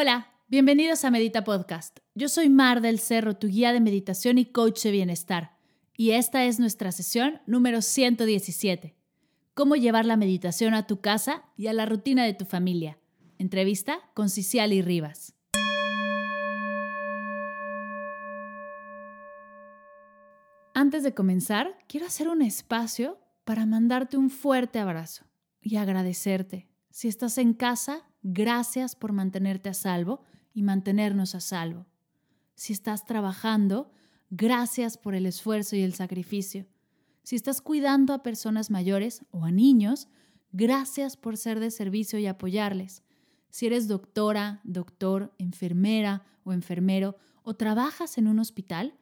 Hola, 0.00 0.28
bienvenidos 0.46 1.04
a 1.04 1.10
Medita 1.10 1.42
Podcast. 1.42 1.98
Yo 2.14 2.28
soy 2.28 2.48
Mar 2.48 2.82
del 2.82 3.00
Cerro, 3.00 3.34
tu 3.34 3.48
guía 3.48 3.72
de 3.72 3.80
meditación 3.80 4.38
y 4.38 4.46
coach 4.46 4.84
de 4.84 4.92
bienestar. 4.92 5.56
Y 5.96 6.12
esta 6.12 6.44
es 6.44 6.60
nuestra 6.60 6.92
sesión 6.92 7.40
número 7.46 7.82
117. 7.82 8.94
Cómo 9.54 9.74
llevar 9.74 10.04
la 10.04 10.16
meditación 10.16 10.74
a 10.74 10.86
tu 10.86 11.00
casa 11.00 11.42
y 11.56 11.66
a 11.66 11.72
la 11.72 11.84
rutina 11.84 12.24
de 12.24 12.32
tu 12.32 12.44
familia. 12.44 12.96
Entrevista 13.38 13.98
con 14.14 14.30
Ciciali 14.30 14.82
Rivas. 14.82 15.34
Antes 20.74 21.02
de 21.02 21.12
comenzar, 21.12 21.76
quiero 21.88 22.06
hacer 22.06 22.28
un 22.28 22.42
espacio 22.42 23.18
para 23.44 23.66
mandarte 23.66 24.16
un 24.16 24.30
fuerte 24.30 24.78
abrazo 24.78 25.24
y 25.60 25.74
agradecerte. 25.74 26.68
Si 26.88 27.08
estás 27.08 27.36
en 27.38 27.52
casa, 27.52 28.04
gracias 28.22 28.96
por 28.96 29.12
mantenerte 29.12 29.68
a 29.68 29.74
salvo 29.74 30.22
y 30.54 30.62
mantenernos 30.62 31.34
a 31.34 31.40
salvo. 31.40 31.86
Si 32.54 32.72
estás 32.72 33.04
trabajando, 33.06 33.90
gracias 34.30 34.98
por 34.98 35.14
el 35.14 35.26
esfuerzo 35.26 35.76
y 35.76 35.82
el 35.82 35.94
sacrificio. 35.94 36.66
Si 37.22 37.36
estás 37.36 37.60
cuidando 37.60 38.12
a 38.12 38.22
personas 38.22 38.70
mayores 38.70 39.24
o 39.30 39.44
a 39.44 39.50
niños, 39.50 40.08
gracias 40.52 41.16
por 41.16 41.36
ser 41.36 41.60
de 41.60 41.70
servicio 41.70 42.18
y 42.18 42.26
apoyarles. 42.26 43.02
Si 43.50 43.66
eres 43.66 43.88
doctora, 43.88 44.60
doctor, 44.64 45.34
enfermera 45.38 46.24
o 46.44 46.52
enfermero 46.52 47.16
o 47.42 47.54
trabajas 47.54 48.18
en 48.18 48.28
un 48.28 48.38
hospital, 48.38 48.94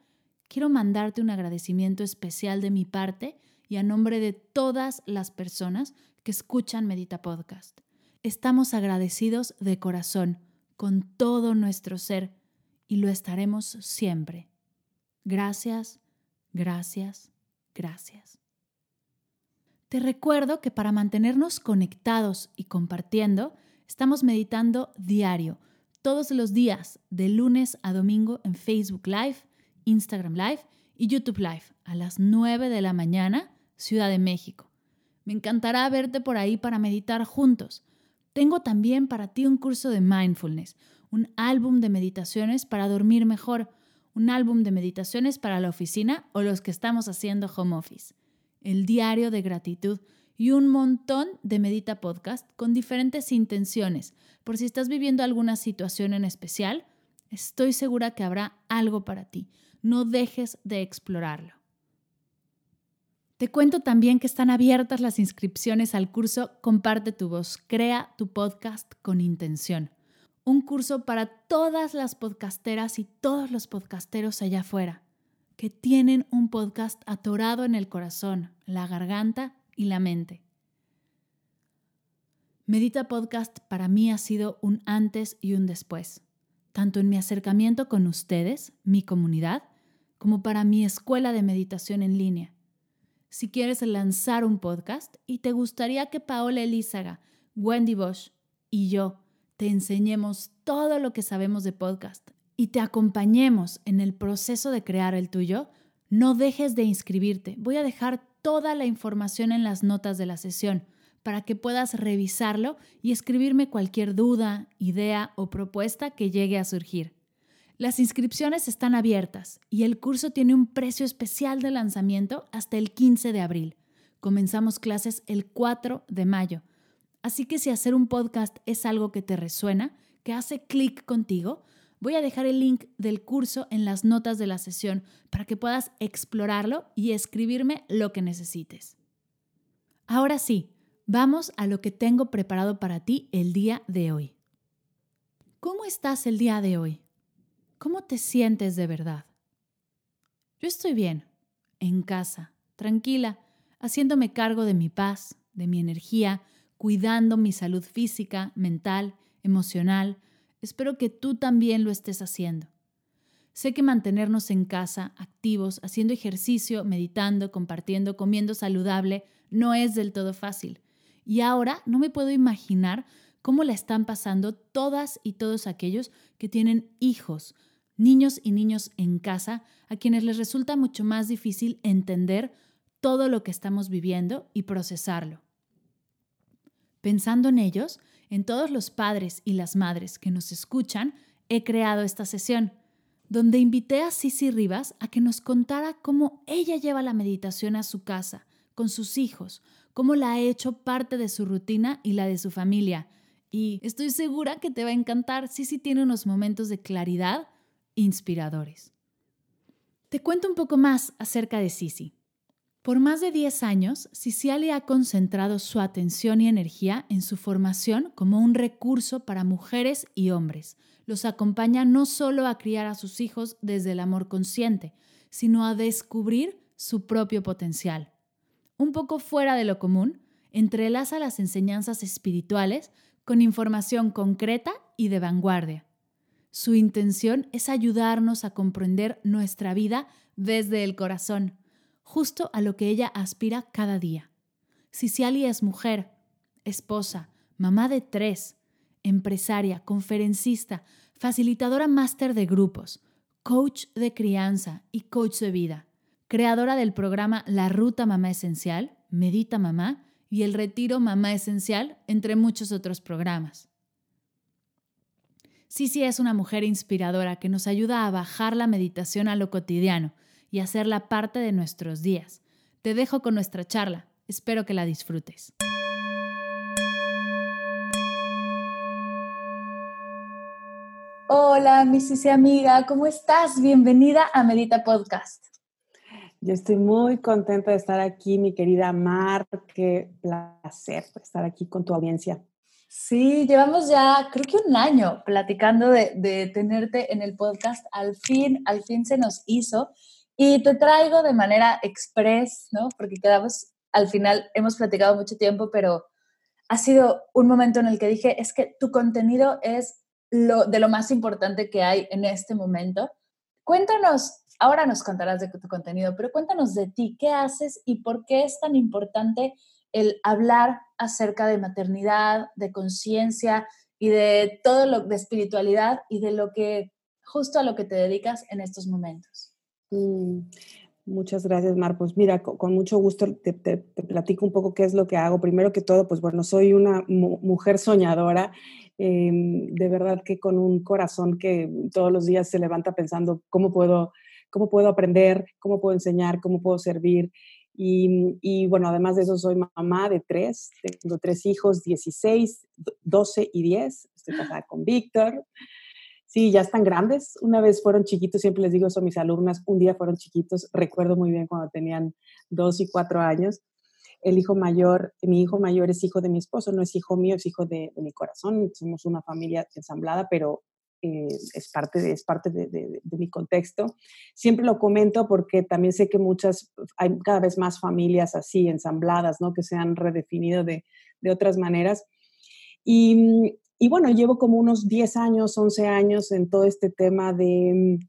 quiero 0.47 0.69
mandarte 0.69 1.21
un 1.21 1.29
agradecimiento 1.29 2.03
especial 2.03 2.61
de 2.61 2.71
mi 2.71 2.85
parte 2.85 3.39
y 3.67 3.77
a 3.77 3.83
nombre 3.83 4.19
de 4.19 4.33
todas 4.33 5.01
las 5.05 5.31
personas 5.31 5.93
que 6.23 6.31
escuchan 6.31 6.85
Medita 6.85 7.21
Podcast. 7.21 7.86
Estamos 8.23 8.73
agradecidos 8.73 9.55
de 9.59 9.79
corazón, 9.79 10.39
con 10.75 11.03
todo 11.17 11.55
nuestro 11.55 11.97
ser, 11.97 12.33
y 12.87 12.97
lo 12.97 13.09
estaremos 13.09 13.77
siempre. 13.81 14.49
Gracias, 15.23 15.99
gracias, 16.53 17.31
gracias. 17.75 18.39
Te 19.89 19.99
recuerdo 19.99 20.61
que 20.61 20.71
para 20.71 20.91
mantenernos 20.91 21.59
conectados 21.59 22.49
y 22.55 22.65
compartiendo, 22.65 23.55
estamos 23.87 24.23
meditando 24.23 24.91
diario, 24.97 25.59
todos 26.01 26.31
los 26.31 26.53
días, 26.53 26.99
de 27.09 27.29
lunes 27.29 27.77
a 27.81 27.93
domingo 27.93 28.39
en 28.43 28.55
Facebook 28.55 29.07
Live 29.07 29.37
Instagram 29.87 30.33
Live 30.33 30.59
y 30.97 31.07
YouTube 31.07 31.37
Live 31.37 31.63
a 31.85 31.95
las 31.95 32.19
9 32.19 32.69
de 32.69 32.81
la 32.81 32.91
mañana, 32.91 33.51
Ciudad 33.77 34.09
de 34.09 34.19
México. 34.19 34.69
Me 35.23 35.33
encantará 35.33 35.89
verte 35.89 36.19
por 36.19 36.37
ahí 36.37 36.57
para 36.57 36.77
meditar 36.77 37.23
juntos. 37.23 37.85
Tengo 38.37 38.59
también 38.59 39.07
para 39.07 39.29
ti 39.29 39.47
un 39.47 39.57
curso 39.57 39.89
de 39.89 39.99
mindfulness, 39.99 40.75
un 41.09 41.33
álbum 41.37 41.81
de 41.81 41.89
meditaciones 41.89 42.67
para 42.67 42.87
dormir 42.87 43.25
mejor, 43.25 43.67
un 44.13 44.29
álbum 44.29 44.61
de 44.61 44.69
meditaciones 44.69 45.39
para 45.39 45.59
la 45.59 45.69
oficina 45.69 46.29
o 46.33 46.43
los 46.43 46.61
que 46.61 46.69
estamos 46.69 47.07
haciendo 47.07 47.51
home 47.55 47.75
office, 47.75 48.13
el 48.61 48.85
diario 48.85 49.31
de 49.31 49.41
gratitud 49.41 50.01
y 50.37 50.51
un 50.51 50.67
montón 50.67 51.27
de 51.41 51.57
Medita 51.57 51.99
Podcast 51.99 52.47
con 52.55 52.75
diferentes 52.75 53.31
intenciones. 53.31 54.13
Por 54.43 54.55
si 54.59 54.65
estás 54.65 54.87
viviendo 54.87 55.23
alguna 55.23 55.55
situación 55.55 56.13
en 56.13 56.23
especial, 56.23 56.85
estoy 57.31 57.73
segura 57.73 58.11
que 58.11 58.23
habrá 58.23 58.59
algo 58.69 59.03
para 59.03 59.25
ti 59.25 59.49
no 59.81 60.05
dejes 60.05 60.57
de 60.63 60.81
explorarlo. 60.81 61.56
Te 63.37 63.49
cuento 63.49 63.81
también 63.81 64.17
que 64.19 64.25
están 64.25 64.49
abiertas 64.49 64.99
las 64.99 65.19
inscripciones 65.19 65.93
al 65.93 66.11
curso 66.11 66.53
Comparte 66.61 67.11
tu 67.11 67.29
voz, 67.29 67.59
crea 67.67 68.15
tu 68.17 68.33
podcast 68.33 68.91
con 69.03 69.21
intención. 69.21 69.91
Un 70.43 70.61
curso 70.61 71.05
para 71.05 71.27
todas 71.27 71.93
las 71.93 72.15
podcasteras 72.15 72.97
y 72.97 73.03
todos 73.03 73.51
los 73.51 73.67
podcasteros 73.67 74.41
allá 74.41 74.61
afuera, 74.61 75.03
que 75.55 75.69
tienen 75.69 76.25
un 76.31 76.49
podcast 76.49 76.99
atorado 77.05 77.63
en 77.63 77.75
el 77.75 77.87
corazón, 77.89 78.49
la 78.65 78.87
garganta 78.87 79.55
y 79.75 79.85
la 79.85 79.99
mente. 79.99 80.41
Medita 82.65 83.07
Podcast 83.07 83.59
para 83.69 83.87
mí 83.87 84.11
ha 84.11 84.17
sido 84.17 84.57
un 84.63 84.81
antes 84.87 85.37
y 85.41 85.53
un 85.53 85.67
después, 85.67 86.23
tanto 86.71 86.99
en 86.99 87.07
mi 87.07 87.17
acercamiento 87.17 87.87
con 87.87 88.07
ustedes, 88.07 88.73
mi 88.83 89.03
comunidad, 89.03 89.61
como 90.17 90.41
para 90.41 90.63
mi 90.63 90.83
escuela 90.83 91.33
de 91.33 91.43
meditación 91.43 92.01
en 92.01 92.17
línea. 92.17 92.56
Si 93.29 93.49
quieres 93.49 93.81
lanzar 93.81 94.45
un 94.45 94.57
podcast 94.57 95.17
y 95.25 95.39
te 95.39 95.51
gustaría 95.51 96.05
que 96.07 96.19
Paola 96.19 96.61
Elízaga, 96.61 97.19
Wendy 97.55 97.93
Bosch 97.93 98.31
y 98.69 98.89
yo 98.89 99.19
te 99.57 99.67
enseñemos 99.67 100.51
todo 100.63 100.99
lo 100.99 101.11
que 101.11 101.21
sabemos 101.21 101.63
de 101.63 101.73
podcast 101.73 102.31
y 102.55 102.67
te 102.67 102.79
acompañemos 102.79 103.81
en 103.85 103.99
el 103.99 104.13
proceso 104.13 104.71
de 104.71 104.83
crear 104.83 105.13
el 105.13 105.29
tuyo, 105.29 105.69
no 106.09 106.35
dejes 106.35 106.75
de 106.75 106.83
inscribirte. 106.83 107.55
Voy 107.57 107.75
a 107.75 107.83
dejar 107.83 108.25
toda 108.41 108.75
la 108.75 108.85
información 108.85 109.51
en 109.51 109.63
las 109.63 109.83
notas 109.83 110.17
de 110.17 110.25
la 110.25 110.37
sesión 110.37 110.85
para 111.21 111.41
que 111.41 111.57
puedas 111.57 111.95
revisarlo 111.95 112.77
y 113.01 113.11
escribirme 113.11 113.69
cualquier 113.69 114.15
duda, 114.15 114.69
idea 114.79 115.33
o 115.35 115.49
propuesta 115.49 116.11
que 116.11 116.31
llegue 116.31 116.57
a 116.57 116.63
surgir. 116.63 117.16
Las 117.79 117.99
inscripciones 117.99 118.67
están 118.67 118.95
abiertas 118.95 119.59
y 119.69 119.83
el 119.83 119.99
curso 119.99 120.31
tiene 120.31 120.55
un 120.55 120.65
precio 120.65 121.05
especial 121.05 121.61
de 121.61 121.69
lanzamiento 121.69 122.47
hasta 122.51 122.77
el 122.77 122.91
15 122.91 123.33
de 123.33 123.41
abril. 123.41 123.75
Comenzamos 124.19 124.79
clases 124.79 125.21
el 125.27 125.45
4 125.45 126.03
de 126.07 126.25
mayo. 126.25 126.63
Así 127.21 127.45
que 127.45 127.59
si 127.59 127.69
hacer 127.69 127.93
un 127.93 128.07
podcast 128.07 128.57
es 128.65 128.83
algo 128.87 129.11
que 129.11 129.21
te 129.21 129.35
resuena, 129.35 129.95
que 130.23 130.33
hace 130.33 130.65
clic 130.65 131.05
contigo, 131.05 131.65
voy 131.99 132.15
a 132.15 132.21
dejar 132.21 132.47
el 132.47 132.59
link 132.59 132.85
del 132.97 133.21
curso 133.21 133.67
en 133.69 133.85
las 133.85 134.03
notas 134.03 134.39
de 134.39 134.47
la 134.47 134.57
sesión 134.57 135.03
para 135.29 135.45
que 135.45 135.55
puedas 135.55 135.91
explorarlo 135.99 136.85
y 136.95 137.11
escribirme 137.11 137.85
lo 137.89 138.11
que 138.11 138.23
necesites. 138.23 138.97
Ahora 140.07 140.39
sí, 140.39 140.71
vamos 141.05 141.51
a 141.57 141.67
lo 141.67 141.79
que 141.79 141.91
tengo 141.91 142.31
preparado 142.31 142.79
para 142.79 143.01
ti 143.01 143.29
el 143.31 143.53
día 143.53 143.83
de 143.87 144.11
hoy. 144.11 144.33
¿Cómo 145.59 145.85
estás 145.85 146.25
el 146.25 146.39
día 146.39 146.59
de 146.61 146.79
hoy? 146.79 147.01
¿Cómo 147.77 148.01
te 148.01 148.17
sientes 148.17 148.75
de 148.75 148.87
verdad? 148.87 149.25
Yo 150.59 150.67
estoy 150.67 150.95
bien, 150.95 151.25
en 151.79 152.01
casa, 152.01 152.53
tranquila, 152.75 153.39
haciéndome 153.79 154.33
cargo 154.33 154.65
de 154.65 154.73
mi 154.73 154.89
paz, 154.89 155.35
de 155.53 155.67
mi 155.67 155.79
energía, 155.79 156.41
cuidando 156.77 157.37
mi 157.37 157.51
salud 157.51 157.83
física, 157.83 158.51
mental, 158.55 159.13
emocional. 159.43 160.17
Espero 160.59 160.97
que 160.97 161.09
tú 161.09 161.35
también 161.35 161.83
lo 161.83 161.91
estés 161.91 162.23
haciendo. 162.23 162.67
Sé 163.53 163.73
que 163.73 163.83
mantenernos 163.83 164.49
en 164.49 164.65
casa, 164.65 165.13
activos, 165.15 165.79
haciendo 165.83 166.13
ejercicio, 166.13 166.83
meditando, 166.83 167.51
compartiendo, 167.51 168.17
comiendo 168.17 168.55
saludable, 168.55 169.23
no 169.51 169.75
es 169.75 169.93
del 169.93 170.13
todo 170.13 170.33
fácil. 170.33 170.81
Y 171.25 171.41
ahora 171.41 171.83
no 171.85 171.99
me 171.99 172.09
puedo 172.09 172.31
imaginar 172.31 173.05
cómo 173.43 173.63
la 173.63 173.73
están 173.73 174.05
pasando 174.05 174.53
todas 174.53 175.19
y 175.23 175.33
todos 175.33 175.67
aquellos 175.67 176.11
que 176.37 176.49
tienen 176.49 176.89
hijos, 176.99 177.55
niños 177.97 178.39
y 178.43 178.51
niños 178.51 178.91
en 178.97 179.19
casa, 179.19 179.63
a 179.89 179.97
quienes 179.97 180.23
les 180.23 180.37
resulta 180.37 180.75
mucho 180.75 181.03
más 181.03 181.27
difícil 181.27 181.79
entender 181.83 182.53
todo 183.01 183.29
lo 183.29 183.43
que 183.43 183.51
estamos 183.51 183.89
viviendo 183.89 184.49
y 184.53 184.63
procesarlo. 184.63 185.41
Pensando 187.01 187.49
en 187.49 187.59
ellos, 187.59 187.99
en 188.29 188.43
todos 188.43 188.71
los 188.71 188.89
padres 188.91 189.41
y 189.45 189.53
las 189.53 189.75
madres 189.75 190.19
que 190.19 190.31
nos 190.31 190.51
escuchan, 190.51 191.15
he 191.49 191.63
creado 191.63 192.03
esta 192.03 192.25
sesión, 192.25 192.73
donde 193.29 193.59
invité 193.59 194.01
a 194.01 194.11
Sisi 194.11 194.51
Rivas 194.51 194.95
a 194.99 195.07
que 195.07 195.21
nos 195.21 195.41
contara 195.41 195.93
cómo 196.01 196.43
ella 196.47 196.77
lleva 196.77 197.01
la 197.01 197.13
meditación 197.13 197.75
a 197.75 197.83
su 197.83 198.03
casa, 198.03 198.45
con 198.75 198.89
sus 198.89 199.17
hijos, 199.17 199.61
cómo 199.93 200.15
la 200.15 200.33
ha 200.33 200.39
hecho 200.39 200.83
parte 200.83 201.17
de 201.17 201.29
su 201.29 201.45
rutina 201.45 201.99
y 202.03 202.13
la 202.13 202.27
de 202.27 202.37
su 202.37 202.51
familia. 202.51 203.07
Y 203.49 203.79
estoy 203.83 204.11
segura 204.11 204.59
que 204.59 204.69
te 204.69 204.83
va 204.83 204.89
a 204.89 204.93
encantar. 204.93 205.47
Sisi 205.47 205.79
tiene 205.79 206.03
unos 206.03 206.25
momentos 206.25 206.69
de 206.69 206.79
claridad 206.79 207.47
inspiradores. 207.97 208.93
Te 210.09 210.21
cuento 210.21 210.47
un 210.47 210.55
poco 210.55 210.77
más 210.77 211.13
acerca 211.19 211.59
de 211.59 211.69
Sisi. 211.69 212.13
Por 212.81 213.01
más 213.01 213.19
de 213.19 213.33
10 213.33 213.63
años, 213.63 214.07
Sisiali 214.13 214.69
ha 214.69 214.81
concentrado 214.81 215.59
su 215.59 215.81
atención 215.81 216.39
y 216.39 216.47
energía 216.47 217.05
en 217.09 217.21
su 217.21 217.35
formación 217.35 218.13
como 218.15 218.39
un 218.39 218.53
recurso 218.53 219.25
para 219.25 219.43
mujeres 219.43 220.07
y 220.15 220.29
hombres. 220.29 220.77
Los 221.05 221.25
acompaña 221.25 221.83
no 221.83 222.05
solo 222.05 222.47
a 222.47 222.57
criar 222.57 222.85
a 222.85 222.95
sus 222.95 223.19
hijos 223.19 223.57
desde 223.61 223.91
el 223.91 223.99
amor 223.99 224.29
consciente, 224.29 224.93
sino 225.29 225.65
a 225.65 225.75
descubrir 225.75 226.57
su 226.77 227.05
propio 227.07 227.43
potencial. 227.43 228.13
Un 228.77 228.93
poco 228.93 229.19
fuera 229.19 229.55
de 229.55 229.65
lo 229.65 229.79
común, 229.79 230.21
entrelaza 230.51 231.19
las 231.19 231.39
enseñanzas 231.39 232.03
espirituales 232.03 232.91
con 233.25 233.41
información 233.41 234.11
concreta 234.11 234.71
y 234.95 235.09
de 235.09 235.19
vanguardia. 235.19 235.86
Su 236.59 236.73
intención 236.73 237.45
es 237.51 237.69
ayudarnos 237.69 238.43
a 238.43 238.49
comprender 238.49 239.21
nuestra 239.23 239.75
vida 239.75 240.07
desde 240.35 240.83
el 240.83 240.95
corazón, 240.95 241.53
justo 242.01 242.49
a 242.51 242.61
lo 242.61 242.75
que 242.75 242.89
ella 242.89 243.11
aspira 243.13 243.67
cada 243.71 243.99
día. 243.99 244.31
Siciali 244.89 245.45
es 245.45 245.61
mujer, 245.61 246.09
esposa, 246.65 247.29
mamá 247.57 247.89
de 247.89 248.01
tres, 248.01 248.55
empresaria, 249.03 249.81
conferencista, 249.81 250.83
facilitadora 251.13 251.87
máster 251.87 252.33
de 252.33 252.47
grupos, 252.47 253.03
coach 253.43 253.85
de 253.93 254.15
crianza 254.15 254.81
y 254.91 255.01
coach 255.01 255.37
de 255.37 255.51
vida, 255.51 255.85
creadora 256.27 256.75
del 256.75 256.91
programa 256.91 257.43
La 257.45 257.69
Ruta 257.69 258.07
Mamá 258.07 258.31
Esencial, 258.31 258.97
Medita 259.11 259.59
Mamá 259.59 260.07
y 260.27 260.41
el 260.41 260.55
Retiro 260.55 260.99
Mamá 260.99 261.33
Esencial, 261.33 261.99
entre 262.07 262.35
muchos 262.35 262.71
otros 262.71 262.99
programas. 262.99 263.69
Sisi 265.69 266.05
es 266.05 266.21
una 266.21 266.33
mujer 266.33 266.63
inspiradora 266.63 267.35
que 267.35 267.49
nos 267.49 267.67
ayuda 267.67 268.07
a 268.07 268.11
bajar 268.11 268.55
la 268.55 268.67
meditación 268.67 269.27
a 269.27 269.35
lo 269.35 269.51
cotidiano 269.51 270.13
y 270.49 270.59
hacerla 270.59 271.09
parte 271.09 271.39
de 271.39 271.51
nuestros 271.51 272.01
días. 272.01 272.41
Te 272.81 272.93
dejo 272.93 273.21
con 273.21 273.33
nuestra 273.33 273.65
charla. 273.65 274.07
Espero 274.29 274.65
que 274.65 274.73
la 274.73 274.85
disfrutes. 274.85 275.53
Hola, 281.27 281.83
mi 281.83 281.99
Sisi 281.99 282.29
amiga, 282.29 282.85
¿cómo 282.85 283.05
estás? 283.05 283.61
Bienvenida 283.61 284.23
a 284.33 284.45
Medita 284.45 284.85
Podcast. 284.85 285.43
Yo 286.39 286.53
estoy 286.53 286.77
muy 286.77 287.17
contenta 287.17 287.71
de 287.71 287.77
estar 287.77 287.99
aquí, 287.99 288.37
mi 288.37 288.55
querida 288.55 288.93
Mar. 288.93 289.45
Qué 289.75 290.09
placer 290.21 291.03
estar 291.21 291.43
aquí 291.43 291.67
con 291.67 291.83
tu 291.83 291.93
audiencia. 291.93 292.41
Sí, 292.89 293.45
llevamos 293.47 293.89
ya 293.89 294.29
creo 294.31 294.45
que 294.45 294.69
un 294.69 294.75
año 294.75 295.21
platicando 295.25 295.89
de, 295.89 296.51
tenerte 296.53 297.11
en 297.11 297.21
el 297.21 297.35
podcast. 297.35 297.85
Al 297.91 298.15
fin, 298.15 298.63
al 298.65 298.83
fin 298.83 299.05
se 299.05 299.17
nos 299.17 299.43
hizo. 299.45 299.91
Y 300.37 300.63
te 300.63 300.75
traigo 300.75 301.21
de 301.21 301.33
manera 301.33 301.79
express, 301.83 302.69
¿no? 302.71 302.87
Porque 302.97 303.15
quedamos, 303.21 303.73
al 303.91 304.07
final 304.07 304.49
hemos 304.53 304.77
platicado 304.77 305.15
mucho 305.15 305.35
tiempo, 305.35 305.69
pero 305.71 306.05
ha 306.69 306.77
sido 306.77 307.23
un 307.33 307.47
momento 307.47 307.79
en 307.79 307.87
el 307.87 307.99
que 307.99 308.07
dije, 308.07 308.39
es 308.41 308.53
que 308.53 308.75
tu 308.79 308.91
contenido 308.91 309.59
es 309.63 310.03
lo, 310.29 310.65
de 310.65 310.79
lo 310.79 310.89
más 310.89 311.11
importante 311.11 311.69
que 311.69 311.83
hay 311.83 312.07
en 312.11 312.23
este 312.23 312.55
momento. 312.55 313.09
Cuéntanos, 313.63 314.43
ahora 314.59 314.85
nos 314.85 315.03
contarás 315.03 315.41
de 315.41 315.49
tu 315.49 315.59
contenido, 315.67 316.15
pero 316.15 316.31
cuéntanos 316.31 316.73
de 316.73 316.87
ti, 316.87 317.17
qué 317.19 317.31
haces 317.31 317.81
y 317.85 318.01
por 318.01 318.25
qué 318.25 318.43
es 318.43 318.59
tan 318.59 318.75
importante 318.75 319.53
el 319.97 320.17
hablar 320.21 320.81
acerca 320.99 321.47
de 321.47 321.57
maternidad, 321.57 322.49
de 322.55 322.71
conciencia 322.71 323.67
y 323.97 324.09
de 324.09 324.59
todo 324.63 324.85
lo 324.85 324.99
de 325.01 325.15
espiritualidad 325.15 326.01
y 326.07 326.19
de 326.19 326.31
lo 326.31 326.51
que 326.53 326.91
justo 327.25 327.57
a 327.57 327.63
lo 327.63 327.73
que 327.73 327.83
te 327.83 327.95
dedicas 327.95 328.45
en 328.51 328.61
estos 328.61 328.85
momentos. 328.85 329.55
Mm, 329.89 330.41
muchas 331.07 331.47
gracias, 331.47 331.75
Mar. 331.77 331.97
Pues 331.97 332.15
mira, 332.15 332.43
con, 332.43 332.75
mucho 332.75 332.99
gusto 332.99 333.25
te, 333.37 333.53
platico 333.53 334.45
un 334.45 334.51
poco 334.51 334.75
qué 334.75 334.83
es 334.83 334.93
lo 334.93 335.07
que 335.07 335.17
hago. 335.17 335.41
Primero 335.41 335.73
que 335.73 335.81
todo, 335.81 336.07
pues 336.07 336.21
bueno, 336.21 336.43
soy 336.43 336.73
una 336.73 337.03
mujer 337.07 337.79
soñadora, 337.79 338.51
em, 338.99 339.73
de 339.73 339.89
verdad 339.89 340.21
que 340.23 340.39
con 340.39 340.59
un 340.59 340.83
corazón 340.83 341.39
que 341.39 341.71
todos 341.91 342.11
los 342.11 342.27
días 342.27 342.47
se 342.47 342.59
levanta 342.59 342.91
pensando 342.91 343.41
cómo 343.49 343.73
puedo, 343.73 344.13
cómo 344.51 344.69
puedo 344.69 344.89
aprender, 344.89 345.45
cómo 345.57 345.81
puedo 345.81 345.95
enseñar, 345.95 346.39
cómo 346.39 346.61
puedo 346.61 346.77
servir. 346.77 347.31
Y, 347.79 348.65
bueno, 348.67 348.87
además 348.89 349.15
de 349.15 349.21
eso, 349.21 349.37
soy 349.37 349.55
mamá 349.75 350.09
de 350.09 350.19
tres, 350.19 350.71
tengo 350.99 351.19
tres 351.19 351.45
hijos, 351.45 351.83
16, 351.83 352.67
12 353.03 353.51
y 353.53 353.61
10. 353.61 354.09
Estoy 354.15 354.35
casada 354.35 354.63
con 354.63 354.83
Víctor. 354.83 355.45
Sí, 356.25 356.51
ya 356.51 356.61
están 356.61 356.83
grandes. 356.83 357.37
Una 357.39 357.61
vez 357.61 357.83
fueron 357.83 358.03
chiquitos, 358.03 358.41
siempre 358.41 358.63
les 358.63 358.71
digo 358.71 358.87
eso 358.87 358.99
a 358.99 359.03
mis 359.03 359.17
alumnas, 359.17 359.61
un 359.67 359.77
día 359.77 359.93
fueron 359.93 360.17
chiquitos. 360.17 360.69
Recuerdo 360.73 361.15
muy 361.15 361.29
bien 361.29 361.45
cuando 361.45 361.69
tenían 361.69 362.15
dos 362.49 362.81
y 362.81 362.89
cuatro 362.89 363.21
años. 363.21 363.61
El 364.21 364.39
hijo 364.39 364.55
mayor, 364.55 365.13
mi 365.21 365.43
hijo 365.43 365.59
mayor 365.59 365.91
es 365.91 366.03
hijo 366.03 366.19
de 366.19 366.29
mi 366.29 366.39
esposo, 366.39 366.71
no 366.71 366.81
es 366.81 366.95
hijo 366.95 367.15
mío, 367.15 367.35
es 367.35 367.45
hijo 367.45 367.65
de 367.65 367.93
mi 367.97 368.11
corazón. 368.11 368.71
Somos 368.73 369.05
una 369.05 369.21
familia 369.21 369.67
ensamblada, 369.75 370.27
pero 370.31 370.63
eh, 371.01 371.27
es 371.53 371.69
parte, 371.71 372.01
de, 372.01 372.11
es 372.11 372.23
parte 372.23 372.49
de, 372.49 373.01
mi 373.17 373.29
contexto. 373.29 373.95
Siempre 374.33 374.65
lo 374.65 374.79
comento 374.79 375.27
porque 375.27 375.63
también 375.63 375.93
sé 375.93 376.09
que 376.09 376.17
muchas, 376.17 376.73
hay 376.97 377.17
cada 377.19 377.39
vez 377.39 377.57
más 377.57 377.79
familias 377.79 378.35
así, 378.35 378.67
ensambladas, 378.67 379.41
¿no? 379.41 379.53
que 379.53 379.63
se 379.63 379.75
han 379.75 379.95
redefinido 379.95 380.63
de, 380.63 380.83
otras 381.29 381.57
maneras. 381.57 382.05
Y, 382.85 383.57
y, 383.79 383.89
bueno, 383.89 384.09
llevo 384.09 384.37
como 384.37 384.57
unos 384.57 384.87
10 384.87 385.17
años, 385.17 385.57
11 385.57 385.87
años 385.87 386.31
en 386.31 386.49
todo 386.49 386.63
este 386.63 386.89
tema 386.89 387.33
de 387.33 387.99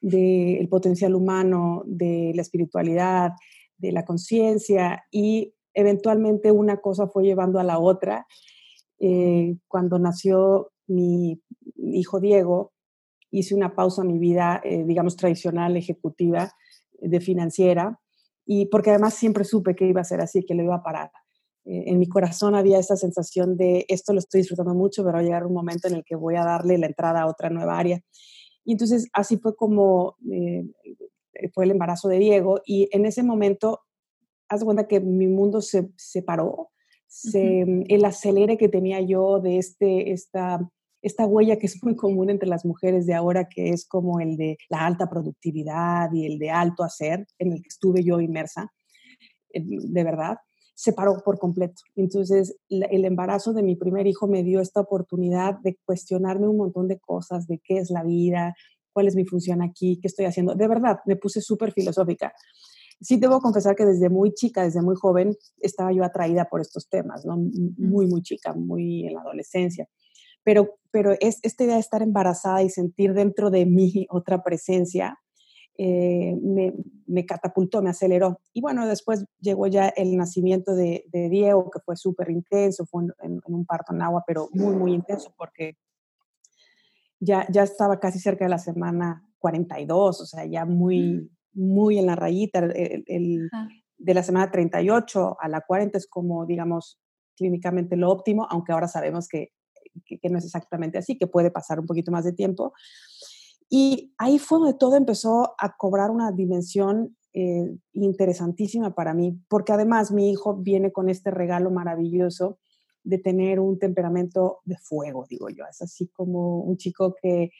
del 0.00 0.68
potencial 0.68 1.14
humano, 1.14 1.82
de 1.86 2.32
la 2.34 2.42
espiritualidad, 2.42 3.32
de 3.78 3.92
la 3.92 4.04
conciencia 4.04 5.04
y 5.10 5.54
eventualmente 5.74 6.50
una 6.50 6.78
cosa 6.78 7.06
fue 7.06 7.24
llevando 7.24 7.58
a 7.58 7.64
la 7.64 7.78
otra. 7.78 8.26
Eh, 9.00 9.56
cuando 9.68 9.98
nació 9.98 10.72
mi 10.88 11.40
hijo 11.76 12.20
Diego, 12.20 12.72
hice 13.30 13.54
una 13.54 13.74
pausa 13.74 14.02
en 14.02 14.08
mi 14.08 14.18
vida, 14.18 14.60
eh, 14.64 14.84
digamos, 14.84 15.16
tradicional, 15.16 15.76
ejecutiva, 15.76 16.52
de 17.00 17.20
financiera, 17.20 18.00
y 18.44 18.66
porque 18.66 18.90
además 18.90 19.14
siempre 19.14 19.44
supe 19.44 19.76
que 19.76 19.86
iba 19.86 20.00
a 20.00 20.04
ser 20.04 20.20
así, 20.20 20.44
que 20.44 20.54
lo 20.54 20.62
iba 20.62 20.76
a 20.76 20.82
parar. 20.82 21.10
Eh, 21.64 21.84
en 21.86 21.98
mi 21.98 22.08
corazón 22.08 22.54
había 22.54 22.78
esa 22.78 22.96
sensación 22.96 23.56
de 23.56 23.84
esto 23.88 24.12
lo 24.12 24.18
estoy 24.18 24.40
disfrutando 24.40 24.74
mucho, 24.74 25.02
pero 25.04 25.14
va 25.14 25.20
a 25.20 25.22
llegar 25.22 25.46
un 25.46 25.54
momento 25.54 25.86
en 25.86 25.94
el 25.94 26.04
que 26.04 26.16
voy 26.16 26.36
a 26.36 26.44
darle 26.44 26.78
la 26.78 26.86
entrada 26.86 27.22
a 27.22 27.26
otra 27.26 27.50
nueva 27.50 27.78
área. 27.78 28.00
Y 28.64 28.72
entonces 28.72 29.08
así 29.12 29.36
fue 29.36 29.54
como 29.54 30.16
eh, 30.32 30.64
fue 31.52 31.64
el 31.64 31.70
embarazo 31.70 32.08
de 32.08 32.18
Diego, 32.18 32.60
y 32.64 32.88
en 32.92 33.06
ese 33.06 33.22
momento, 33.22 33.80
haz 34.48 34.60
de 34.60 34.66
cuenta 34.66 34.88
que 34.88 35.00
mi 35.00 35.26
mundo 35.26 35.60
se 35.60 35.90
separó, 35.96 36.70
se, 37.06 37.62
el 37.88 38.04
acelere 38.04 38.56
que 38.56 38.68
tenía 38.68 39.00
yo 39.00 39.40
de 39.40 39.58
este, 39.58 40.12
esta 40.12 40.68
esta 41.02 41.26
huella 41.26 41.58
que 41.58 41.66
es 41.66 41.82
muy 41.82 41.96
común 41.96 42.30
entre 42.30 42.48
las 42.48 42.64
mujeres 42.64 43.06
de 43.06 43.14
ahora, 43.14 43.48
que 43.48 43.70
es 43.70 43.86
como 43.86 44.20
el 44.20 44.36
de 44.36 44.58
la 44.68 44.86
alta 44.86 45.08
productividad 45.08 46.12
y 46.12 46.26
el 46.26 46.38
de 46.38 46.50
alto 46.50 46.82
hacer, 46.82 47.26
en 47.38 47.52
el 47.52 47.62
que 47.62 47.68
estuve 47.68 48.02
yo 48.02 48.20
inmersa, 48.20 48.72
eh, 49.52 49.62
de 49.64 50.04
verdad, 50.04 50.38
se 50.74 50.92
paró 50.92 51.20
por 51.24 51.38
completo. 51.38 51.82
Entonces, 51.96 52.56
el 52.68 53.04
embarazo 53.04 53.52
de 53.52 53.64
mi 53.64 53.74
primer 53.74 54.06
hijo 54.06 54.28
me 54.28 54.44
dio 54.44 54.60
esta 54.60 54.80
oportunidad 54.80 55.58
de 55.64 55.76
cuestionarme 55.84 56.46
un 56.46 56.56
montón 56.56 56.86
de 56.86 57.00
cosas, 57.00 57.48
de 57.48 57.60
qué 57.64 57.78
es 57.78 57.90
la 57.90 58.04
vida, 58.04 58.54
cuál 58.92 59.08
es 59.08 59.16
mi 59.16 59.24
función 59.24 59.60
aquí, 59.60 59.98
qué 60.00 60.06
estoy 60.06 60.26
haciendo. 60.26 60.54
De 60.54 60.68
verdad, 60.68 61.00
me 61.04 61.16
puse 61.16 61.40
súper 61.40 61.72
filosófica. 61.72 62.32
Sí 63.00 63.16
debo 63.16 63.40
confesar 63.40 63.74
que 63.74 63.84
desde 63.84 64.08
muy 64.08 64.32
chica, 64.34 64.62
desde 64.62 64.80
muy 64.80 64.94
joven, 64.94 65.36
estaba 65.58 65.92
yo 65.92 66.04
atraída 66.04 66.44
por 66.44 66.60
estos 66.60 66.88
temas, 66.88 67.24
¿no? 67.24 67.36
Muy, 67.76 68.06
muy 68.06 68.22
chica, 68.22 68.52
muy 68.54 69.06
en 69.06 69.14
la 69.14 69.20
adolescencia 69.20 69.88
pero, 70.44 70.78
pero 70.90 71.12
es, 71.20 71.40
esta 71.42 71.64
idea 71.64 71.74
de 71.74 71.80
estar 71.80 72.02
embarazada 72.02 72.62
y 72.62 72.70
sentir 72.70 73.14
dentro 73.14 73.50
de 73.50 73.66
mí 73.66 74.06
otra 74.10 74.42
presencia, 74.42 75.18
eh, 75.80 76.36
me, 76.42 76.74
me, 77.06 77.24
catapultó, 77.24 77.82
me 77.82 77.90
aceleró. 77.90 78.40
Y 78.52 78.60
bueno, 78.60 78.86
después 78.86 79.24
llegó 79.40 79.68
ya 79.68 79.88
el 79.88 80.16
nacimiento 80.16 80.74
de, 80.74 81.04
de 81.12 81.28
Diego, 81.28 81.70
que 81.70 81.78
fue 81.78 81.96
súper 81.96 82.30
intenso, 82.30 82.84
fue 82.86 83.04
en, 83.22 83.40
un 83.46 83.64
parto 83.64 83.94
en 83.94 84.02
agua, 84.02 84.24
pero 84.26 84.48
muy, 84.52 84.74
muy 84.74 84.92
intenso 84.92 85.32
porque 85.36 85.76
ya, 87.20 87.46
ya 87.50 87.62
estaba 87.62 88.00
casi 88.00 88.18
cerca 88.18 88.44
de 88.44 88.50
la 88.50 88.58
semana 88.58 89.24
42, 89.38 90.20
o 90.20 90.26
sea, 90.26 90.44
ya 90.46 90.64
muy, 90.64 91.12
mm. 91.12 91.28
muy 91.52 91.98
en 91.98 92.06
la 92.06 92.16
rayita. 92.16 92.58
El, 92.58 93.48
de 93.98 94.14
la 94.14 94.22
semana 94.22 94.50
38 94.50 95.36
a 95.40 95.48
la 95.48 95.60
40 95.60 95.98
es 95.98 96.08
como, 96.08 96.46
digamos, 96.46 96.98
clínicamente 97.36 97.96
lo 97.96 98.10
óptimo, 98.10 98.46
aunque 98.50 98.72
ahora 98.72 98.88
sabemos 98.88 99.28
que 99.28 99.52
que, 100.04 100.28
no 100.28 100.38
es 100.38 100.44
exactamente 100.44 100.98
así, 100.98 101.16
que 101.16 101.26
puede 101.26 101.50
pasar 101.50 101.80
un 101.80 101.86
poquito 101.86 102.10
más 102.10 102.24
de 102.24 102.32
tiempo. 102.32 102.72
Y 103.68 104.14
ahí 104.18 104.38
fue 104.38 104.58
donde 104.58 104.78
todo 104.78 104.96
empezó 104.96 105.54
a 105.58 105.76
cobrar 105.76 106.10
una 106.10 106.32
dimensión 106.32 107.16
eh, 107.34 107.76
interesantísima 107.92 108.94
para 108.94 109.14
mí, 109.14 109.38
porque 109.48 109.72
además 109.72 110.10
mi 110.10 110.30
hijo 110.30 110.56
viene 110.56 110.92
con 110.92 111.08
este 111.08 111.30
regalo 111.30 111.70
maravilloso 111.70 112.58
de 113.04 113.18
tener 113.18 113.60
un 113.60 113.78
temperamento 113.78 114.60
de 114.64 114.76
fuego, 114.76 115.26
digo 115.28 115.48
yo. 115.48 115.64
Es 115.70 115.80
así 115.82 116.08
como 116.08 116.60
un 116.60 116.76
chico 116.76 117.14
que 117.20 117.50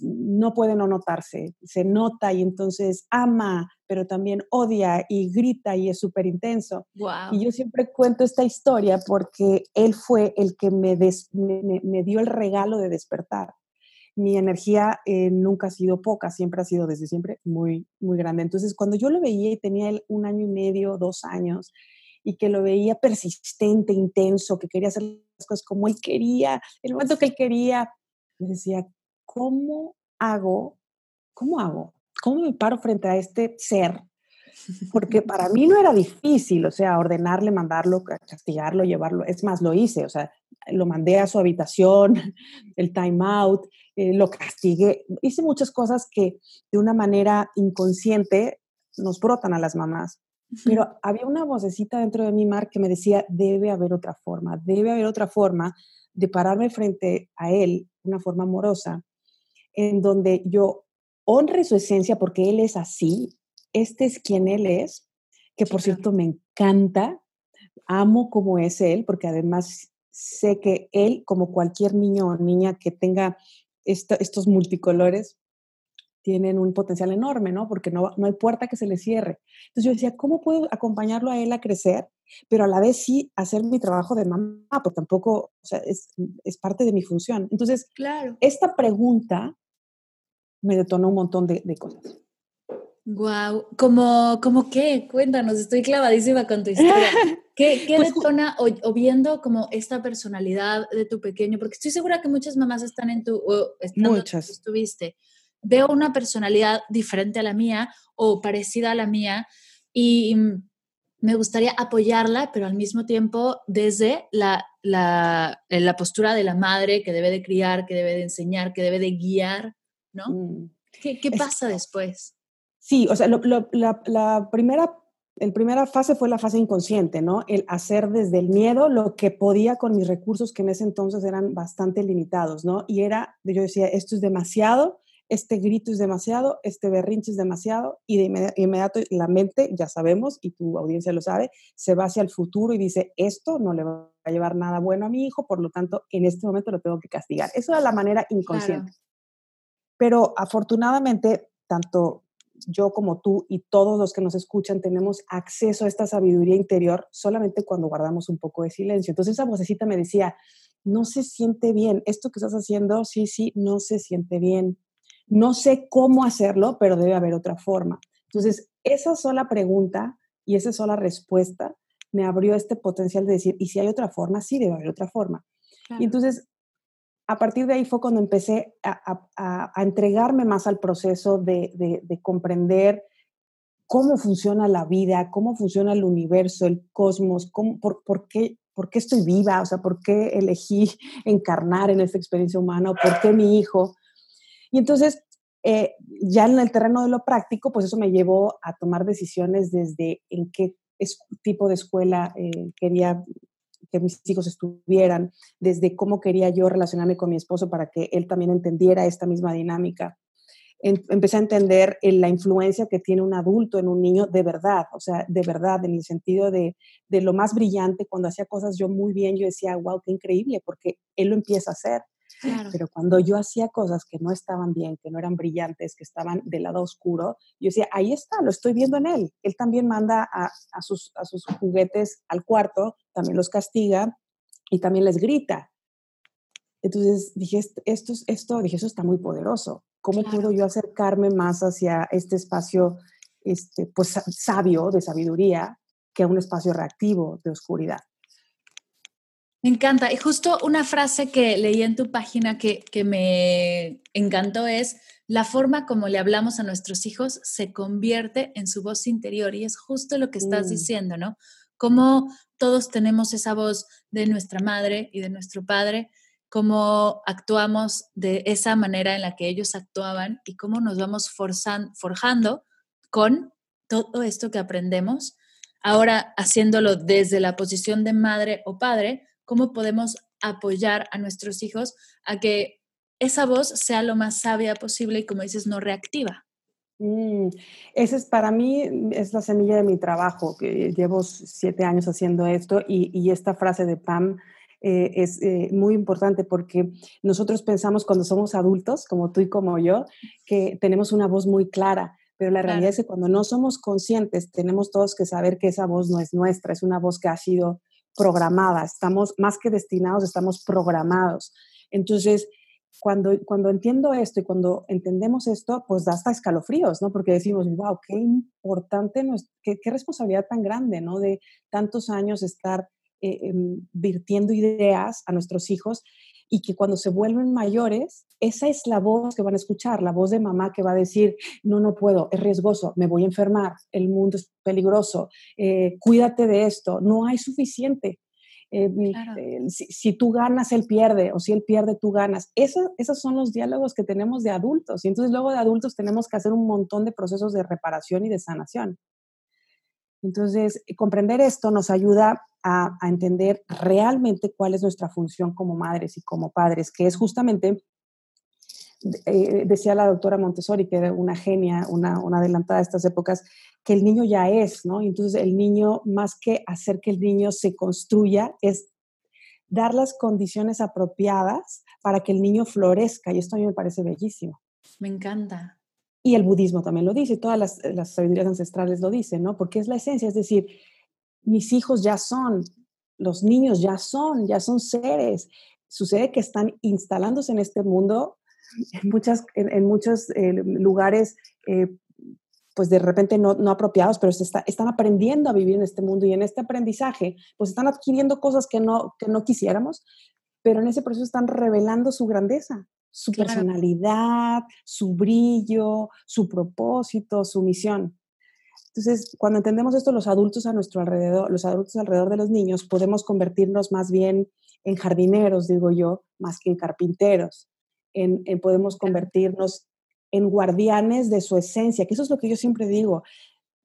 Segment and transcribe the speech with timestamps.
[0.00, 5.88] no puede no notarse, se nota y entonces ama, pero también odia y grita y
[5.88, 6.86] es súper intenso.
[7.32, 10.96] Y yo siempre cuento esta historia porque él fue el que me,
[11.32, 13.54] me, dio el regalo de despertar.
[14.14, 18.42] Mi energía eh, nunca ha sido poca, siempre ha sido desde siempre muy, muy grande.
[18.42, 21.72] Entonces, cuando yo lo veía y tenía él un año y medio, dos años,
[22.24, 26.94] y que lo veía persistente, intenso, que quería hacer las cosas como él quería, el
[26.94, 27.90] momento que él quería,
[28.38, 28.86] me decía,
[29.26, 30.78] ¿cómo hago?
[31.34, 31.94] ¿Cómo hago?
[32.22, 34.02] ¿Cómo me paro frente a este ser
[34.92, 39.24] porque para mí no era difícil, o sea, ordenarle, mandarlo, castigarlo, llevarlo.
[39.24, 40.30] Es más, lo hice, o sea,
[40.72, 42.14] lo mandé a su habitación,
[42.76, 43.66] el time out,
[43.96, 45.04] eh, lo castigué.
[45.22, 46.38] Hice muchas cosas que
[46.70, 48.60] de una manera inconsciente
[48.96, 50.20] nos brotan a las mamás.
[50.64, 54.60] Pero había una vocecita dentro de mi mar que me decía, debe haber otra forma,
[54.62, 55.74] debe haber otra forma
[56.14, 59.02] de pararme frente a él, una forma amorosa,
[59.76, 60.86] en donde yo
[61.24, 63.38] honre su esencia porque él es así,
[63.72, 65.08] este es quien él es,
[65.56, 67.22] que por cierto me encanta,
[67.86, 72.90] amo como es él, porque además sé que él, como cualquier niño o niña que
[72.90, 73.36] tenga
[73.84, 75.38] estos multicolores,
[76.22, 77.68] tienen un potencial enorme, ¿no?
[77.68, 79.38] Porque no, no hay puerta que se le cierre.
[79.68, 82.08] Entonces yo decía, ¿cómo puedo acompañarlo a él a crecer?
[82.48, 86.08] Pero a la vez sí hacer mi trabajo de mamá, porque tampoco, o sea, es,
[86.42, 87.46] es parte de mi función.
[87.52, 88.36] Entonces, claro.
[88.40, 89.56] esta pregunta
[90.62, 92.18] me detonó un montón de, de cosas.
[93.04, 95.06] Wow, ¿Cómo, ¿cómo qué?
[95.10, 97.08] Cuéntanos, estoy clavadísima con tu historia.
[97.54, 101.58] ¿Qué, qué pues detona o, viendo como esta personalidad de tu pequeño?
[101.58, 104.50] Porque estoy segura que muchas mamás están en tu, o muchas.
[104.50, 105.16] estuviste
[105.66, 109.46] veo una personalidad diferente a la mía o parecida a la mía
[109.92, 110.36] y
[111.18, 117.02] me gustaría apoyarla, pero al mismo tiempo desde la, la, la postura de la madre
[117.02, 119.74] que debe de criar, que debe de enseñar, que debe de guiar,
[120.16, 120.28] ¿no?
[120.28, 120.70] Mm.
[121.00, 122.34] ¿Qué, ¿Qué, pasa después?
[122.78, 124.92] Sí, o sea, la, la, primera
[125.52, 127.44] primera fase fue la fase inconsciente, ¿no?
[127.46, 131.24] El hacer desde el miedo lo que podía con mis recursos que en ese entonces
[131.24, 132.84] eran bastante limitados, ¿no?
[132.88, 137.98] Y era, yo decía, esto es demasiado, este grito es demasiado, este berrinche es demasiado,
[138.06, 142.22] y de inmediato la mente, ya sabemos, y tu audiencia lo sabe, se va hacia
[142.22, 145.46] el futuro y dice, esto no le va a llevar nada bueno a mi hijo,
[145.46, 147.50] por lo tanto, en este momento lo tengo que castigar.
[147.54, 148.92] Eso era la manera inconsciente.
[149.96, 152.22] Pero afortunadamente, tanto
[152.66, 157.06] yo como tú y todos los que nos escuchan tenemos acceso a esta sabiduría interior
[157.10, 159.12] solamente cuando guardamos un poco de silencio.
[159.12, 160.36] Entonces esa vocecita me decía,
[160.84, 164.78] no se siente bien, esto que estás haciendo, sí, sí, no se siente bien
[165.26, 168.00] no sé cómo hacerlo, pero debe haber otra forma.
[168.28, 171.76] Entonces, esa sola pregunta y esa sola respuesta
[172.12, 174.40] me abrió este potencial de decir, ¿y si hay otra forma?
[174.40, 175.44] Sí, debe haber otra forma.
[175.98, 176.48] Y entonces,
[177.28, 183.04] a partir de ahí fue cuando empecé a, entregarme más al proceso de, comprender
[183.86, 189.24] cómo funciona la vida, cómo funciona el universo, el cosmos, por, qué, por qué estoy
[189.24, 190.90] viva, o sea, por qué elegí
[191.24, 193.96] encarnar en esta experiencia humana, o por qué mi hijo.
[194.70, 195.22] Y entonces,
[195.64, 199.72] eh, ya en el terreno de lo práctico, pues eso me llevó a tomar decisiones
[199.72, 200.74] desde en qué
[201.42, 203.22] tipo de escuela eh, quería
[204.00, 208.50] mis hijos estuvieran, desde cómo quería yo relacionarme con mi esposo para que él también
[208.50, 210.18] entendiera esta misma dinámica.
[210.80, 214.84] empecé a entender eh, la influencia que tiene un adulto en un niño de verdad,
[214.92, 216.76] o sea, de verdad, en el sentido de,
[217.08, 220.62] de lo más brillante, cuando hacía cosas yo muy bien, yo decía, wow, qué increíble,
[220.64, 222.02] porque él lo empieza a hacer.
[222.72, 226.42] Pero cuando yo hacía cosas que no estaban bien, que no eran brillantes, que estaban
[226.44, 229.32] del lado oscuro, yo decía, ahí está, lo estoy viendo en él.
[229.42, 234.18] Él también manda a, sus, a sus juguetes al cuarto, también los castiga
[234.70, 235.70] y también les grita.
[236.82, 239.84] Entonces dije, esto, esto, dije, eso está muy poderoso.
[240.00, 242.98] ¿Cómo puedo yo acercarme más hacia este espacio
[243.40, 245.80] este, pues, sabio, de sabiduría,
[246.14, 248.00] que a un espacio reactivo de oscuridad?
[249.66, 250.12] Me encanta.
[250.12, 254.94] Y justo una frase que leí en tu página que, me encantó es,
[255.26, 259.56] la forma como le hablamos a nuestros hijos se convierte en su voz interior.
[259.56, 260.70] Y es justo lo que estás mm.
[260.70, 261.36] diciendo, ¿no?
[261.78, 266.10] Cómo todos tenemos esa voz de nuestra madre y de nuestro padre,
[266.48, 272.64] cómo actuamos de esa manera en la que ellos actuaban y cómo nos vamos forjando
[273.10, 273.52] con
[273.88, 275.36] todo esto que aprendemos.
[275.82, 281.94] Ahora haciéndolo desde la posición de madre o padre, cómo podemos apoyar a nuestros hijos
[282.24, 282.80] a que
[283.18, 286.44] esa voz sea lo más sabia posible y, como dices, no reactiva.
[286.98, 287.48] Mm,
[287.94, 292.46] esa es para mí, es la semilla de mi trabajo, que llevo siete años haciendo
[292.46, 294.38] esto y, esta frase de Pam
[294.80, 296.90] eh, es eh, muy importante porque
[297.22, 300.04] nosotros pensamos cuando somos adultos, como tú y como yo,
[300.44, 304.50] que tenemos una voz muy clara, pero la realidad es que cuando no somos conscientes,
[304.50, 307.36] tenemos todos que saber que esa voz no es nuestra, es una voz que ha
[307.36, 307.80] sido
[308.16, 311.52] programada, estamos más que destinados, estamos programados.
[311.90, 312.48] Entonces,
[313.00, 317.12] cuando, cuando entiendo esto y cuando entendemos esto, pues da hasta escalofríos, ¿no?
[317.12, 319.24] Porque decimos, wow, qué importante,
[319.62, 321.18] qué, qué responsabilidad tan grande, ¿no?
[321.18, 322.88] De tantos años estar
[323.22, 326.04] eh, em, virtiendo ideas a nuestros hijos.
[326.48, 330.12] Y que cuando se vuelven mayores, esa es la voz que van a escuchar, la
[330.12, 333.26] voz de mamá que va a decir, no, no puedo, es riesgoso, me voy a
[333.26, 338.20] enfermar, el mundo es peligroso, eh, cuídate de esto, no hay suficiente.
[338.72, 338.90] Eh,
[339.38, 342.50] eh, si, tú ganas, él pierde, o si él pierde, tú ganas.
[342.54, 345.04] esos son los diálogos que tenemos de adultos.
[345.04, 348.28] Y entonces luego de adultos tenemos que hacer un montón de procesos de reparación y
[348.28, 348.98] de sanación.
[350.26, 356.22] Entonces, comprender esto nos ayuda a, entender realmente cuál es nuestra función como madres y
[356.22, 357.84] como padres, que es justamente,
[359.24, 363.44] eh, decía la doctora Montessori, que era una genia, una, una adelantada de estas épocas,
[363.84, 365.00] que el niño ya es, ¿no?
[365.00, 368.88] Entonces, el niño, más que hacer que el niño se construya, es
[369.68, 373.32] dar las condiciones apropiadas para que el niño florezca.
[373.32, 374.60] Y esto a mí me parece bellísimo.
[374.98, 375.78] Me encanta.
[376.26, 379.56] Y el budismo también lo dice, todas las, sabidurías ancestrales lo dicen, ¿no?
[379.56, 380.66] Porque es la esencia, es decir,
[381.44, 382.64] mis hijos ya son,
[383.16, 385.48] los niños ya son, ya son seres.
[385.86, 388.38] Sucede que están instalándose en este mundo
[388.92, 389.08] en,
[389.86, 391.36] muchos eh, lugares,
[391.68, 391.96] eh,
[392.74, 396.32] pues de repente no, apropiados, pero está, están aprendiendo a vivir en este mundo y
[396.32, 400.04] en este aprendizaje, pues están adquiriendo cosas que no, que no quisiéramos,
[400.62, 407.62] pero en ese proceso están revelando su grandeza, su personalidad, su brillo, su propósito, su
[407.62, 408.18] misión.
[408.88, 412.84] Entonces, cuando entendemos esto, los adultos a nuestro alrededor, los adultos alrededor de los niños,
[412.84, 414.50] podemos convertirnos más bien
[414.84, 417.70] en jardineros, digo yo, más que en carpinteros.
[418.12, 419.86] En, podemos convertirnos
[420.30, 423.22] en guardianes de su esencia, que eso es lo que yo siempre digo.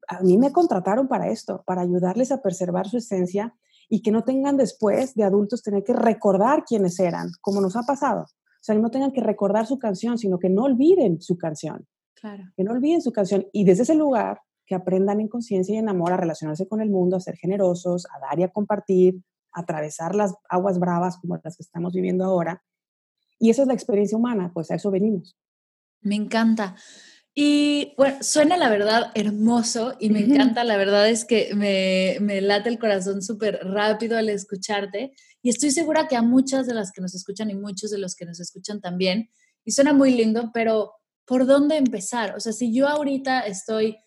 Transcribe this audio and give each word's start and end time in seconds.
A 0.10 0.22
mí 0.24 0.38
me 0.38 0.52
contrataron 0.52 1.08
para 1.08 1.30
esto, 1.30 1.64
para 1.66 1.84
ayudarles 1.84 2.34
a 2.34 2.42
preservar 2.42 2.90
su 2.90 2.98
esencia 2.98 3.56
y 3.88 4.02
que 4.02 4.12
no 4.12 4.26
tengan 4.26 4.58
después 4.58 5.16
de 5.16 5.24
adultos 5.24 5.64
tener 5.64 5.86
que 5.86 5.94
recordar 5.94 6.66
quiénes 6.66 7.00
eran, 7.00 7.30
como 7.40 7.62
nos 7.62 7.78
ha 7.78 7.84
pasado. 7.84 8.26
O 8.62 8.64
sea, 8.64 8.76
que 8.76 8.82
no 8.82 8.92
tengan 8.92 9.12
que 9.12 9.22
recordar 9.22 9.66
su 9.66 9.80
canción, 9.80 10.20
sino 10.20 10.38
que 10.38 10.48
no 10.50 10.66
olviden 10.66 11.20
su 11.20 11.36
canción. 11.36 11.88
Claro. 12.14 12.44
Que 12.56 12.64
no 12.64 12.74
olviden 12.74 13.02
su 13.02 13.12
canción. 13.12 13.48
Y 13.52 13.64
desde 13.64 13.84
ese 13.84 13.96
lugar 13.96 14.40
que 14.68 14.76
aprendan 14.76 15.20
en 15.20 15.28
conciencia 15.28 15.74
y 15.74 15.80
en 15.80 15.90
amor 15.90 16.14
a 16.14 16.18
relacionarse 16.18 16.68
con 16.68 16.80
el 16.80 16.92
mundo, 16.92 17.18
a 17.18 17.20
ser 17.20 17.36
generosos, 17.38 18.06
a 18.06 18.20
dar 18.20 18.40
y 18.40 18.44
a 18.44 18.50
compartir, 18.50 19.20
a 19.52 19.62
atravesar 19.62 20.14
las 20.14 20.36
aguas 20.48 20.78
bravas 20.78 21.18
como 21.18 21.40
las 21.44 21.58
que 21.58 21.64
estamos 21.64 21.94
viviendo 21.94 22.24
ahora. 22.24 22.64
Y 23.40 23.50
esa 23.50 23.64
es 23.64 23.68
la 23.68 23.74
experiencia 23.74 24.16
humana, 24.16 24.52
pues 24.54 24.70
a 24.70 24.76
eso 24.76 24.92
venimos. 24.92 25.36
Me 26.02 26.16
encanta. 26.16 26.76
Y 27.34 27.94
bueno, 27.98 28.18
suena 28.22 28.58
la 28.58 28.70
verdad 28.70 29.12
hermoso 29.16 29.96
y 30.00 30.10
me 30.10 30.20
encanta, 30.20 30.66
la 30.66 30.76
verdad 30.76 31.10
es 31.10 31.24
que 31.24 31.56
me, 31.56 32.18
me 32.20 32.42
late 32.42 32.70
el 32.70 32.78
corazón 32.78 33.22
súper 33.22 33.60
rápido 33.64 34.18
al 34.18 34.28
escucharte 34.28 35.14
y 35.42 35.50
estoy 35.50 35.72
segura 35.72 36.08
que 36.08 36.16
a 36.16 36.22
muchas 36.22 36.68
de 36.68 36.74
las 36.74 36.92
que 36.92 37.02
nos 37.02 37.16
escuchan 37.16 37.50
y 37.50 37.56
muchos 37.56 37.90
de 37.90 37.98
los 37.98 38.16
que 38.16 38.26
nos 38.26 38.40
escuchan 38.40 38.80
también, 38.80 39.30
y 39.64 39.72
suena 39.72 39.94
muy 39.94 40.12
lindo, 40.14 40.52
pero 40.54 40.94
¿por 41.26 41.46
dónde 41.46 41.78
empezar? 41.78 42.36
O 42.36 42.40
sea, 42.40 42.54
si 42.54 42.74
yo 42.74 42.88
ahorita 42.88 43.42
estoy 43.42 43.98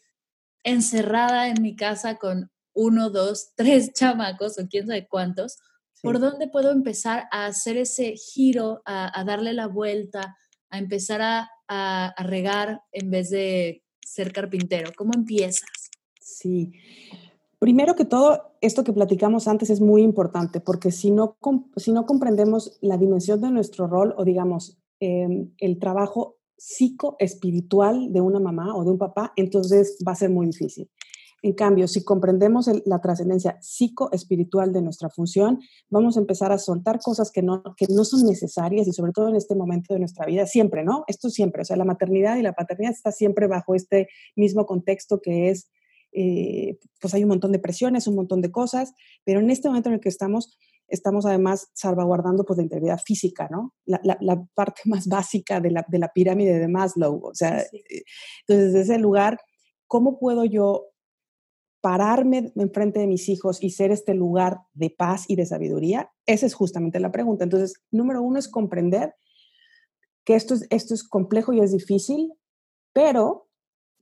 encerrada 0.64 1.48
en 1.48 1.62
mi 1.62 1.76
casa 1.76 2.16
con 2.16 2.50
uno, 2.72 3.10
dos, 3.10 3.52
tres 3.54 3.92
chamacos 3.92 4.58
o 4.58 4.66
quién 4.68 4.86
sabe 4.86 5.06
cuántos, 5.08 5.58
¿por 6.02 6.18
dónde 6.18 6.48
puedo 6.48 6.70
empezar 6.70 7.26
a 7.30 7.46
hacer 7.46 7.76
ese 7.76 8.14
giro, 8.16 8.82
a, 8.84 9.24
darle 9.24 9.52
la 9.52 9.68
vuelta, 9.68 10.36
a 10.70 10.78
empezar 10.78 11.22
a, 11.22 11.50
a, 11.68 12.14
regar 12.24 12.82
en 12.92 13.10
vez 13.10 13.30
de 13.30 13.82
ser 14.00 14.32
carpintero? 14.32 14.90
¿Cómo 14.96 15.12
empiezas? 15.14 15.90
Sí. 16.20 16.72
Primero 17.58 17.94
que 17.94 18.04
todo, 18.04 18.56
esto 18.60 18.84
que 18.84 18.92
platicamos 18.92 19.48
antes 19.48 19.70
es 19.70 19.80
muy 19.80 20.02
importante 20.02 20.60
porque 20.60 20.90
si 20.90 21.10
no, 21.10 21.38
si 21.76 21.92
no 21.92 22.06
comprendemos 22.06 22.78
la 22.80 22.98
dimensión 22.98 23.40
de 23.40 23.50
nuestro 23.50 23.86
rol 23.86 24.14
o 24.16 24.24
digamos 24.24 24.78
em, 25.00 25.50
el 25.58 25.78
trabajo 25.78 26.36
psicoespiritual 26.56 28.12
de 28.12 28.20
una 28.20 28.40
mamá 28.40 28.74
o 28.74 28.84
de 28.84 28.90
un 28.90 28.98
papá, 28.98 29.32
entonces 29.36 29.98
va 30.06 30.12
a 30.12 30.16
ser 30.16 30.30
muy 30.30 30.46
difícil. 30.46 30.90
En 31.44 31.52
cambio, 31.52 31.86
si 31.88 32.02
comprendemos 32.02 32.70
la 32.86 33.02
trascendencia 33.02 33.58
psicoespiritual 33.60 34.72
de 34.72 34.80
nuestra 34.80 35.10
función, 35.10 35.60
vamos 35.90 36.16
a 36.16 36.20
empezar 36.20 36.52
a 36.52 36.58
soltar 36.58 37.00
cosas 37.00 37.30
que 37.30 37.42
no, 37.42 37.62
que 37.76 37.84
no 37.90 38.06
son 38.06 38.24
necesarias 38.24 38.88
y 38.88 38.94
sobre 38.94 39.12
todo 39.12 39.28
en 39.28 39.36
este 39.36 39.54
momento 39.54 39.92
de 39.92 40.00
nuestra 40.00 40.24
vida, 40.24 40.46
siempre, 40.46 40.84
¿no? 40.84 41.04
Esto 41.06 41.28
siempre, 41.28 41.60
o 41.60 41.64
sea, 41.66 41.76
la 41.76 41.84
maternidad 41.84 42.38
y 42.38 42.42
la 42.42 42.54
paternidad 42.54 42.92
está 42.92 43.12
siempre 43.12 43.46
bajo 43.46 43.74
este 43.74 44.08
mismo 44.34 44.64
contexto 44.64 45.20
que 45.20 45.50
es, 45.50 45.70
eh, 46.12 46.78
pues 46.98 47.12
hay 47.12 47.24
un 47.24 47.28
montón 47.28 47.52
de 47.52 47.58
presiones, 47.58 48.06
un 48.06 48.14
montón 48.14 48.40
de 48.40 48.50
cosas, 48.50 48.94
pero 49.22 49.40
en 49.40 49.50
este 49.50 49.68
momento 49.68 49.90
en 49.90 49.96
el 49.96 50.00
que 50.00 50.08
estamos, 50.08 50.56
estamos 50.88 51.26
además 51.26 51.68
salvaguardando 51.74 52.46
pues, 52.46 52.56
la 52.56 52.62
integridad 52.62 53.00
física, 53.04 53.50
¿no? 53.50 53.74
La, 53.84 54.00
la, 54.02 54.42
parte 54.54 54.80
más 54.86 55.08
básica 55.08 55.60
de 55.60 55.72
la, 55.72 55.84
de 55.88 55.98
la, 55.98 56.08
pirámide 56.08 56.58
de 56.58 56.68
Maslow. 56.68 57.20
O 57.22 57.34
sea, 57.34 57.60
eh, 57.60 58.04
entonces 58.48 58.72
desde 58.72 58.80
ese 58.80 58.98
lugar, 58.98 59.38
¿cómo 59.86 60.18
puedo 60.18 60.46
yo 60.46 60.93
pararme 61.84 62.50
enfrente 62.56 62.98
de 62.98 63.06
mis 63.06 63.28
hijos 63.28 63.62
y 63.62 63.68
ser 63.68 63.90
este 63.90 64.14
lugar 64.14 64.60
de 64.72 64.88
paz 64.88 65.26
y 65.28 65.36
de 65.36 65.44
sabiduría? 65.44 66.10
Esa 66.24 66.46
es 66.46 66.54
justamente 66.54 66.98
la 66.98 67.12
pregunta. 67.12 67.44
Entonces, 67.44 67.74
número 67.90 68.22
uno 68.22 68.38
es 68.38 68.48
comprender 68.48 69.14
que 70.24 70.34
esto 70.34 70.54
es, 70.54 70.66
esto 70.70 70.94
es 70.94 71.06
complejo 71.06 71.52
y 71.52 71.60
es 71.60 71.72
difícil, 71.72 72.32
pero 72.94 73.50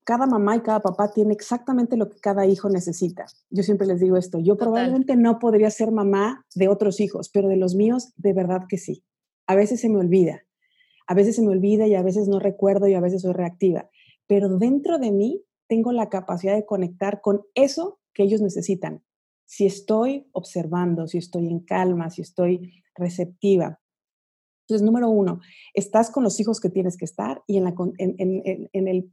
cada 0.04 0.28
mamá 0.28 0.54
y 0.54 0.60
cada 0.60 0.78
papá 0.78 1.10
tiene 1.12 1.34
exactamente 1.34 1.96
lo 1.96 2.08
que 2.08 2.20
cada 2.20 2.46
hijo 2.46 2.68
necesita. 2.68 3.26
Yo 3.50 3.64
siempre 3.64 3.88
les 3.88 3.98
digo 3.98 4.16
esto, 4.16 4.38
yo 4.38 4.56
probablemente 4.56 5.16
no 5.16 5.40
podría 5.40 5.68
ser 5.68 5.90
mamá 5.90 6.46
de 6.54 6.68
otros 6.68 7.00
hijos, 7.00 7.30
pero 7.30 7.48
de 7.48 7.56
los 7.56 7.74
míos 7.74 8.12
de 8.14 8.32
verdad 8.32 8.60
que 8.68 8.78
sí. 8.78 9.02
A 9.48 9.56
veces 9.56 9.80
se 9.80 9.88
me 9.88 9.98
olvida, 9.98 10.44
a 11.08 11.14
veces 11.14 11.34
se 11.34 11.42
me 11.42 11.48
olvida 11.48 11.88
y 11.88 11.96
a 11.96 12.02
veces 12.02 12.28
no 12.28 12.38
recuerdo 12.38 12.86
y 12.86 12.94
a 12.94 13.00
veces 13.00 13.22
soy 13.22 13.32
reactiva, 13.32 13.90
pero 14.28 14.56
dentro 14.56 15.00
de 15.00 15.10
mí 15.10 15.42
tengo 15.72 15.90
la 15.90 16.10
capacidad 16.10 16.54
de 16.54 16.66
conectar 16.66 17.22
con 17.22 17.46
eso 17.54 17.98
que 18.12 18.24
ellos 18.24 18.42
necesitan. 18.42 19.02
Si 19.46 19.64
estoy 19.64 20.28
observando, 20.32 21.06
si 21.06 21.16
estoy 21.16 21.48
en 21.48 21.60
calma, 21.60 22.10
si 22.10 22.20
estoy 22.20 22.84
receptiva. 22.94 23.80
Entonces, 24.64 24.84
número 24.84 25.08
uno, 25.08 25.40
estás 25.72 26.10
con 26.10 26.24
los 26.24 26.38
hijos 26.40 26.60
que 26.60 26.68
tienes 26.68 26.98
que 26.98 27.06
estar 27.06 27.42
y 27.46 27.56
en, 27.56 27.64
la, 27.64 27.74
en, 27.96 28.68
en 28.70 28.88
el 28.88 29.10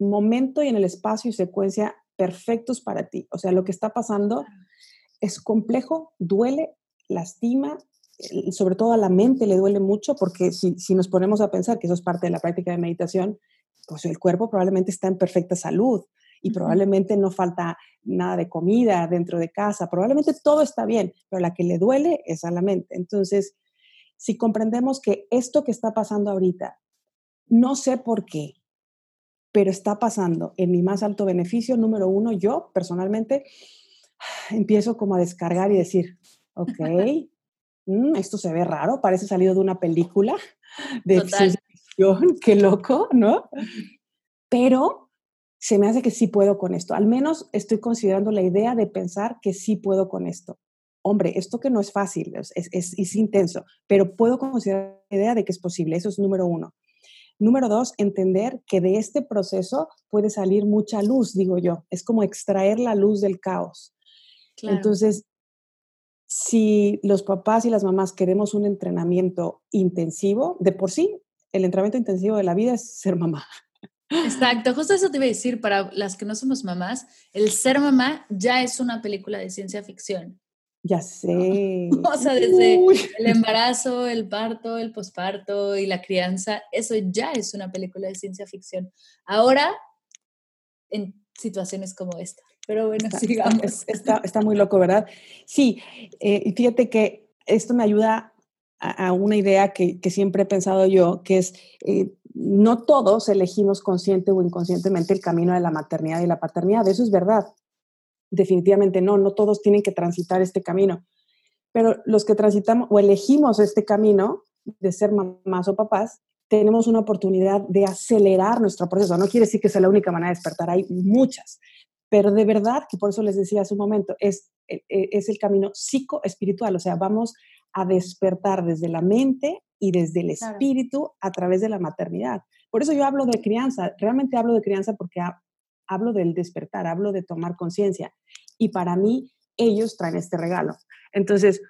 momento 0.00 0.64
y 0.64 0.66
en 0.66 0.74
el 0.74 0.82
espacio 0.82 1.28
y 1.28 1.32
secuencia 1.32 1.94
perfectos 2.16 2.80
para 2.80 3.08
ti. 3.08 3.28
O 3.30 3.38
sea, 3.38 3.52
lo 3.52 3.62
que 3.62 3.70
está 3.70 3.90
pasando 3.90 4.44
es 5.20 5.40
complejo, 5.40 6.12
duele, 6.18 6.74
lastima, 7.08 7.78
sobre 8.50 8.74
todo 8.74 8.94
a 8.94 8.96
la 8.96 9.10
mente 9.10 9.46
le 9.46 9.56
duele 9.56 9.78
mucho 9.78 10.16
porque 10.16 10.50
si, 10.50 10.74
nos 10.96 11.06
ponemos 11.06 11.40
a 11.40 11.52
pensar 11.52 11.78
que 11.78 11.86
eso 11.86 11.94
es 11.94 12.02
parte 12.02 12.26
de 12.26 12.32
la 12.32 12.40
práctica 12.40 12.72
de 12.72 12.78
meditación, 12.78 13.38
pues 13.86 14.04
el 14.04 14.18
cuerpo 14.18 14.48
probablemente 14.48 14.90
está 14.90 15.08
en 15.08 15.18
perfecta 15.18 15.56
salud 15.56 16.04
y 16.42 16.52
probablemente 16.52 17.16
no 17.16 17.30
falta 17.30 17.76
nada 18.02 18.36
de 18.36 18.48
comida 18.48 19.06
dentro 19.06 19.38
de 19.38 19.50
casa, 19.50 19.90
probablemente 19.90 20.32
todo 20.42 20.62
está 20.62 20.86
bien, 20.86 21.12
pero 21.28 21.40
la 21.40 21.54
que 21.54 21.64
le 21.64 21.78
duele 21.78 22.22
es 22.24 22.44
a 22.44 22.50
la 22.50 22.62
mente. 22.62 22.96
Entonces, 22.96 23.56
si 24.16 24.36
comprendemos 24.36 25.00
que 25.00 25.26
esto 25.30 25.64
que 25.64 25.70
está 25.70 25.92
pasando 25.92 26.30
ahorita, 26.30 26.78
no 27.48 27.74
sé 27.76 27.98
por 27.98 28.24
qué, 28.24 28.54
pero 29.52 29.70
está 29.70 29.98
pasando 29.98 30.54
en 30.56 30.70
mi 30.70 30.82
más 30.82 31.02
alto 31.02 31.24
beneficio, 31.24 31.76
número 31.76 32.08
uno, 32.08 32.32
yo 32.32 32.70
personalmente 32.72 33.44
empiezo 34.50 34.96
como 34.96 35.14
a 35.14 35.18
descargar 35.18 35.72
y 35.72 35.76
decir, 35.76 36.18
ok, 36.54 36.78
mm, 37.86 38.16
esto 38.16 38.38
se 38.38 38.52
ve 38.52 38.64
raro, 38.64 39.00
parece 39.00 39.26
salido 39.26 39.54
de 39.54 39.60
una 39.60 39.80
película 39.80 40.36
de 41.04 41.16
qué 42.42 42.56
loco, 42.56 43.08
¿no? 43.12 43.48
Pero 44.48 45.10
se 45.58 45.78
me 45.78 45.88
hace 45.88 46.02
que 46.02 46.10
sí 46.10 46.26
puedo 46.26 46.58
con 46.58 46.74
esto. 46.74 46.94
Al 46.94 47.06
menos 47.06 47.48
estoy 47.52 47.80
considerando 47.80 48.30
la 48.30 48.42
idea 48.42 48.74
de 48.74 48.86
pensar 48.86 49.38
que 49.42 49.52
sí 49.52 49.76
puedo 49.76 50.08
con 50.08 50.26
esto. 50.26 50.58
hombre, 51.02 51.32
esto 51.36 51.60
que 51.60 51.70
no 51.70 51.80
es 51.80 51.92
fácil, 51.92 52.34
es, 52.36 52.52
es, 52.54 52.98
es 52.98 53.16
intenso, 53.16 53.64
pero 53.86 54.16
puedo 54.16 54.38
considerar 54.38 55.02
la 55.08 55.16
idea 55.16 55.34
de 55.34 55.44
que 55.44 55.52
es 55.52 55.58
posible. 55.58 55.96
Eso 55.96 56.10
es 56.10 56.18
número 56.18 56.46
uno. 56.46 56.74
Número 57.38 57.70
dos, 57.70 57.94
entender 57.96 58.60
que 58.66 58.82
de 58.82 58.98
este 58.98 59.22
proceso 59.22 59.88
puede 60.10 60.28
salir 60.28 60.66
mucha 60.66 61.02
luz, 61.02 61.32
digo 61.32 61.56
yo. 61.56 61.86
Es 61.88 62.04
como 62.04 62.22
extraer 62.22 62.78
la 62.78 62.94
luz 62.94 63.22
del 63.22 63.40
caos. 63.40 63.94
Entonces, 64.62 65.24
si 66.26 67.00
los 67.02 67.22
papás 67.22 67.64
y 67.64 67.70
las 67.70 67.82
mamás 67.82 68.12
queremos 68.12 68.52
un 68.52 68.66
entrenamiento 68.66 69.62
intensivo, 69.70 70.58
de 70.60 70.72
por 70.72 70.90
sí, 70.90 71.20
el 71.52 71.64
entrenamiento 71.64 71.98
intensivo 71.98 72.36
de 72.36 72.42
la 72.42 72.54
vida 72.54 72.74
es 72.74 72.98
ser 72.98 73.16
mamá. 73.16 73.46
Exacto, 74.10 74.74
justo 74.74 74.94
eso 74.94 75.10
te 75.10 75.18
iba 75.18 75.24
a 75.24 75.28
decir, 75.28 75.60
para 75.60 75.90
las 75.92 76.16
que 76.16 76.24
no 76.24 76.34
somos 76.34 76.64
mamás, 76.64 77.06
el 77.32 77.50
ser 77.50 77.78
mamá 77.78 78.26
ya 78.28 78.62
es 78.62 78.80
una 78.80 79.02
película 79.02 79.38
de 79.38 79.50
ciencia 79.50 79.82
ficción. 79.82 80.40
Ya 80.82 81.00
sé. 81.02 81.90
O 82.12 82.16
sea, 82.16 82.34
desde 82.34 82.74
el 83.18 83.26
embarazo, 83.26 84.06
el 84.06 84.28
parto, 84.28 84.78
el 84.78 84.92
posparto 84.92 85.76
y 85.76 85.86
la 85.86 86.02
crianza, 86.02 86.62
eso 86.72 86.94
ya 86.96 87.32
es 87.32 87.54
una 87.54 87.70
película 87.70 88.08
de 88.08 88.14
ciencia 88.14 88.46
ficción. 88.46 88.92
Ahora, 89.26 89.70
en 90.90 91.14
situaciones 91.38 91.94
como 91.94 92.18
esta. 92.18 92.42
Pero 92.66 92.88
bueno, 92.88 93.08
sigamos. 93.18 93.84
Está, 93.86 94.20
está, 94.22 94.40
muy 94.42 94.56
loco, 94.56 94.78
¿verdad? 94.78 95.06
Sí, 95.46 95.82
eh, 96.20 96.52
fíjate 96.54 96.90
que 96.90 97.30
esto 97.46 97.74
me 97.74 97.82
ayuda 97.82 98.32
a, 98.80 99.12
una 99.12 99.36
idea 99.36 99.72
que, 99.72 99.98
siempre 100.10 100.42
he 100.42 100.46
pensado 100.46 100.86
yo, 100.86 101.22
que 101.22 101.38
es, 101.38 101.54
eh, 101.84 102.12
no 102.34 102.82
todos 102.84 103.28
elegimos 103.28 103.82
consciente 103.82 104.32
o 104.32 104.42
inconscientemente 104.42 105.12
el 105.12 105.20
camino 105.20 105.52
de 105.52 105.60
la 105.60 105.70
maternidad 105.70 106.22
y 106.22 106.26
la 106.26 106.40
paternidad, 106.40 106.88
eso 106.88 107.02
es 107.02 107.10
verdad 107.10 107.46
definitivamente 108.30 109.02
no, 109.02 109.18
no 109.18 109.32
todos 109.32 109.60
tienen 109.60 109.82
que 109.82 109.92
transitar 109.92 110.40
este 110.40 110.62
camino. 110.62 111.04
Pero 111.72 111.96
los 112.04 112.24
que 112.24 112.34
transitamos 112.34 112.88
o 112.90 112.98
elegimos 112.98 113.60
este 113.60 113.84
camino 113.84 114.44
de 114.64 114.92
ser 114.92 115.12
mamás 115.12 115.68
o 115.68 115.76
papás, 115.76 116.20
tenemos 116.48 116.86
una 116.86 117.00
oportunidad 117.00 117.60
de 117.68 117.84
acelerar 117.84 118.60
nuestro 118.60 118.88
proceso. 118.88 119.16
No 119.16 119.28
quiere 119.28 119.46
decir 119.46 119.60
que 119.60 119.68
sea 119.68 119.80
la 119.80 119.88
única 119.88 120.10
manera 120.10 120.30
de 120.30 120.36
despertar, 120.36 120.70
hay 120.70 120.84
muchas, 120.88 121.60
pero 122.08 122.32
de 122.32 122.44
verdad, 122.44 122.84
que 122.90 122.98
por 122.98 123.10
eso 123.10 123.22
les 123.22 123.36
decía 123.36 123.62
hace 123.62 123.74
un 123.74 123.78
momento, 123.78 124.16
es, 124.18 124.50
e, 124.66 124.82
e, 124.88 125.08
es 125.12 125.28
el 125.28 125.38
camino 125.38 125.70
psicoespiritual, 125.72 126.74
o 126.74 126.80
sea, 126.80 126.96
vamos 126.96 127.34
a 127.72 127.84
despertar 127.84 128.64
desde 128.64 128.88
la 128.88 129.00
mente 129.00 129.62
y 129.78 129.92
desde 129.92 130.20
el 130.20 130.30
espíritu 130.30 131.12
a 131.20 131.30
través 131.32 131.60
de 131.60 131.68
la 131.68 131.78
maternidad. 131.78 132.42
Por 132.70 132.82
eso 132.82 132.92
yo 132.92 133.04
hablo 133.04 133.26
de 133.26 133.40
crianza, 133.40 133.94
realmente 133.98 134.36
hablo 134.36 134.54
de 134.54 134.62
crianza 134.62 134.94
porque 134.94 135.20
hablo 135.86 136.12
del 136.12 136.34
despertar, 136.34 136.86
hablo 136.86 137.12
de 137.12 137.22
tomar 137.22 137.56
conciencia. 137.56 138.14
Y 138.58 138.68
para 138.68 138.96
mí, 138.96 139.32
ellos 139.56 139.96
traen 139.96 140.16
este 140.16 140.36
regalo. 140.36 140.76
Entonces, 141.12 141.60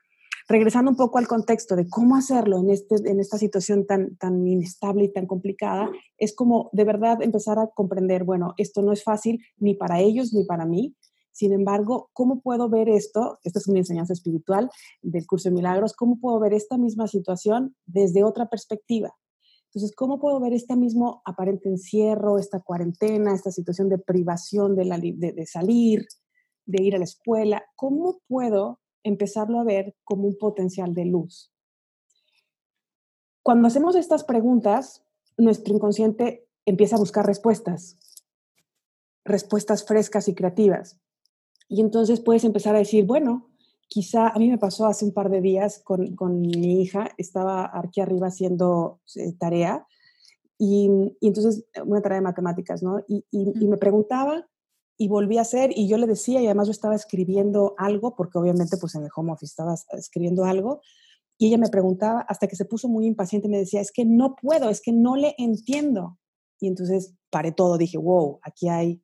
regresando 0.48 0.90
un 0.90 0.96
poco 0.96 1.18
al 1.18 1.28
contexto 1.28 1.76
de 1.76 1.88
cómo 1.88 2.16
hacerlo 2.16 2.58
en, 2.58 2.70
este, 2.70 2.96
en 3.08 3.20
esta 3.20 3.38
situación 3.38 3.86
tan, 3.86 4.16
tan 4.16 4.46
inestable 4.46 5.04
y 5.04 5.12
tan 5.12 5.26
complicada, 5.26 5.88
es 6.18 6.34
como 6.34 6.70
de 6.72 6.84
verdad 6.84 7.22
empezar 7.22 7.58
a 7.58 7.68
comprender, 7.68 8.24
bueno, 8.24 8.54
esto 8.56 8.82
no 8.82 8.92
es 8.92 9.04
fácil 9.04 9.44
ni 9.58 9.74
para 9.74 10.00
ellos 10.00 10.32
ni 10.32 10.44
para 10.44 10.66
mí. 10.66 10.96
Sin 11.40 11.54
embargo, 11.54 12.10
¿cómo 12.12 12.42
puedo 12.42 12.68
ver 12.68 12.90
esto? 12.90 13.38
Esta 13.44 13.60
es 13.60 13.68
mi 13.70 13.78
enseñanza 13.78 14.12
espiritual 14.12 14.68
del 15.00 15.26
curso 15.26 15.48
de 15.48 15.54
milagros. 15.54 15.94
¿Cómo 15.94 16.20
puedo 16.20 16.38
ver 16.38 16.52
esta 16.52 16.76
misma 16.76 17.06
situación 17.06 17.74
desde 17.86 18.24
otra 18.24 18.50
perspectiva? 18.50 19.16
Entonces, 19.68 19.94
¿cómo 19.96 20.20
puedo 20.20 20.38
ver 20.38 20.52
este 20.52 20.76
mismo 20.76 21.22
aparente 21.24 21.70
encierro, 21.70 22.38
esta 22.38 22.60
cuarentena, 22.60 23.32
esta 23.32 23.50
situación 23.50 23.88
de 23.88 23.96
privación 23.96 24.76
de, 24.76 25.32
de, 25.34 25.46
salir, 25.46 26.04
de 26.66 26.82
ir 26.82 26.94
a 26.94 26.98
la 26.98 27.04
escuela? 27.04 27.64
¿Cómo 27.74 28.20
puedo 28.28 28.78
empezarlo 29.02 29.60
a 29.60 29.64
ver 29.64 29.96
como 30.04 30.28
un 30.28 30.36
potencial 30.36 30.92
de 30.92 31.06
luz? 31.06 31.54
Cuando 33.42 33.66
hacemos 33.66 33.96
estas 33.96 34.24
preguntas, 34.24 35.06
nuestro 35.38 35.72
inconsciente 35.72 36.46
empieza 36.66 36.96
a 36.96 36.98
buscar 36.98 37.24
respuestas, 37.24 37.96
respuestas 39.24 39.86
frescas 39.86 40.28
y 40.28 40.34
creativas. 40.34 41.00
Y 41.70 41.80
entonces 41.80 42.20
puedes 42.20 42.42
empezar 42.42 42.74
a 42.74 42.80
decir, 42.80 43.06
bueno, 43.06 43.48
quizá 43.86 44.28
a 44.28 44.38
mí 44.40 44.50
me 44.50 44.58
pasó 44.58 44.86
hace 44.86 45.04
un 45.04 45.12
par 45.12 45.30
de 45.30 45.40
días 45.40 45.80
con, 45.84 46.16
con 46.16 46.40
mi 46.40 46.82
hija, 46.82 47.10
estaba 47.16 47.70
aquí 47.72 48.00
arriba 48.00 48.26
haciendo 48.26 49.00
eh, 49.14 49.32
tarea 49.38 49.86
y, 50.58 50.90
y, 51.20 51.28
entonces 51.28 51.64
una 51.86 52.02
tarea 52.02 52.18
de 52.18 52.24
matemáticas, 52.24 52.82
¿no? 52.82 52.98
Y, 53.06 53.24
y, 53.30 53.66
me 53.68 53.76
preguntaba 53.76 54.48
y 54.98 55.06
volví 55.06 55.38
a 55.38 55.42
hacer 55.42 55.70
y 55.74 55.86
yo 55.86 55.96
le 55.96 56.08
decía 56.08 56.42
y 56.42 56.46
además 56.46 56.66
yo 56.66 56.72
estaba 56.72 56.96
escribiendo 56.96 57.74
algo 57.78 58.16
porque 58.16 58.38
obviamente 58.38 58.76
pues 58.76 58.96
en 58.96 59.04
el 59.04 59.10
home 59.14 59.32
office 59.32 59.52
estaba 59.52 59.74
escribiendo 59.92 60.44
algo 60.44 60.80
y 61.38 61.46
ella 61.46 61.58
me 61.58 61.68
preguntaba 61.68 62.22
hasta 62.22 62.48
que 62.48 62.56
se 62.56 62.64
puso 62.64 62.88
muy 62.88 63.06
impaciente 63.06 63.46
y 63.46 63.50
me 63.50 63.58
decía, 63.58 63.80
es 63.80 63.92
que 63.92 64.04
no 64.04 64.34
puedo, 64.34 64.70
es 64.70 64.80
que 64.80 64.92
no 64.92 65.14
le 65.14 65.36
entiendo. 65.38 66.18
Y 66.60 66.66
entonces 66.66 67.14
paré 67.30 67.52
todo, 67.52 67.78
dije, 67.78 67.96
wow, 67.96 68.40
aquí 68.42 68.68
hay, 68.68 69.00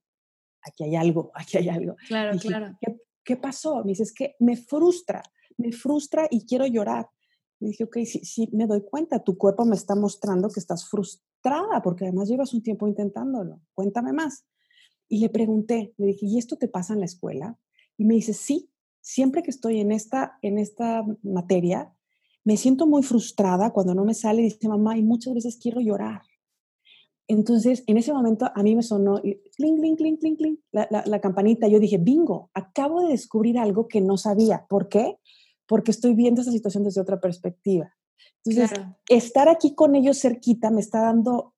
aquí 0.66 0.84
hay 0.84 0.96
algo, 0.96 1.30
aquí 1.34 1.58
hay 1.58 1.68
algo. 1.68 1.96
Claro, 2.08 2.38
claro. 2.38 2.76
¿qué 3.24 3.36
pasó? 3.36 3.82
Me 3.84 3.90
dice, 3.90 4.04
es 4.04 4.12
que 4.12 4.36
me 4.38 4.56
frustra, 4.56 5.22
me 5.56 5.72
frustra 5.72 6.28
y 6.30 6.46
quiero 6.46 6.66
llorar. 6.66 7.08
Y 7.58 7.68
dije, 7.68 7.84
ok, 7.84 7.98
sí, 8.04 8.20
sí, 8.24 8.48
me 8.52 8.66
doy 8.66 8.82
cuenta, 8.82 9.24
tu 9.24 9.36
cuerpo 9.38 9.64
me 9.64 9.76
está 9.76 9.94
mostrando 9.94 10.48
que 10.50 10.60
estás 10.60 10.88
frustrada 10.88 11.82
porque 11.82 12.04
además 12.04 12.28
llevas 12.28 12.52
un 12.54 12.62
tiempo 12.62 12.86
intentándolo. 12.86 13.60
Cuéntame 13.74 14.12
más. 14.12 14.46
Y 15.08 15.20
le 15.20 15.28
pregunté, 15.28 15.94
le 15.96 16.06
dije, 16.06 16.26
¿y 16.26 16.38
esto 16.38 16.56
te 16.56 16.68
pasa 16.68 16.92
en 16.92 17.00
la 17.00 17.06
escuela? 17.06 17.58
Y 17.96 18.04
me 18.04 18.14
dice, 18.14 18.34
sí, 18.34 18.70
siempre 19.00 19.42
que 19.42 19.50
estoy 19.50 19.80
en 19.80 19.92
esta, 19.92 20.38
en 20.42 20.58
esta 20.58 21.04
materia, 21.22 21.94
me 22.44 22.56
siento 22.56 22.86
muy 22.86 23.02
frustrada 23.02 23.72
cuando 23.72 23.94
no 23.94 24.04
me 24.04 24.14
sale, 24.14 24.42
dice 24.42 24.68
mamá, 24.68 24.96
y 24.98 25.02
muchas 25.02 25.34
veces 25.34 25.58
quiero 25.60 25.80
llorar. 25.80 26.22
Entonces, 27.28 27.82
en 27.86 27.96
ese 27.96 28.12
momento 28.12 28.50
a 28.54 28.62
mí 28.62 28.76
me 28.76 28.82
sonó 28.82 29.20
clink, 29.20 29.80
clink, 29.80 29.98
clink, 29.98 30.38
clink, 30.38 30.60
la, 30.70 30.88
la, 30.90 31.20
campanita. 31.20 31.66
Yo 31.66 31.80
dije, 31.80 31.98
bingo, 31.98 32.50
acabo 32.54 33.02
de 33.02 33.08
descubrir 33.08 33.58
algo 33.58 33.88
que 33.88 34.00
no 34.00 34.16
sabía. 34.16 34.64
¿Por 34.68 34.88
qué? 34.88 35.18
Porque 35.66 35.90
estoy 35.90 36.14
viendo 36.14 36.42
esa 36.42 36.52
situación 36.52 36.84
desde 36.84 37.00
otra 37.00 37.20
perspectiva. 37.20 37.92
Entonces, 38.44 38.78
estar 39.08 39.48
aquí 39.48 39.74
con 39.74 39.96
ellos 39.96 40.20
cerquita 40.20 40.70
me 40.70 40.80
está 40.80 41.00
dando 41.00 41.54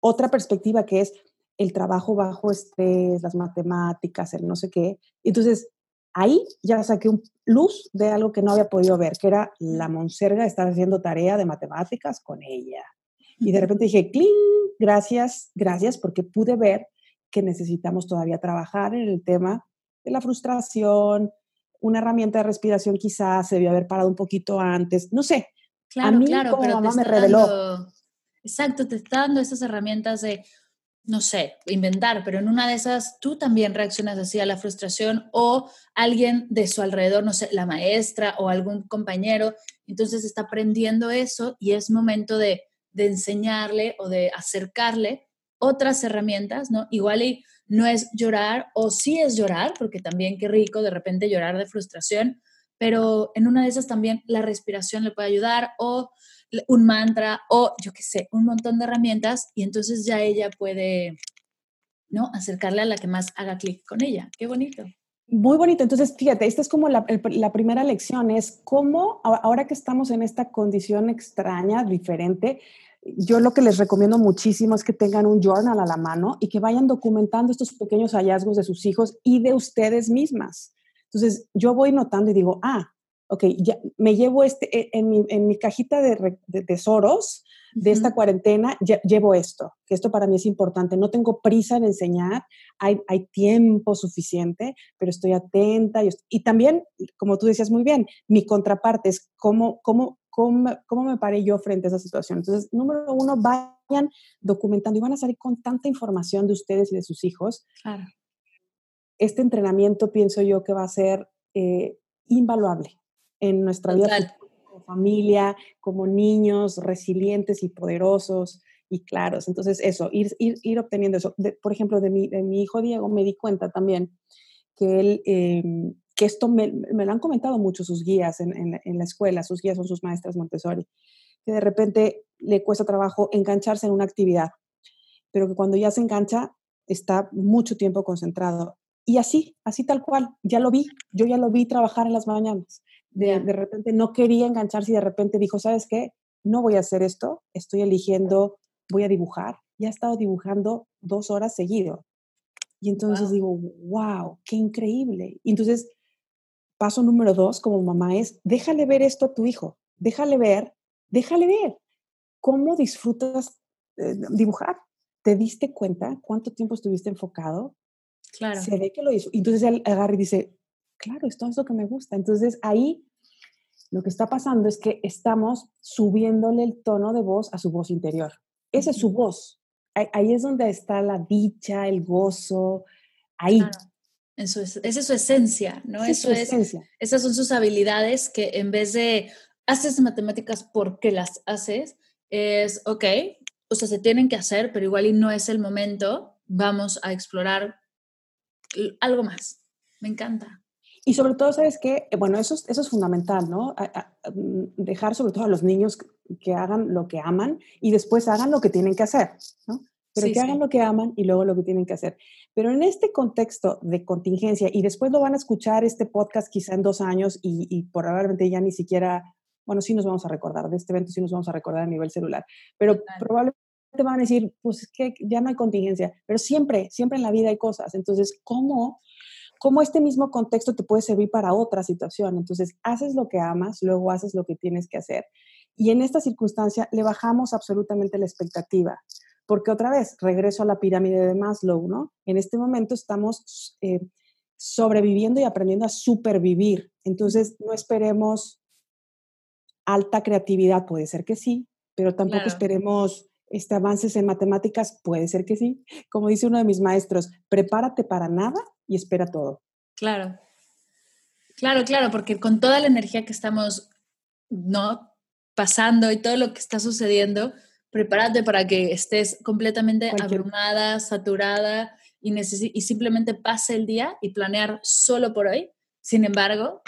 otra 0.00 0.28
perspectiva 0.28 0.84
que 0.84 1.00
es 1.00 1.12
el 1.56 1.72
trabajo 1.72 2.14
bajo 2.14 2.50
estrés, 2.50 3.22
las 3.22 3.34
matemáticas, 3.34 4.34
el 4.34 4.46
no 4.46 4.54
sé 4.54 4.70
qué. 4.70 4.98
Entonces, 5.24 5.68
ahí 6.12 6.46
ya 6.62 6.82
saqué 6.82 7.08
un 7.08 7.22
luz 7.46 7.88
de 7.94 8.08
algo 8.08 8.32
que 8.32 8.42
no 8.42 8.52
había 8.52 8.68
podido 8.68 8.98
ver, 8.98 9.14
que 9.18 9.28
era 9.28 9.52
la 9.58 9.88
monserga 9.88 10.44
estar 10.44 10.68
haciendo 10.68 11.00
tarea 11.00 11.38
de 11.38 11.46
matemáticas 11.46 12.20
con 12.20 12.42
ella. 12.42 12.84
Y 13.38 13.52
de 13.52 13.60
repente 13.60 13.84
dije, 13.84 14.10
¡cling! 14.10 14.55
Gracias, 14.78 15.50
gracias, 15.54 15.98
porque 15.98 16.22
pude 16.22 16.56
ver 16.56 16.88
que 17.30 17.42
necesitamos 17.42 18.06
todavía 18.06 18.38
trabajar 18.38 18.94
en 18.94 19.08
el 19.08 19.22
tema 19.22 19.66
de 20.04 20.10
la 20.10 20.20
frustración, 20.20 21.30
una 21.80 21.98
herramienta 21.98 22.38
de 22.38 22.44
respiración 22.44 22.96
quizás 22.96 23.48
se 23.48 23.56
debió 23.56 23.70
haber 23.70 23.86
parado 23.86 24.08
un 24.08 24.16
poquito 24.16 24.60
antes, 24.60 25.12
no 25.12 25.22
sé. 25.22 25.48
Claro, 25.88 26.08
a 26.08 26.18
mí 26.18 26.26
claro, 26.26 26.52
como 26.52 26.68
mamá 26.68 26.92
me 26.94 27.04
reveló. 27.04 27.86
exacto, 28.42 28.86
te 28.88 28.96
está 28.96 29.20
dando 29.20 29.40
esas 29.40 29.62
herramientas 29.62 30.20
de, 30.20 30.44
no 31.04 31.20
sé, 31.20 31.54
inventar, 31.66 32.22
pero 32.24 32.38
en 32.38 32.48
una 32.48 32.68
de 32.68 32.74
esas 32.74 33.18
tú 33.20 33.36
también 33.36 33.74
reaccionas 33.74 34.18
así 34.18 34.40
a 34.40 34.46
la 34.46 34.56
frustración 34.56 35.28
o 35.32 35.70
alguien 35.94 36.46
de 36.50 36.66
su 36.66 36.82
alrededor, 36.82 37.24
no 37.24 37.32
sé, 37.32 37.48
la 37.52 37.66
maestra 37.66 38.34
o 38.38 38.48
algún 38.48 38.82
compañero, 38.82 39.54
entonces 39.86 40.24
está 40.24 40.42
aprendiendo 40.42 41.10
eso 41.10 41.56
y 41.60 41.72
es 41.72 41.90
momento 41.90 42.38
de 42.38 42.62
de 42.96 43.06
enseñarle 43.06 43.94
o 43.98 44.08
de 44.08 44.30
acercarle 44.34 45.28
otras 45.58 46.02
herramientas, 46.02 46.70
¿no? 46.70 46.88
Igual 46.90 47.22
y 47.22 47.44
no 47.68 47.86
es 47.86 48.08
llorar 48.14 48.68
o 48.74 48.90
sí 48.90 49.20
es 49.20 49.36
llorar, 49.36 49.74
porque 49.78 50.00
también 50.00 50.38
qué 50.38 50.48
rico 50.48 50.82
de 50.82 50.90
repente 50.90 51.28
llorar 51.28 51.58
de 51.58 51.66
frustración, 51.66 52.40
pero 52.78 53.32
en 53.34 53.46
una 53.46 53.62
de 53.62 53.68
esas 53.68 53.86
también 53.86 54.22
la 54.26 54.42
respiración 54.42 55.04
le 55.04 55.10
puede 55.10 55.28
ayudar 55.28 55.70
o 55.78 56.10
un 56.68 56.86
mantra 56.86 57.40
o 57.50 57.74
yo 57.82 57.92
qué 57.92 58.02
sé, 58.02 58.28
un 58.32 58.44
montón 58.44 58.78
de 58.78 58.84
herramientas 58.84 59.50
y 59.54 59.62
entonces 59.62 60.06
ya 60.06 60.20
ella 60.20 60.48
puede, 60.56 61.18
¿no? 62.08 62.30
Acercarle 62.32 62.82
a 62.82 62.86
la 62.86 62.96
que 62.96 63.08
más 63.08 63.26
haga 63.36 63.58
clic 63.58 63.84
con 63.86 64.02
ella. 64.02 64.30
Qué 64.38 64.46
bonito. 64.46 64.84
Muy 65.28 65.56
bonito. 65.56 65.82
Entonces, 65.82 66.14
fíjate, 66.16 66.46
esta 66.46 66.62
es 66.62 66.68
como 66.68 66.88
la, 66.88 67.04
la, 67.30 67.52
primera 67.52 67.82
lección, 67.82 68.30
es 68.30 68.60
cómo 68.62 69.20
ahora 69.24 69.66
que 69.66 69.74
estamos 69.74 70.12
en 70.12 70.22
esta 70.22 70.50
condición 70.52 71.10
extraña, 71.10 71.82
diferente, 71.82 72.60
yo 73.16 73.40
lo 73.40 73.52
que 73.52 73.62
les 73.62 73.78
recomiendo 73.78 74.18
muchísimo 74.18 74.74
es 74.74 74.84
que 74.84 74.92
tengan 74.92 75.26
un 75.26 75.40
journal 75.40 75.78
a 75.78 75.86
la 75.86 75.96
mano 75.96 76.36
y 76.40 76.48
que 76.48 76.60
vayan 76.60 76.86
documentando 76.86 77.52
estos 77.52 77.72
pequeños 77.74 78.12
hallazgos 78.12 78.56
de 78.56 78.64
sus 78.64 78.84
hijos 78.86 79.18
y 79.22 79.42
de 79.42 79.54
ustedes 79.54 80.10
mismas. 80.10 80.74
Entonces, 81.12 81.48
yo 81.54 81.74
voy 81.74 81.92
notando 81.92 82.30
y 82.30 82.34
digo, 82.34 82.58
ah, 82.62 82.90
ok, 83.28 83.44
ya 83.58 83.78
me 83.96 84.16
llevo 84.16 84.44
este, 84.44 84.76
e, 84.76 84.90
en 84.92 85.08
mi, 85.08 85.24
en 85.28 85.46
mi 85.46 85.58
cajita 85.58 86.00
de, 86.00 86.38
tesoros 86.66 87.44
de 87.74 87.90
esta 87.90 88.14
cuarentena, 88.14 88.76
ya, 88.80 89.02
llevo 89.02 89.34
esto, 89.34 89.74
que 89.84 89.94
esto 89.94 90.10
para 90.10 90.26
mí 90.26 90.36
es 90.36 90.46
importante. 90.46 90.96
No 90.96 91.10
tengo 91.10 91.40
prisa 91.42 91.76
en 91.76 91.84
enseñar, 91.84 92.44
hay, 92.78 93.00
hay 93.06 93.26
tiempo 93.26 93.94
suficiente, 93.94 94.74
pero 94.98 95.10
estoy 95.10 95.32
atenta. 95.32 96.02
Y, 96.02 96.08
y, 96.30 96.42
también, 96.42 96.84
como 97.18 97.36
tú 97.36 97.46
decías 97.46 97.70
muy 97.70 97.82
bien, 97.82 98.06
mi 98.28 98.46
contraparte 98.46 99.10
es 99.10 99.30
cómo, 99.36 99.80
cómo, 99.82 100.18
cómo, 100.36 100.70
cómo 100.86 101.02
me 101.04 101.16
paré 101.16 101.42
yo 101.42 101.58
frente 101.58 101.86
a 101.86 101.88
esa 101.88 101.98
situación. 101.98 102.40
Entonces, 102.40 102.68
número 102.70 103.10
uno, 103.14 103.36
vayan 103.38 104.10
documentando 104.40 104.98
y 104.98 105.00
van 105.00 105.14
a 105.14 105.16
salir 105.16 105.38
con 105.38 105.62
tanta 105.62 105.88
información 105.88 106.46
de 106.46 106.52
ustedes 106.52 106.92
y 106.92 106.96
de 106.96 107.02
sus 107.02 107.24
hijos. 107.24 107.66
Claro. 107.82 108.04
Este 109.18 109.40
entrenamiento 109.40 110.12
pienso 110.12 110.42
yo 110.42 110.62
que 110.62 110.74
va 110.74 110.84
a 110.84 110.88
ser 110.88 111.26
eh, 111.54 111.98
invaluable 112.26 113.00
en 113.40 113.64
nuestra 113.64 113.94
vida 113.94 114.36
como 114.62 114.84
familia, 114.84 115.56
como 115.80 116.06
niños 116.06 116.76
resilientes 116.76 117.62
y 117.62 117.70
poderosos 117.70 118.62
y 118.90 119.04
claros. 119.04 119.48
Entonces, 119.48 119.80
eso, 119.80 120.10
ir, 120.12 120.36
ir, 120.38 120.56
ir 120.62 120.78
obteniendo 120.78 121.16
eso. 121.16 121.34
por 121.62 121.72
ejemplo, 121.72 122.02
de 122.02 122.10
mi, 122.10 122.28
de 122.28 122.42
mi 122.42 122.62
hijo 122.62 122.82
Diego 122.82 123.08
me 123.08 123.24
di 123.24 123.34
cuenta 123.34 123.70
también 123.70 124.14
que 124.76 125.00
él, 125.00 125.22
em, 125.24 125.94
que 126.16 126.24
esto 126.24 126.48
me, 126.48 126.72
me, 126.72 127.04
lo 127.04 127.12
han 127.12 127.18
comentado 127.18 127.58
mucho 127.58 127.84
sus 127.84 128.02
guías 128.02 128.40
en, 128.40 128.56
en, 128.56 128.80
en, 128.82 128.98
la 128.98 129.04
escuela, 129.04 129.42
sus 129.42 129.60
guías 129.60 129.76
son 129.76 129.86
sus 129.86 130.02
maestras 130.02 130.36
Montessori, 130.36 130.86
que 131.44 131.52
de 131.52 131.60
repente 131.60 132.24
le 132.38 132.64
cuesta 132.64 132.84
trabajo 132.84 133.28
engancharse 133.32 133.86
en 133.86 133.92
una 133.92 134.04
actividad, 134.04 134.50
pero 135.30 135.46
que 135.46 135.54
cuando 135.54 135.76
ya 135.76 135.90
se 135.90 136.00
engancha 136.00 136.56
está 136.86 137.28
mucho 137.32 137.76
tiempo 137.76 138.02
concentrado. 138.02 138.78
Y 139.04 139.18
así, 139.18 139.56
así 139.64 139.84
tal 139.84 140.02
cual, 140.02 140.30
ya 140.42 140.58
lo 140.58 140.70
vi, 140.70 140.86
yo 141.12 141.26
ya 141.26 141.36
lo 141.36 141.50
vi 141.50 141.66
trabajar 141.66 142.06
en 142.06 142.12
las 142.12 142.26
mañanas 142.26 142.82
de, 143.16 143.40
de 143.40 143.52
repente 143.52 143.92
no 143.92 144.12
quería 144.12 144.46
engancharse 144.46 144.92
y 144.92 144.94
de 144.94 145.00
repente 145.00 145.38
dijo, 145.38 145.58
¿sabes 145.58 145.86
qué? 145.88 146.12
No 146.44 146.60
voy 146.60 146.76
a 146.76 146.80
hacer 146.80 147.02
esto, 147.02 147.42
estoy 147.54 147.80
eligiendo, 147.80 148.58
voy 148.90 149.04
a 149.04 149.08
dibujar. 149.08 149.56
Y 149.78 149.86
ha 149.86 149.90
estado 149.90 150.16
dibujando 150.16 150.86
dos 151.00 151.30
horas 151.30 151.54
seguido. 151.54 152.04
Y 152.80 152.90
entonces 152.90 153.30
digo, 153.30 153.58
wow, 153.84 154.38
qué 154.44 154.56
increíble. 154.56 155.40
Y 155.42 155.50
entonces, 155.50 155.90
paso 156.78 157.02
número 157.02 157.34
dos 157.34 157.60
como 157.60 157.82
mamá 157.82 158.16
es, 158.16 158.40
déjale 158.44 158.86
ver 158.86 159.02
esto 159.02 159.26
a 159.26 159.34
tu 159.34 159.46
hijo, 159.46 159.78
déjale 159.96 160.38
ver, 160.38 160.74
déjale 161.10 161.46
ver 161.46 161.78
cómo 162.40 162.76
disfrutas 162.76 163.60
eh, 163.96 164.14
dibujar. 164.30 164.76
¿Te 165.22 165.34
diste 165.34 165.72
cuenta 165.72 166.18
cuánto 166.22 166.52
tiempo 166.52 166.74
estuviste 166.74 167.08
enfocado? 167.08 167.74
Claro. 168.38 168.60
Se 168.60 168.78
ve 168.78 168.92
que 168.92 169.02
lo 169.02 169.10
hizo. 169.10 169.28
Entonces 169.32 169.62
él 169.62 169.82
agarra 169.84 170.14
y 170.14 170.18
dice, 170.18 170.56
claro, 170.96 171.26
esto 171.26 171.46
es 171.46 171.56
lo 171.56 171.64
que 171.64 171.72
me 171.72 171.86
gusta. 171.86 172.14
Entonces 172.14 172.58
ahí 172.62 173.04
lo 173.90 174.02
que 174.02 174.08
está 174.08 174.26
pasando 174.26 174.68
es 174.68 174.78
que 174.78 175.00
estamos 175.02 175.68
subiéndole 175.80 176.64
el 176.64 176.82
tono 176.82 177.12
de 177.12 177.22
voz 177.22 177.52
a 177.52 177.58
su 177.58 177.70
voz 177.70 177.90
interior. 177.90 178.32
Esa 178.72 178.90
es 178.90 178.96
su 178.96 179.10
voz. 179.10 179.60
Ahí, 179.94 180.34
es 180.34 180.42
donde 180.42 180.68
está 180.68 181.00
la 181.00 181.18
dicha, 181.18 181.88
el 181.88 182.04
gozo, 182.04 182.84
ahí. 183.38 183.62
Esa 184.36 184.62
es 184.62 185.06
su 185.06 185.12
esencia, 185.12 185.82
¿no? 185.84 186.04
Eso 186.04 186.30
es, 186.30 186.52
esas 186.98 187.22
son 187.22 187.34
sus 187.34 187.52
habilidades 187.52 188.28
que 188.28 188.50
en 188.54 188.70
vez 188.70 188.92
de 188.92 189.30
haces 189.66 189.98
matemáticas 190.00 190.62
porque 190.62 191.10
las 191.10 191.42
haces, 191.46 191.96
es, 192.30 192.82
ok, 192.84 193.04
o 193.68 193.74
sea, 193.74 193.88
se 193.88 193.98
tienen 193.98 194.28
que 194.28 194.36
hacer, 194.36 194.72
pero 194.72 194.84
igual 194.84 195.06
y 195.06 195.12
no 195.12 195.30
es 195.30 195.48
el 195.48 195.58
momento, 195.58 196.34
vamos 196.46 197.00
a 197.02 197.12
explorar 197.12 197.76
algo 199.00 199.22
más. 199.22 199.64
Me 200.00 200.08
encanta. 200.08 200.62
Y 201.04 201.14
sobre 201.14 201.34
todo, 201.34 201.52
¿sabes 201.52 201.78
qué? 201.80 202.08
Eh, 202.10 202.16
bueno, 202.16 202.38
eso, 202.38 202.54
eso 202.54 202.80
es 202.80 202.88
fundamental, 202.88 203.48
¿no? 203.48 203.74
Mm, 204.34 204.64
dejar 204.76 205.14
sobre 205.14 205.32
todo 205.32 205.44
a 205.44 205.48
los 205.48 205.62
niños 205.62 205.98
que 206.40 206.54
hagan 206.54 206.92
lo 206.92 207.06
que 207.06 207.20
aman 207.20 207.60
y 207.80 207.92
después 207.92 208.28
hagan 208.28 208.50
lo 208.50 208.60
que 208.60 208.70
tienen 208.70 208.94
que 208.94 209.04
hacer, 209.04 209.30
¿no? 209.66 209.80
Pero 210.12 210.32
que 210.32 210.40
hagan 210.40 210.58
lo 210.58 210.68
que 210.68 210.80
aman 210.80 211.12
y 211.14 211.24
luego 211.24 211.44
lo 211.44 211.54
que 211.54 211.62
tienen 211.62 211.86
que 211.86 211.92
hacer. 211.92 212.16
Pero 212.56 212.70
en 212.70 212.82
este 212.82 213.12
contexto 213.12 213.78
de 213.82 214.06
contingencia, 214.06 214.70
y 214.72 214.80
después 214.80 215.12
lo 215.12 215.20
van 215.20 215.34
a 215.34 215.36
escuchar 215.36 215.84
este 215.84 216.06
podcast 216.06 216.48
quizá 216.48 216.74
en 216.74 216.80
dos 216.80 217.02
años 217.02 217.38
y, 217.42 217.82
probablemente 217.92 218.48
ya 218.48 218.62
ni 218.62 218.72
siquiera, 218.72 219.22
bueno, 219.66 219.82
sí 219.82 219.92
nos 219.92 220.06
vamos 220.06 220.24
a 220.24 220.30
recordar 220.30 220.70
de 220.70 220.78
este 220.78 220.94
evento, 220.94 221.12
sí 221.12 221.20
nos 221.20 221.32
vamos 221.32 221.48
a 221.50 221.52
recordar 221.52 221.82
a 221.82 221.86
nivel 221.86 222.10
celular, 222.10 222.46
pero 222.78 223.02
probablemente 223.18 223.58
van 223.98 224.14
a 224.14 224.22
decir, 224.22 224.54
pues 224.62 224.90
que 224.90 225.12
ya 225.20 225.42
no 225.42 225.50
hay 225.50 225.54
contingencia, 225.54 226.14
pero 226.24 226.38
siempre, 226.38 226.88
siempre 226.90 227.16
en 227.18 227.24
la 227.24 227.30
vida 227.30 227.50
hay 227.50 227.58
cosas. 227.58 227.94
Entonces, 227.94 228.40
¿cómo 228.42 229.00
cómo 229.58 229.82
este 229.82 230.00
mismo 230.00 230.30
contexto 230.30 230.74
te 230.74 230.82
puede 230.82 231.02
servir 231.02 231.30
para 231.30 231.52
otra 231.54 231.82
situación. 231.82 232.36
Entonces, 232.36 232.76
haces 232.82 233.14
lo 233.14 233.28
que 233.28 233.38
amas, 233.38 233.78
luego 233.82 234.10
haces 234.10 234.34
lo 234.34 234.44
que 234.44 234.56
tienes 234.56 234.88
que 234.88 234.98
hacer. 234.98 235.24
Y 235.76 235.90
en 235.90 236.02
esta 236.02 236.20
circunstancia 236.20 236.88
le 236.92 237.02
bajamos 237.02 237.52
absolutamente 237.52 238.18
la 238.18 238.26
expectativa, 238.26 238.98
porque 239.46 239.70
otra 239.70 239.90
vez, 239.90 240.16
regreso 240.20 240.62
a 240.62 240.66
la 240.66 240.80
pirámide 240.80 241.26
de 241.26 241.34
Maslow, 241.34 241.88
¿no? 241.88 242.12
En 242.26 242.36
este 242.36 242.58
momento 242.58 242.94
estamos 242.94 243.76
eh, 243.80 244.00
sobreviviendo 244.56 245.40
y 245.40 245.44
aprendiendo 245.44 245.86
a 245.86 245.90
supervivir. 245.90 246.90
Entonces, 247.04 247.56
no 247.60 247.72
esperemos 247.72 248.60
alta 249.84 250.22
creatividad, 250.22 250.86
puede 250.86 251.06
ser 251.06 251.24
que 251.24 251.36
sí, 251.36 251.68
pero 251.94 252.14
tampoco 252.14 252.46
esperemos 252.46 253.30
este, 253.48 253.76
avances 253.76 254.16
en 254.16 254.26
matemáticas, 254.26 255.00
puede 255.02 255.28
ser 255.28 255.44
que 255.44 255.56
sí. 255.56 255.84
Como 256.10 256.28
dice 256.28 256.46
uno 256.46 256.58
de 256.58 256.64
mis 256.64 256.80
maestros, 256.80 257.30
prepárate 257.48 258.02
para 258.04 258.28
nada 258.28 258.60
y 258.86 258.96
espera 258.96 259.26
todo. 259.26 259.62
Claro. 259.94 260.38
Claro, 261.56 261.84
claro, 261.84 262.10
porque 262.10 262.38
con 262.38 262.60
toda 262.60 262.80
la 262.80 262.86
energía 262.86 263.24
que 263.24 263.32
estamos 263.32 263.88
no 264.50 265.12
pasando 265.54 266.12
y 266.12 266.18
todo 266.18 266.36
lo 266.36 266.52
que 266.52 266.60
está 266.60 266.80
sucediendo, 266.80 267.54
prepárate 267.90 268.42
para 268.42 268.66
que 268.66 268.92
estés 268.92 269.38
completamente 269.42 270.12
abrumada, 270.20 271.00
saturada 271.00 271.96
y, 272.20 272.34
y 272.38 272.80
simplemente 272.82 273.34
pase 273.34 273.76
el 273.76 273.86
día 273.86 274.16
y 274.20 274.30
planear 274.30 274.80
solo 274.82 275.32
por 275.32 275.46
hoy. 275.46 275.70
Sin 276.00 276.24
embargo, 276.24 276.82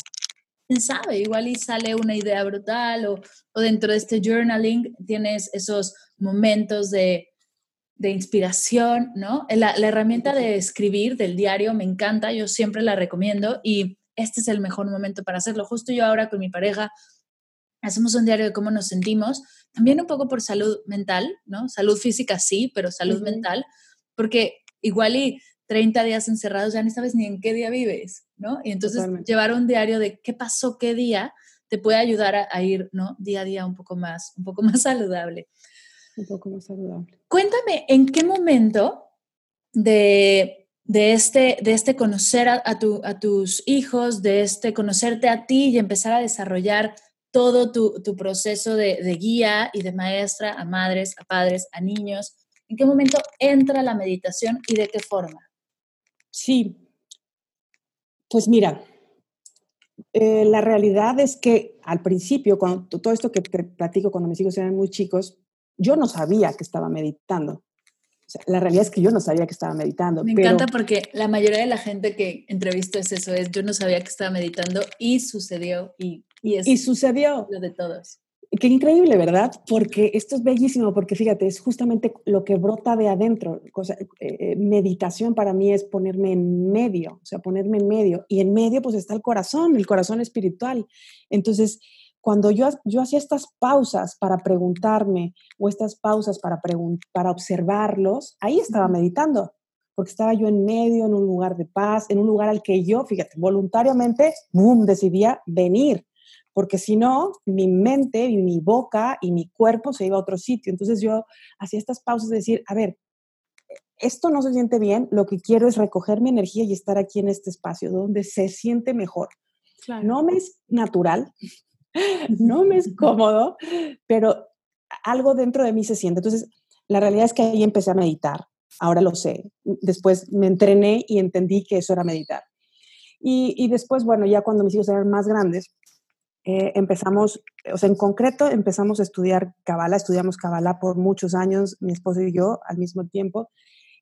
quién 0.67 0.81
sabe, 0.81 1.19
igual 1.19 1.49
y 1.49 1.55
sale 1.55 1.95
una 1.95 2.15
idea 2.15 2.45
brutal 2.45 3.07
o, 3.07 3.21
o 3.53 3.61
dentro 3.61 3.93
de 3.93 3.99
este 3.99 4.21
journaling 4.21 4.95
tienes 5.07 5.51
esos 5.53 5.95
momentos 6.19 6.91
de 6.91 7.29
de 7.99 8.11
inspiración, 8.11 9.11
¿no? 9.17 9.47
La, 9.51 9.73
herramienta 9.73 10.33
de 10.33 10.55
escribir 10.55 11.17
del 11.17 11.37
diario 11.37 11.75
me 11.75 11.85
encanta, 11.85 12.33
yo 12.33 12.47
siempre 12.47 12.81
la 12.83 12.95
recomiendo 12.95 13.61
y 13.65 13.99
este 14.15 14.41
es 14.41 14.49
el 14.49 14.61
mejor 14.61 14.89
momento 14.89 15.25
para 15.25 15.39
hacerlo. 15.39 15.65
Justo 15.65 15.93
yo 15.93 16.07
ahora 16.07 16.31
con 16.31 16.39
mi 16.39 16.49
pareja 16.49 16.91
hacemos 17.89 18.15
un 18.15 18.25
diario 18.25 18.47
de 18.47 18.53
cómo 18.53 18.71
nos 18.71 18.89
sentimos, 18.89 19.43
también 19.73 20.01
un 20.01 20.07
poco 20.07 20.29
por 20.29 20.41
salud 20.41 20.79
mental, 20.87 21.37
¿no? 21.45 21.69
Salud 21.69 21.97
física 21.97 22.39
sí, 22.39 22.71
pero 22.75 22.91
salud 22.91 23.23
mental, 23.23 23.65
porque 24.15 24.59
igual 24.81 25.17
y 25.17 25.41
30 25.67 26.03
días 26.05 26.29
encerrados 26.29 26.73
ya 26.73 26.83
ni 26.83 26.91
sabes 26.91 27.15
ni 27.15 27.27
en 27.27 27.41
qué 27.41 27.53
día 27.53 27.71
vives, 27.71 28.25
¿no? 28.37 28.61
Y 28.65 28.73
entonces 28.73 29.05
llevar 29.27 29.53
un 29.53 29.67
diario 29.67 29.99
de 29.99 30.21
qué 30.21 30.33
pasó 30.33 30.79
qué 30.79 30.95
día 30.95 31.35
te 31.69 31.79
puede 31.79 31.99
ayudar 31.99 32.35
a, 32.35 32.49
a, 32.51 32.63
ir, 32.63 32.89
¿no? 32.93 33.17
Día 33.19 33.43
a 33.43 33.45
día 33.45 33.67
un 33.67 33.75
poco 33.75 33.97
más, 33.97 34.33
un 34.37 34.45
poco 34.45 34.63
más 34.63 34.83
saludable 34.83 35.49
un 36.19 36.27
poco 36.27 36.51
más 36.51 36.67
saludable. 36.67 37.19
Cuéntame, 37.29 37.85
¿en 37.89 38.07
qué 38.07 38.25
momento 38.25 39.05
de, 39.73 40.69
de 40.85 41.13
este, 41.13 41.59
de 41.63 41.73
este 41.73 41.97
conocer 41.97 42.49
a, 42.49 42.63
a, 42.65 43.21
tus 43.21 43.63
hijos, 43.67 44.23
de 44.23 44.43
este 44.43 44.75
conocerte 44.75 45.29
a 45.29 45.47
ti 45.47 45.71
y 45.71 45.79
empezar 45.79 46.13
a 46.13 46.21
desarrollar 46.21 46.95
todo 47.31 47.73
tu, 47.73 48.03
tu 48.03 48.17
proceso 48.17 48.75
de, 48.75 49.03
de, 49.03 49.15
guía 49.15 49.71
y 49.73 49.83
de 49.83 49.93
maestra 49.93 50.55
a 50.55 50.65
madres, 50.65 51.15
a 51.19 51.25
padres, 51.25 51.69
a 51.73 51.81
niños, 51.81 52.37
¿en 52.69 52.77
qué 52.77 52.87
momento 52.87 53.19
entra 53.39 53.83
la 53.83 53.95
meditación 53.95 54.61
y 54.67 54.75
de 54.75 54.89
qué 54.89 55.01
forma? 55.01 55.51
Sí, 56.31 56.77
pues 58.29 58.47
mira, 58.47 58.83
eh, 60.13 60.45
la 60.45 60.61
realidad 60.61 61.19
es 61.19 61.37
que 61.37 61.79
al 61.83 62.03
principio, 62.03 62.59
cuando 62.59 63.01
todo 63.01 63.13
esto 63.13 63.33
que 63.33 63.41
te 63.41 63.65
platico 63.65 64.11
cuando 64.11 64.29
mis 64.29 64.41
hijos 64.41 64.57
eran 64.59 64.75
muy 64.75 64.91
chicos, 64.91 65.39
yo 65.77 65.97
no 65.97 66.07
sabía 66.07 66.53
que 66.53 66.65
estaba 66.65 66.89
meditando. 66.89 67.65
la 68.47 68.61
realidad 68.61 68.83
es 68.83 68.91
que 68.91 69.01
yo 69.01 69.11
no 69.11 69.21
sabía 69.21 69.47
que 69.47 69.53
estaba 69.53 69.75
meditando. 69.75 70.23
Me 70.23 70.33
encanta 70.33 70.67
porque 70.67 71.03
la 71.15 71.29
mayoría 71.29 71.61
de 71.61 71.67
la 71.67 71.79
gente 71.79 72.15
que 72.15 72.45
entrevisto 72.49 72.99
es 72.99 73.11
eso, 73.13 73.33
es 73.33 73.51
yo 73.51 73.63
no 73.63 73.73
sabía 73.73 74.01
que 74.01 74.09
estaba 74.09 74.31
meditando 74.31 74.83
y 74.99 75.21
sucedió 75.21 75.95
y, 75.99 76.25
y 76.43 76.57
es 76.57 76.67
y 76.67 76.77
sucedió. 76.77 77.47
lo 77.51 77.61
de 77.61 77.71
todos. 77.71 78.21
Qué 78.51 78.67
increíble, 78.67 79.19
¿verdad? 79.19 79.53
Porque 79.69 80.11
esto 80.15 80.35
es 80.35 80.43
bellísimo, 80.43 80.95
porque 80.95 81.15
fíjate, 81.15 81.47
es 81.47 81.61
justamente 81.61 82.15
lo 82.25 82.45
que 82.45 82.57
brota 82.57 82.97
de 82.97 83.09
adentro. 83.09 83.61
Cosa, 83.73 83.95
eh, 83.95 84.07
eh, 84.21 84.57
meditación 84.57 85.35
para 85.35 85.53
mí 85.53 85.71
es 85.71 85.85
ponerme 85.85 86.33
en 86.33 86.71
medio, 86.73 87.21
o 87.23 87.27
sea, 87.27 87.41
ponerme 87.41 87.77
en 87.77 87.89
medio. 87.89 88.25
Y 88.27 88.41
en 88.41 88.55
medio 88.55 88.81
pues 88.81 88.95
está 88.95 89.13
el 89.13 89.21
corazón, 89.21 89.77
el 89.77 89.87
corazón 89.87 90.23
espiritual. 90.23 90.87
Entonces, 91.29 91.79
cuando 92.23 92.51
yo, 92.51 92.69
yo 92.85 93.03
hacía 93.03 93.19
estas 93.19 93.47
pausas 93.59 94.17
para 94.19 94.39
preguntarme 94.39 95.35
o 95.59 95.69
estas 95.69 95.95
pausas 95.95 96.39
para, 96.39 96.61
para 97.13 97.31
observarlos, 97.31 98.37
ahí 98.41 98.61
estaba 98.61 98.89
meditando, 98.89 99.53
porque 99.95 100.11
estaba 100.11 100.33
yo 100.33 100.49
en 100.49 100.65
medio, 100.65 101.07
en 101.07 101.15
un 101.15 101.27
lugar 101.27 101.57
de 101.57 101.67
paz, 101.67 102.07
en 102.09 102.19
un 102.19 102.27
lugar 102.27 102.49
al 102.49 102.63
que 102.63 102.83
yo, 102.83 103.05
fíjate, 103.05 103.39
voluntariamente, 103.39 104.33
boom, 104.53 104.87
decidía 104.87 105.43
venir, 105.47 106.07
porque 106.59 106.77
si 106.77 106.97
no, 106.97 107.35
mi 107.47 107.69
mente 107.69 108.27
y 108.27 108.37
mi 108.37 108.59
boca 108.59 109.17
y 109.21 109.31
mi 109.31 109.49
cuerpo 109.49 109.93
se 109.93 110.07
iba 110.07 110.17
a 110.17 110.21
otro 110.21 110.37
sitio. 110.37 110.73
Entonces 110.73 111.01
yo 111.01 111.25
hacía 111.61 111.79
estas 111.79 112.01
pausas 112.01 112.31
de 112.31 112.39
decir, 112.39 112.65
a 112.67 112.75
ver, 112.75 112.99
esto 113.97 114.29
no 114.31 114.43
se 114.43 114.53
siente 114.53 114.81
bien, 114.81 115.07
lo 115.13 115.25
que 115.25 115.39
quiero 115.39 115.69
es 115.69 115.77
recoger 115.77 116.21
mi 116.21 116.31
energía 116.31 116.65
y 116.65 116.73
estar 116.73 116.99
aquí 116.99 117.21
en 117.21 117.29
este 117.29 117.51
espacio 117.51 117.93
donde 117.93 118.25
se 118.25 118.49
siente 118.49 118.93
mejor. 118.93 119.29
No 120.03 120.25
me 120.25 120.33
es 120.33 120.59
natural, 120.67 121.33
no 122.41 122.65
me 122.65 122.79
es 122.79 122.93
cómodo, 122.97 123.57
pero 124.09 124.49
algo 125.05 125.35
dentro 125.35 125.63
de 125.63 125.73
mí 125.73 125.85
se 125.85 125.95
siente. 125.95 126.19
Entonces, 126.19 126.51
la 126.89 126.99
realidad 126.99 127.27
es 127.27 127.35
que 127.35 127.43
ahí 127.43 127.63
empecé 127.63 127.93
a 127.93 127.95
meditar, 127.95 128.47
ahora 128.81 129.01
lo 129.01 129.15
sé. 129.15 129.45
Después 129.63 130.33
me 130.33 130.49
entrené 130.49 131.05
y 131.07 131.21
entendí 131.21 131.63
que 131.63 131.77
eso 131.79 131.93
era 131.93 132.03
meditar. 132.03 132.43
Y, 133.21 133.69
después, 133.69 134.05
bueno, 134.05 134.27
ya 134.27 134.43
cuando 134.43 134.65
mis 134.65 134.75
hijos 134.75 134.89
eran 134.89 135.11
más 135.11 135.27
grandes, 135.27 135.75
eh, 136.45 136.73
empezamos, 136.75 137.43
o 137.73 137.77
sea, 137.77 137.89
en 137.89 137.97
concreto 137.97 138.49
empezamos 138.49 139.01
a 139.01 139.03
estudiar 139.03 139.55
Kabbalah, 139.65 139.97
estudiamos 139.97 140.37
Kabbalah 140.37 140.79
por 140.79 140.97
muchos 140.97 141.35
años, 141.35 141.77
mi 141.81 141.93
esposo 141.93 142.23
y 142.23 142.33
yo 142.33 142.61
al 142.67 142.79
mismo 142.79 143.07
tiempo, 143.07 143.51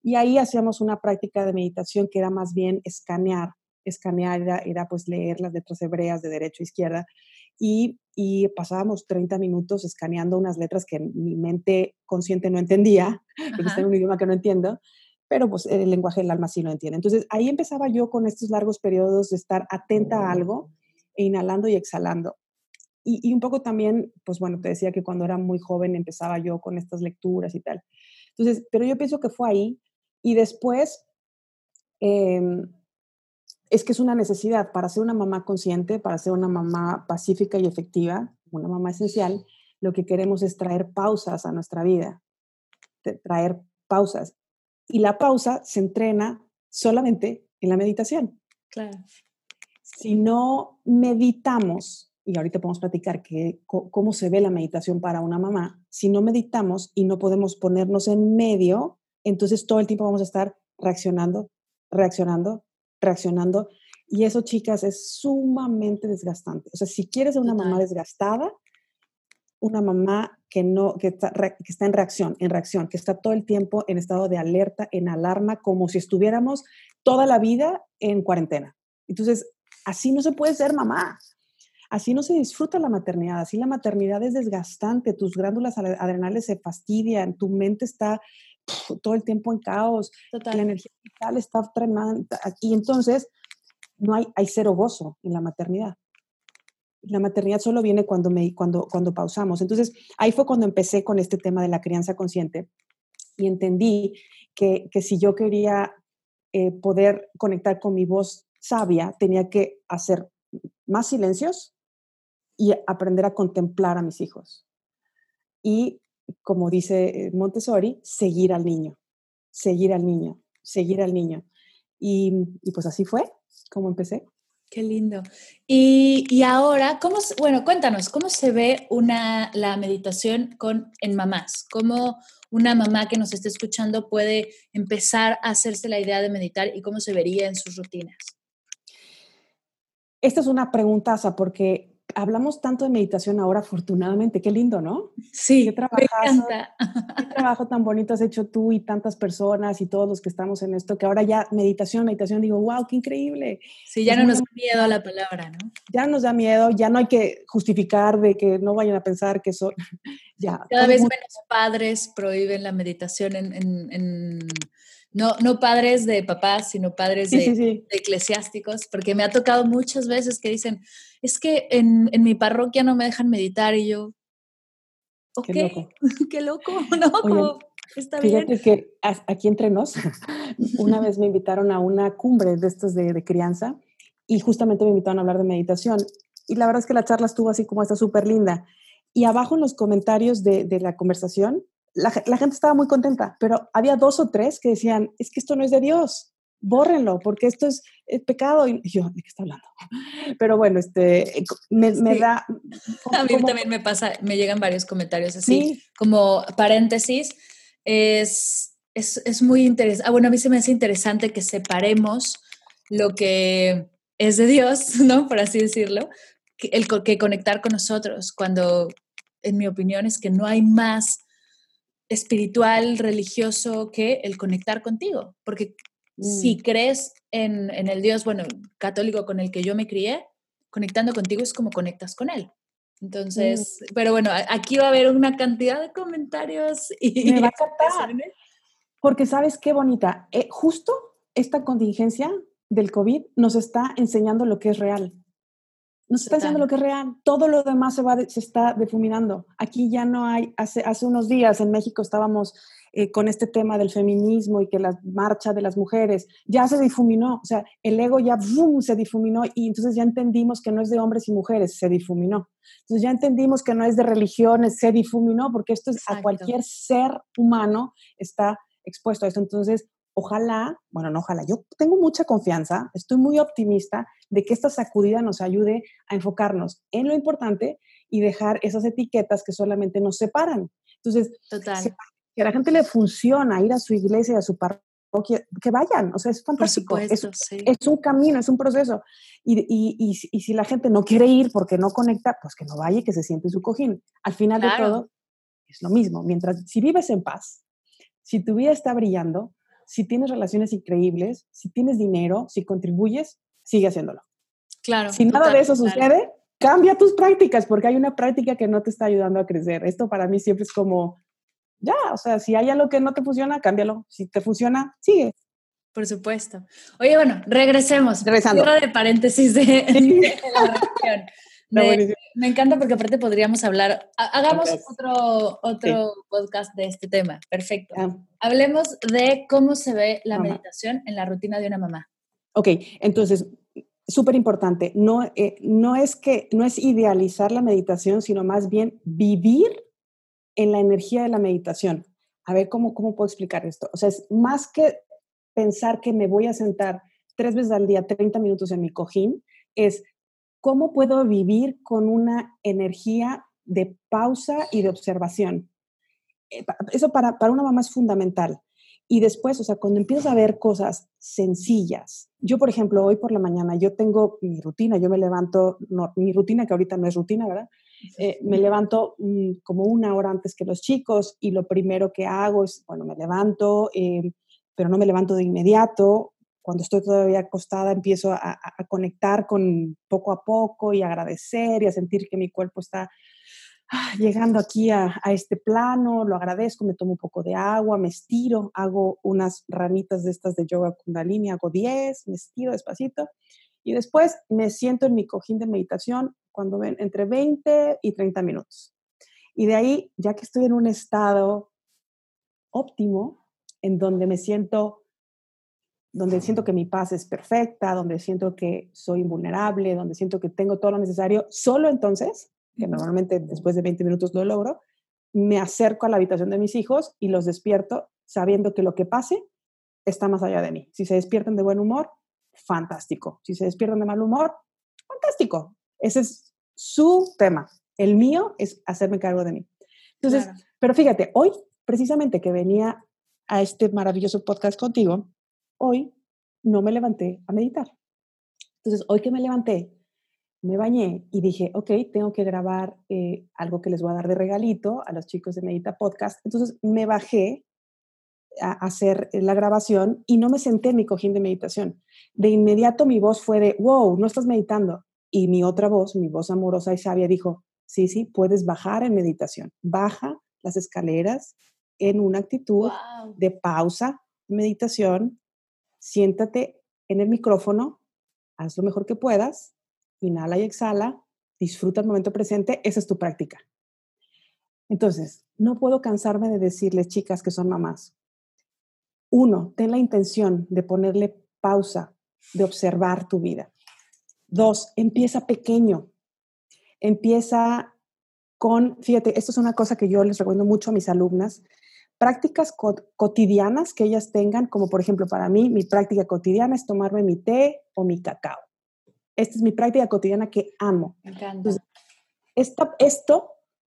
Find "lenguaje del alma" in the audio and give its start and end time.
15.91-16.49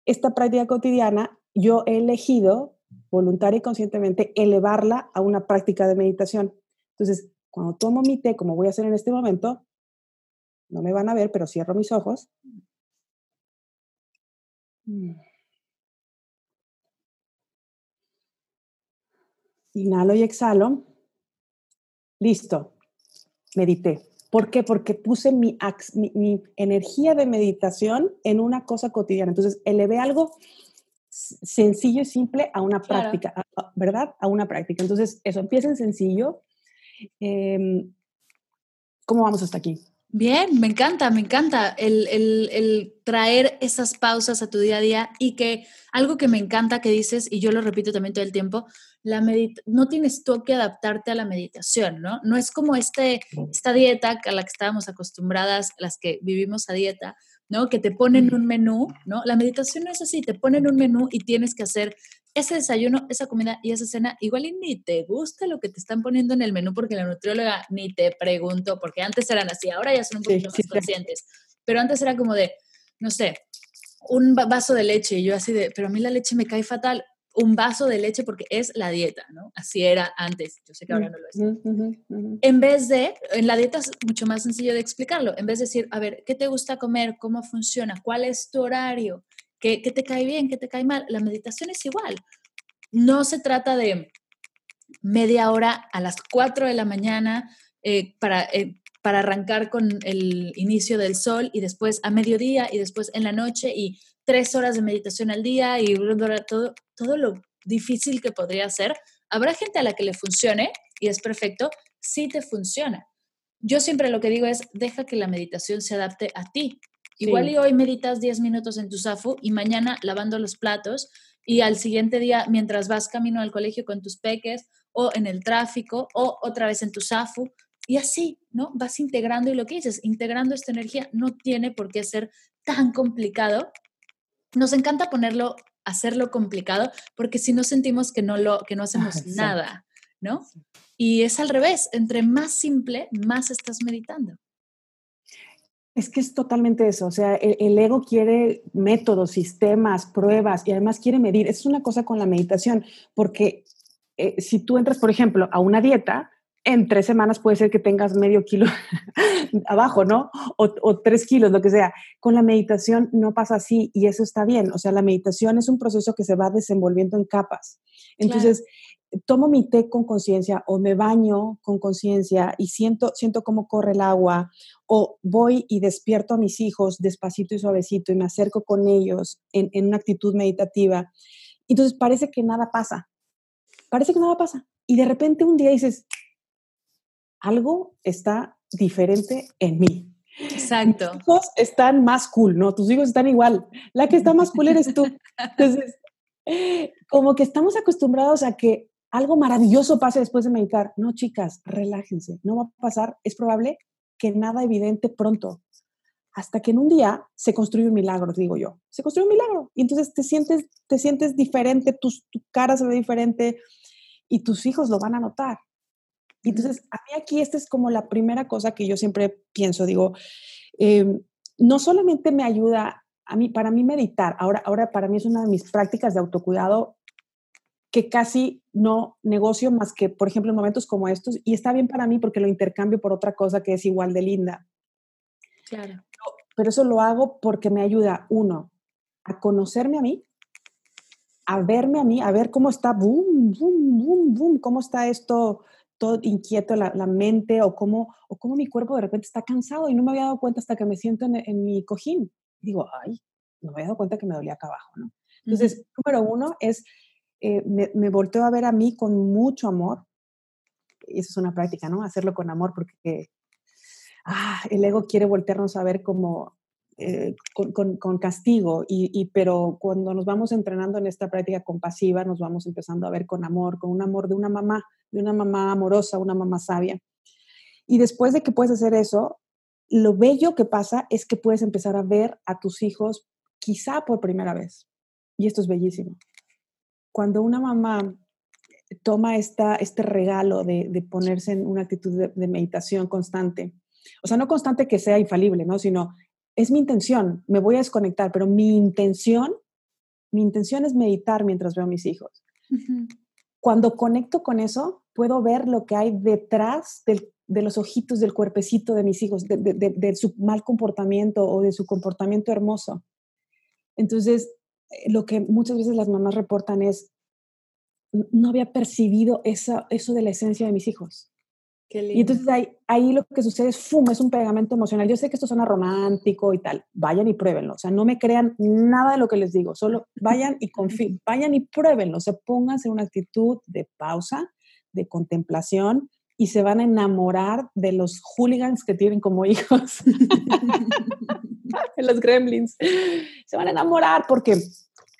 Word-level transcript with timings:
esta 0.05 0.35
práctica 0.35 0.67
cotidiana, 0.67 1.39
yo 1.55 1.83
he 1.85 1.97
elegido 1.97 2.75
voluntaria 3.09 3.59
y 3.59 3.61
conscientemente 3.61 4.33
elevarla 4.35 5.09
a 5.13 5.21
una 5.21 5.47
práctica 5.47 5.87
de 5.87 5.95
meditación. 5.95 6.53
Entonces, 6.91 7.31
cuando 7.49 7.75
tomo 7.75 8.01
mi 8.01 8.17
té, 8.17 8.35
como 8.35 8.55
voy 8.55 8.67
a 8.67 8.71
hacer 8.71 8.85
en 8.85 8.93
este 8.93 9.11
momento, 9.11 9.65
no 10.69 10.81
me 10.81 10.93
van 10.93 11.09
a 11.09 11.13
ver, 11.13 11.31
pero 11.31 11.47
cierro 11.47 11.73
mis 11.73 11.91
ojos. 11.91 12.29
Mm. 14.85 15.28
Inhalo 19.73 20.15
y 20.15 20.23
exhalo. 20.23 20.83
Listo. 22.19 22.73
Medité. 23.55 24.01
¿Por 24.29 24.51
qué? 24.51 24.63
Porque 24.63 24.93
puse 24.93 25.31
mi, 25.31 25.57
energía 26.55 27.15
de 27.15 27.25
meditación 27.25 28.13
en 28.23 28.39
una 28.39 28.65
cosa 28.65 28.91
cotidiana. 28.91 29.31
Entonces, 29.31 29.59
elevé 29.65 29.97
algo 29.97 30.37
sencillo 31.09 32.01
y 32.01 32.05
simple 32.05 32.51
a 32.53 32.61
una 32.61 32.81
práctica, 32.81 33.33
¿verdad? 33.75 34.15
A 34.19 34.27
una 34.27 34.47
práctica. 34.47 34.83
Entonces, 34.83 35.19
eso 35.23 35.39
empieza 35.39 35.69
en 35.69 35.75
sencillo. 35.75 36.43
Em, 37.19 37.91
¿Cómo 39.05 39.23
vamos 39.23 39.41
hasta 39.41 39.57
aquí? 39.57 39.79
Bien, 40.11 40.59
me 40.59 40.65
encanta, 40.65 41.11
me 41.11 41.19
encanta 41.19 41.69
el, 41.69 42.95
traer 43.03 43.59
esas 43.61 43.95
pausas 43.95 44.41
a 44.41 44.49
tu 44.49 44.57
día 44.57 44.77
a 44.77 44.81
día 44.81 45.09
y 45.19 45.35
que 45.35 45.67
algo 45.91 46.17
que 46.17 46.27
me 46.27 46.39
encanta 46.39 46.81
que 46.81 46.89
dices, 46.89 47.27
y 47.29 47.39
yo 47.39 47.51
lo 47.51 47.61
repito 47.61 47.91
también 47.91 48.13
todo 48.13 48.25
el 48.25 48.31
tiempo, 48.31 48.65
la 49.03 49.21
no 49.67 49.87
tienes 49.87 50.23
tú 50.23 50.43
que 50.43 50.55
adaptarte 50.55 51.11
a 51.11 51.15
la 51.15 51.25
meditación, 51.25 52.01
¿no? 52.01 52.19
No 52.23 52.37
es 52.37 52.49
como 52.49 52.75
este, 52.75 53.21
esta 53.51 53.71
dieta 53.71 54.19
a 54.25 54.31
la 54.31 54.41
que 54.41 54.51
estábamos 54.51 54.89
acostumbradas, 54.89 55.69
las 55.77 55.99
que 55.99 56.17
vivimos 56.23 56.69
a 56.69 56.73
dieta, 56.73 57.15
¿no? 57.47 57.69
Que 57.69 57.77
te 57.77 57.91
ponen 57.91 58.33
un 58.33 58.47
menú, 58.47 58.87
¿no? 59.05 59.21
La 59.25 59.35
meditación 59.35 59.83
no 59.83 59.91
es 59.91 60.01
así, 60.01 60.21
te 60.21 60.33
ponen 60.33 60.67
un 60.67 60.75
menú 60.75 61.07
y 61.11 61.19
tienes 61.19 61.53
que 61.53 61.63
hacer 61.63 61.95
ese 62.33 62.55
desayuno, 62.55 63.05
esa 63.09 63.27
comida 63.27 63.59
y 63.63 63.71
esa 63.71 63.85
cena, 63.85 64.17
igual 64.19 64.45
y 64.45 64.51
ni 64.53 64.81
te 64.81 65.03
gusta 65.03 65.47
lo 65.47 65.59
que 65.59 65.69
te 65.69 65.79
están 65.79 66.01
poniendo 66.01 66.33
en 66.33 66.41
el 66.41 66.53
menú 66.53 66.73
porque 66.73 66.95
la 66.95 67.05
nutrióloga 67.05 67.65
ni 67.69 67.93
te 67.93 68.15
preguntó, 68.17 68.79
porque 68.79 69.01
antes 69.01 69.29
eran 69.29 69.49
así, 69.49 69.69
ahora 69.69 69.95
ya 69.95 70.03
son 70.03 70.17
un 70.17 70.23
poquito 70.23 70.49
más 70.49 70.67
conscientes, 70.67 71.25
pero 71.65 71.79
antes 71.79 72.01
era 72.01 72.15
como 72.15 72.33
de, 72.33 72.53
no 72.99 73.09
sé, 73.09 73.37
un 74.09 74.35
vaso 74.35 74.73
de 74.73 74.83
leche 74.83 75.17
y 75.17 75.23
yo 75.23 75.35
así 75.35 75.53
de, 75.53 75.71
pero 75.75 75.87
a 75.87 75.91
mí 75.91 75.99
la 75.99 76.09
leche 76.09 76.35
me 76.35 76.45
cae 76.45 76.63
fatal, 76.63 77.03
un 77.33 77.55
vaso 77.55 77.85
de 77.85 77.99
leche 77.99 78.23
porque 78.23 78.45
es 78.49 78.71
la 78.75 78.89
dieta, 78.89 79.25
¿no? 79.31 79.51
Así 79.55 79.83
era 79.83 80.11
antes, 80.17 80.57
yo 80.67 80.73
sé 80.73 80.85
que 80.85 80.93
ahora 80.93 81.09
no 81.09 81.17
lo 81.17 81.27
es. 81.27 81.35
En 82.41 82.59
vez 82.59 82.87
de, 82.87 83.13
en 83.31 83.47
la 83.47 83.55
dieta 83.55 83.77
es 83.77 83.91
mucho 84.05 84.25
más 84.25 84.43
sencillo 84.43 84.73
de 84.73 84.79
explicarlo, 84.79 85.37
en 85.37 85.45
vez 85.45 85.59
de 85.59 85.65
decir, 85.65 85.87
a 85.91 85.99
ver, 85.99 86.23
¿qué 86.25 86.35
te 86.35 86.47
gusta 86.47 86.77
comer? 86.77 87.15
¿Cómo 87.19 87.43
funciona? 87.43 87.95
¿Cuál 88.03 88.23
es 88.25 88.49
tu 88.51 88.61
horario? 88.61 89.23
¿Qué, 89.59 89.77
te 89.79 90.03
cae 90.03 90.25
bien? 90.25 90.47
¿Qué 90.49 90.57
te 90.57 90.69
cae 90.69 90.83
mal? 90.83 91.05
La 91.09 91.19
meditación 91.19 91.69
es 91.69 91.85
igual. 91.85 92.15
No 92.91 93.23
se 93.23 93.39
trata 93.39 93.75
de 93.75 94.11
media 95.01 95.51
hora 95.51 95.87
a 95.91 96.01
las 96.01 96.15
4 96.31 96.67
de 96.67 96.73
la 96.73 96.85
mañana 96.85 97.55
eh, 97.83 98.15
para, 98.19 98.43
eh, 98.43 98.81
para 99.01 99.19
arrancar 99.19 99.69
con 99.69 99.99
el 100.03 100.51
inicio 100.55 100.97
del 100.97 101.15
sol 101.15 101.49
y 101.53 101.61
después 101.61 101.99
a 102.03 102.09
mediodía 102.09 102.69
y 102.71 102.77
después 102.77 103.11
en 103.13 103.23
la 103.23 103.31
noche 103.31 103.73
y 103.75 103.99
tres 104.25 104.55
horas 104.55 104.75
de 104.75 104.81
meditación 104.81 105.31
al 105.31 105.43
día 105.43 105.79
y 105.79 105.95
todo, 106.47 106.73
todo 106.95 107.17
lo 107.17 107.41
difícil 107.65 108.21
que 108.21 108.31
podría 108.31 108.69
ser. 108.69 108.95
Habrá 109.29 109.53
gente 109.53 109.79
a 109.79 109.83
la 109.83 109.93
que 109.93 110.03
le 110.03 110.13
funcione 110.13 110.71
y 110.99 111.07
es 111.07 111.19
perfecto, 111.19 111.69
si 111.99 112.27
te 112.27 112.41
funciona. 112.41 113.07
Yo 113.59 113.79
siempre 113.79 114.09
lo 114.09 114.19
que 114.19 114.29
digo 114.29 114.45
es, 114.45 114.61
deja 114.73 115.05
que 115.05 115.15
la 115.15 115.27
meditación 115.27 115.81
se 115.81 115.95
adapte 115.95 116.29
a 116.35 116.51
ti. 116.51 116.79
Igual 117.19 117.49
y 117.49 117.57
hoy 117.57 117.73
meditas 117.73 118.19
10 118.19 118.39
minutos 118.39 118.77
en 118.77 118.89
tu 118.89 118.97
zafu 118.97 119.35
y 119.41 119.51
mañana 119.51 119.97
lavando 120.01 120.39
los 120.39 120.57
platos 120.57 121.11
y 121.45 121.61
al 121.61 121.75
siguiente 121.75 122.17
día 122.19 122.45
mientras 122.49 122.87
vas 122.87 123.07
camino 123.09 123.41
al 123.41 123.51
colegio 123.51 123.85
con 123.85 124.01
tus 124.01 124.17
peques 124.17 124.65
o 124.91 125.11
en 125.13 125.27
el 125.27 125.43
tráfico 125.43 126.07
o 126.13 126.39
otra 126.41 126.65
vez 126.65 126.81
en 126.81 126.91
tu 126.91 127.01
zafu 127.01 127.51
y 127.87 127.97
así, 127.97 128.39
¿no? 128.51 128.71
Vas 128.73 128.99
integrando 128.99 129.51
y 129.51 129.55
lo 129.55 129.65
que 129.65 129.75
dices, 129.75 129.99
integrando 130.03 130.55
esta 130.55 130.71
energía 130.71 131.09
no 131.11 131.35
tiene 131.35 131.71
por 131.71 131.91
qué 131.91 132.03
ser 132.03 132.31
tan 132.63 132.91
complicado 132.91 133.71
nos 134.55 134.73
encanta 134.73 135.09
ponerlo, 135.09 135.55
hacerlo 135.85 136.31
complicado, 136.31 136.91
porque 137.15 137.39
si 137.39 137.53
no 137.53 137.63
sentimos 137.63 138.11
que 138.11 138.21
no, 138.21 138.37
lo, 138.37 138.59
que 138.67 138.75
no 138.75 138.83
hacemos 138.83 139.25
nada, 139.27 139.85
¿no? 140.21 140.45
Y 140.97 141.21
es 141.23 141.39
al 141.39 141.49
revés, 141.49 141.89
entre 141.93 142.23
más 142.23 142.51
simple, 142.51 143.09
más 143.11 143.51
estás 143.51 143.79
meditando. 143.83 144.37
Es 145.99 146.09
que 146.09 146.21
es 146.21 146.33
totalmente 146.33 146.87
eso, 146.87 147.07
o 147.07 147.11
sea, 147.11 147.35
el, 147.35 147.77
ego 147.77 148.03
quiere 148.03 148.63
métodos, 148.71 149.31
sistemas, 149.31 150.05
pruebas 150.05 150.65
y 150.65 150.71
además 150.71 151.01
quiere 151.01 151.19
medir. 151.19 151.45
Es 151.49 151.65
una 151.65 151.83
cosa 151.83 152.05
con 152.05 152.17
la 152.17 152.25
meditación, 152.25 152.85
porque 153.13 153.65
eh, 154.15 154.39
si 154.41 154.59
tú 154.59 154.77
entras, 154.77 154.97
por 154.97 155.09
ejemplo, 155.09 155.49
a 155.51 155.59
una 155.59 155.81
dieta, 155.81 156.31
en 156.63 156.87
tres 156.87 157.05
semanas 157.05 157.39
puede 157.39 157.57
ser 157.57 157.69
que 157.69 157.79
tengas 157.79 158.15
medio 158.15 158.45
kilo 158.45 158.65
abajo, 159.65 160.05
¿no? 160.05 160.31
O, 160.55 160.99
tres 161.01 161.25
kilos, 161.25 161.51
lo 161.51 161.61
que 161.61 161.69
sea. 161.69 161.93
Con 162.21 162.33
la 162.33 162.43
meditación 162.43 163.09
no 163.11 163.33
pasa 163.33 163.55
así 163.55 163.91
y 163.93 164.07
eso 164.07 164.23
está 164.23 164.45
bien. 164.45 164.71
O 164.71 164.77
sea, 164.77 164.93
la 164.93 165.01
meditación 165.01 165.57
es 165.57 165.67
un 165.67 165.79
proceso 165.79 166.13
que 166.15 166.23
se 166.23 166.35
va 166.35 166.49
desenvolviendo 166.49 167.17
en 167.17 167.25
capas. 167.25 167.81
Entonces, 168.17 168.63
tomo 169.25 169.47
mi 169.47 169.69
té 169.69 169.89
con 169.89 170.03
conciencia 170.03 170.63
o 170.67 170.79
me 170.79 170.95
baño 170.95 171.59
con 171.61 171.79
conciencia 171.79 172.53
y 172.57 172.67
siento, 172.67 173.11
siento 173.15 173.43
cómo 173.43 173.67
corre 173.67 173.93
el 173.93 174.01
agua 174.01 174.51
o 174.85 175.17
voy 175.23 175.65
y 175.67 175.79
despierto 175.79 176.35
a 176.35 176.37
mis 176.37 176.59
hijos 176.59 176.97
despacito 176.99 177.55
y 177.55 177.59
suavecito 177.59 178.11
y 178.11 178.15
me 178.15 178.25
acerco 178.25 178.63
con 178.63 178.87
ellos 178.87 179.41
en, 179.51 179.69
en 179.73 179.87
una 179.87 179.97
actitud 179.97 180.35
meditativa. 180.35 181.11
Entonces 181.67 181.97
parece 181.97 182.29
que 182.29 182.43
nada 182.43 182.69
pasa. 182.71 183.09
Parece 183.89 184.13
que 184.13 184.19
nada 184.19 184.37
pasa. 184.37 184.67
Y 184.85 184.95
de 184.95 185.05
repente 185.05 185.43
un 185.43 185.57
día 185.57 185.71
dices, 185.71 186.05
algo 187.39 187.95
está 188.03 188.57
diferente 188.71 189.47
en 189.59 189.79
mí. 189.79 190.13
Exacto. 190.39 191.11
Tus 191.11 191.21
hijos 191.21 191.49
están 191.55 192.03
más 192.03 192.27
cool, 192.27 192.57
¿no? 192.57 192.73
Tus 192.73 192.89
hijos 192.89 193.09
están 193.09 193.27
igual. 193.27 193.67
La 193.93 194.07
que 194.07 194.17
está 194.17 194.33
más 194.33 194.51
cool 194.51 194.69
eres 194.69 194.93
tú. 194.93 195.05
Entonces, 195.37 195.99
como 197.09 197.35
que 197.35 197.43
estamos 197.43 197.75
acostumbrados 197.75 198.43
a 198.43 198.55
que 198.55 198.88
algo 199.11 199.37
maravilloso 199.37 199.99
pase 199.99 200.19
después 200.19 200.45
de 200.45 200.51
meditar. 200.51 200.93
No, 200.97 201.13
chicas, 201.13 201.61
relájense. 201.65 202.39
No 202.43 202.55
va 202.57 202.63
a 202.63 202.81
pasar. 202.81 203.17
Es 203.23 203.35
probable 203.35 203.77
que 204.17 204.31
nada 204.31 204.63
evidente 204.63 205.09
pronto. 205.09 205.61
Hasta 206.33 206.61
que 206.61 206.71
en 206.71 206.79
un 206.79 206.89
día 206.89 207.25
se 207.35 207.53
construye 207.53 207.87
un 207.87 207.93
milagro, 207.93 208.31
digo 208.33 208.55
yo. 208.55 208.79
Se 208.89 209.01
construye 209.03 209.27
un 209.27 209.33
milagro. 209.33 209.71
Y 209.73 209.81
entonces 209.81 210.13
te 210.13 210.23
sientes, 210.23 210.65
te 210.87 210.99
sientes 210.99 211.35
diferente, 211.35 211.93
tu 211.93 212.09
cara 212.51 212.77
se 212.77 212.85
ve 212.85 212.95
diferente 212.95 213.57
y 214.29 214.43
tus 214.43 214.65
hijos 214.65 214.89
lo 214.89 214.99
van 214.99 215.15
a 215.15 215.19
notar. 215.19 215.57
Y 216.43 216.49
entonces, 216.49 216.81
a 216.91 216.97
mí 216.97 217.21
aquí 217.21 217.41
esta 217.41 217.57
es 217.57 217.67
como 217.67 217.89
la 217.89 218.07
primera 218.07 218.47
cosa 218.47 218.71
que 218.71 218.87
yo 218.87 218.95
siempre 218.95 219.43
pienso, 219.51 219.85
digo, 219.85 220.13
em, 220.77 221.21
no 221.57 221.79
solamente 221.79 222.31
me 222.31 222.43
ayuda 222.43 223.03
a 223.25 223.35
mí, 223.35 223.49
para 223.49 223.71
mí 223.71 223.83
meditar, 223.83 224.35
ahora, 224.39 224.61
ahora 224.65 224.91
para 224.91 225.07
mí 225.07 225.17
es 225.17 225.25
una 225.25 225.41
de 225.41 225.49
mis 225.49 225.69
prácticas 225.69 226.13
de 226.13 226.21
autocuidado 226.21 226.97
que 227.91 228.09
casi 228.09 228.61
no 228.71 229.17
negocio 229.23 229.71
más 229.71 229.93
que, 229.93 230.09
por 230.09 230.27
ejemplo, 230.27 230.51
en 230.51 230.55
momentos 230.55 230.85
como 230.85 231.07
estos, 231.07 231.39
y 231.43 231.53
está 231.53 231.73
bien 231.73 231.87
para 231.87 232.07
mí 232.07 232.19
porque 232.19 232.39
lo 232.39 232.47
intercambio 232.47 232.99
por 232.99 233.13
otra 233.13 233.33
cosa 233.33 233.63
que 233.63 233.73
es 233.73 233.85
igual 233.85 234.13
de 234.13 234.21
linda. 234.21 234.67
Claro. 235.67 236.03
Pero 236.55 236.69
eso 236.69 236.83
lo 236.83 237.01
hago 237.01 237.39
porque 237.39 237.69
me 237.69 237.81
ayuda, 237.81 238.27
uno, 238.29 238.71
a 239.23 239.39
conocerme 239.39 239.97
a 239.97 240.01
mí, 240.01 240.23
a 241.45 241.61
verme 241.61 241.99
a 241.99 242.03
mí, 242.03 242.21
a 242.21 242.31
ver 242.31 242.51
cómo 242.51 242.69
está, 242.69 242.93
boom, 242.93 243.53
boom, 243.57 243.97
boom, 243.97 244.33
boom, 244.33 244.59
cómo 244.59 244.79
está 244.79 245.07
esto 245.07 245.63
todo 245.99 246.17
inquieto 246.23 246.75
la, 246.75 247.05
mente 247.05 247.61
o 247.61 247.75
cómo, 247.75 248.15
o 248.29 248.37
cómo 248.37 248.55
mi 248.55 248.67
cuerpo 248.67 248.95
de 248.95 249.01
repente 249.01 249.27
está 249.27 249.43
cansado 249.43 249.89
y 249.89 249.93
no 249.93 250.01
me 250.01 250.11
había 250.11 250.23
dado 250.23 250.39
cuenta 250.39 250.61
hasta 250.61 250.75
que 250.75 250.85
me 250.85 250.95
siento 250.95 251.25
en, 251.25 251.63
mi 251.63 251.83
cojín. 251.83 252.31
Digo, 252.61 252.87
ay, 253.03 253.21
no 253.61 253.71
me 253.71 253.75
había 253.75 253.87
dado 253.87 253.97
cuenta 253.97 254.17
que 254.17 254.25
me 254.25 254.33
dolía 254.33 254.53
acá 254.53 254.67
abajo, 254.67 254.91
¿no? 254.95 255.11
Entonces, 255.45 255.85
número 255.97 256.23
uno 256.23 256.55
es, 256.59 256.83
eh, 257.41 257.63
me, 257.65 257.91
me 257.93 258.09
volteo 258.09 258.43
a 258.43 258.51
ver 258.51 258.65
a 258.65 258.71
mí 258.71 258.95
con 258.95 259.31
mucho 259.31 259.67
amor. 259.67 260.05
Y 261.07 261.19
eso 261.19 261.29
es 261.31 261.37
una 261.37 261.53
práctica, 261.53 261.89
¿no? 261.89 262.03
Hacerlo 262.03 262.33
con 262.33 262.49
amor 262.49 262.73
porque 262.75 263.29
ah, 264.25 264.61
el 264.69 264.83
ego 264.83 265.05
quiere 265.07 265.25
voltearnos 265.25 265.75
a 265.75 265.83
ver 265.83 266.03
como 266.03 266.59
eh, 267.01 267.33
con, 267.53 268.17
castigo, 268.17 268.83
y, 268.85 269.31
pero 269.33 269.77
cuando 269.79 270.13
nos 270.13 270.25
vamos 270.25 270.51
entrenando 270.51 270.97
en 270.97 271.07
esta 271.07 271.29
práctica 271.29 271.61
compasiva, 271.61 272.25
nos 272.25 272.39
vamos 272.39 272.67
empezando 272.67 273.07
a 273.07 273.09
ver 273.09 273.25
con 273.25 273.45
amor, 273.45 273.79
con 273.79 273.89
un 273.89 274.01
amor 274.01 274.27
de 274.27 274.35
una 274.35 274.49
mamá, 274.49 274.83
de 275.09 275.21
una 275.21 275.31
mamá 275.31 275.71
amorosa, 275.71 276.17
una 276.17 276.33
mamá 276.33 276.59
sabia. 276.59 276.99
Y 277.87 277.99
después 277.99 278.33
de 278.33 278.43
que 278.43 278.51
puedes 278.51 278.73
hacer 278.73 278.93
eso, 278.93 279.39
lo 279.87 280.17
bello 280.17 280.55
que 280.55 280.65
pasa 280.65 281.07
es 281.09 281.25
que 281.25 281.37
puedes 281.37 281.61
empezar 281.61 281.95
a 281.95 282.03
ver 282.03 282.37
a 282.45 282.59
tus 282.59 282.81
hijos 282.81 283.25
quizá 283.59 284.03
por 284.05 284.19
primera 284.19 284.53
vez. 284.53 284.85
Y 285.37 285.47
esto 285.47 285.61
es 285.61 285.67
bellísimo. 285.67 286.17
Cuando 287.11 287.41
una 287.41 287.59
mamá 287.59 288.15
toma 289.03 289.37
esta, 289.37 289.75
este 289.75 290.01
regalo 290.01 290.63
de, 290.63 291.05
ponerse 291.09 291.51
en 291.51 291.65
una 291.65 291.81
actitud 291.81 292.17
de, 292.17 292.31
de, 292.35 292.47
meditación 292.47 293.07
constante, 293.07 293.73
o 294.23 294.27
sea, 294.27 294.37
no 294.37 294.47
constante 294.47 294.87
que 294.87 294.99
sea 294.99 295.19
infalible, 295.19 295.65
¿no? 295.65 295.79
Sino 295.79 296.15
es 296.55 296.71
mi 296.71 296.79
intención, 296.79 297.43
me 297.47 297.59
voy 297.59 297.75
a 297.75 297.79
desconectar, 297.79 298.31
pero 298.31 298.47
mi 298.47 298.75
intención, 298.75 299.53
mi 300.31 300.41
intención 300.41 300.85
es 300.85 300.93
meditar 300.93 301.45
mientras 301.45 301.75
veo 301.75 301.85
a 301.85 301.87
mis 301.87 302.05
hijos. 302.05 302.43
Cuando 303.59 303.95
conecto 303.95 304.43
con 304.43 304.59
eso, 304.59 305.03
puedo 305.13 305.41
ver 305.41 305.67
lo 305.67 305.85
que 305.85 305.95
hay 305.95 306.11
detrás 306.17 307.03
de 307.05 307.61
los 307.61 307.77
ojitos 307.77 308.19
del 308.19 308.33
cuerpecito 308.33 308.93
de 308.93 309.03
mis 309.03 309.21
hijos, 309.21 309.45
de, 309.47 310.15
su 310.15 310.33
mal 310.37 310.63
comportamiento 310.63 311.47
o 311.47 311.61
de 311.61 311.71
su 311.71 311.85
comportamiento 311.85 312.51
hermoso. 312.51 313.03
Entonces, 313.95 314.49
lo 315.07 315.25
que 315.25 315.39
muchas 315.39 315.77
veces 315.77 315.95
las 315.95 316.09
mamás 316.09 316.35
reportan 316.35 316.81
es, 316.81 317.11
no 318.11 318.49
había 318.49 318.71
percibido 318.71 319.41
esa, 319.43 319.85
eso 319.89 320.13
de 320.13 320.21
la 320.21 320.31
esencia 320.31 320.65
de 320.65 320.73
mis 320.73 320.87
hijos. 320.87 321.31
Y 321.91 322.21
entonces 322.21 322.47
ahí, 322.47 322.69
ahí, 322.85 323.13
lo 323.13 323.25
que 323.25 323.41
sucede 323.41 323.69
es, 323.69 323.77
¡fum!, 323.77 324.05
es 324.11 324.21
un 324.21 324.29
pegamento 324.29 324.75
emocional. 324.75 325.07
Yo 325.07 325.17
sé 325.17 325.27
que 325.27 325.35
esto 325.35 325.47
suena 325.47 325.65
romántico 325.65 326.53
y 326.53 326.59
tal, 326.59 326.85
vayan 326.93 327.27
y 327.27 327.33
pruébenlo. 327.33 327.73
O 327.73 327.77
sea, 327.79 327.89
no 327.89 328.05
me 328.05 328.19
crean 328.19 328.53
nada 328.59 329.13
de 329.13 329.17
lo 329.17 329.27
que 329.27 329.37
les 329.37 329.53
digo, 329.53 329.73
solo 329.73 330.05
vayan 330.21 330.57
y 330.59 330.69
confíen, 330.69 331.19
vayan 331.25 331.55
y 331.55 331.61
pruébenlo. 331.61 332.17
O 332.17 332.21
sea, 332.21 332.35
pónganse 332.45 332.89
en 332.89 332.93
una 332.93 333.03
actitud 333.03 333.57
de 333.65 333.89
pausa, 333.97 334.51
de 334.91 335.07
contemplación 335.07 336.09
y 336.41 336.47
se 336.47 336.63
van 336.63 336.79
a 336.79 336.83
enamorar 336.83 337.69
de 337.75 337.91
los 337.91 338.21
hooligans 338.23 338.85
que 338.85 338.93
tienen 338.93 339.19
como 339.19 339.45
hijos, 339.45 340.01
de 340.05 342.03
los 342.03 342.21
gremlins. 342.21 342.77
Se 343.45 343.57
van 343.57 343.67
a 343.67 343.71
enamorar 343.71 344.23
porque 344.25 344.55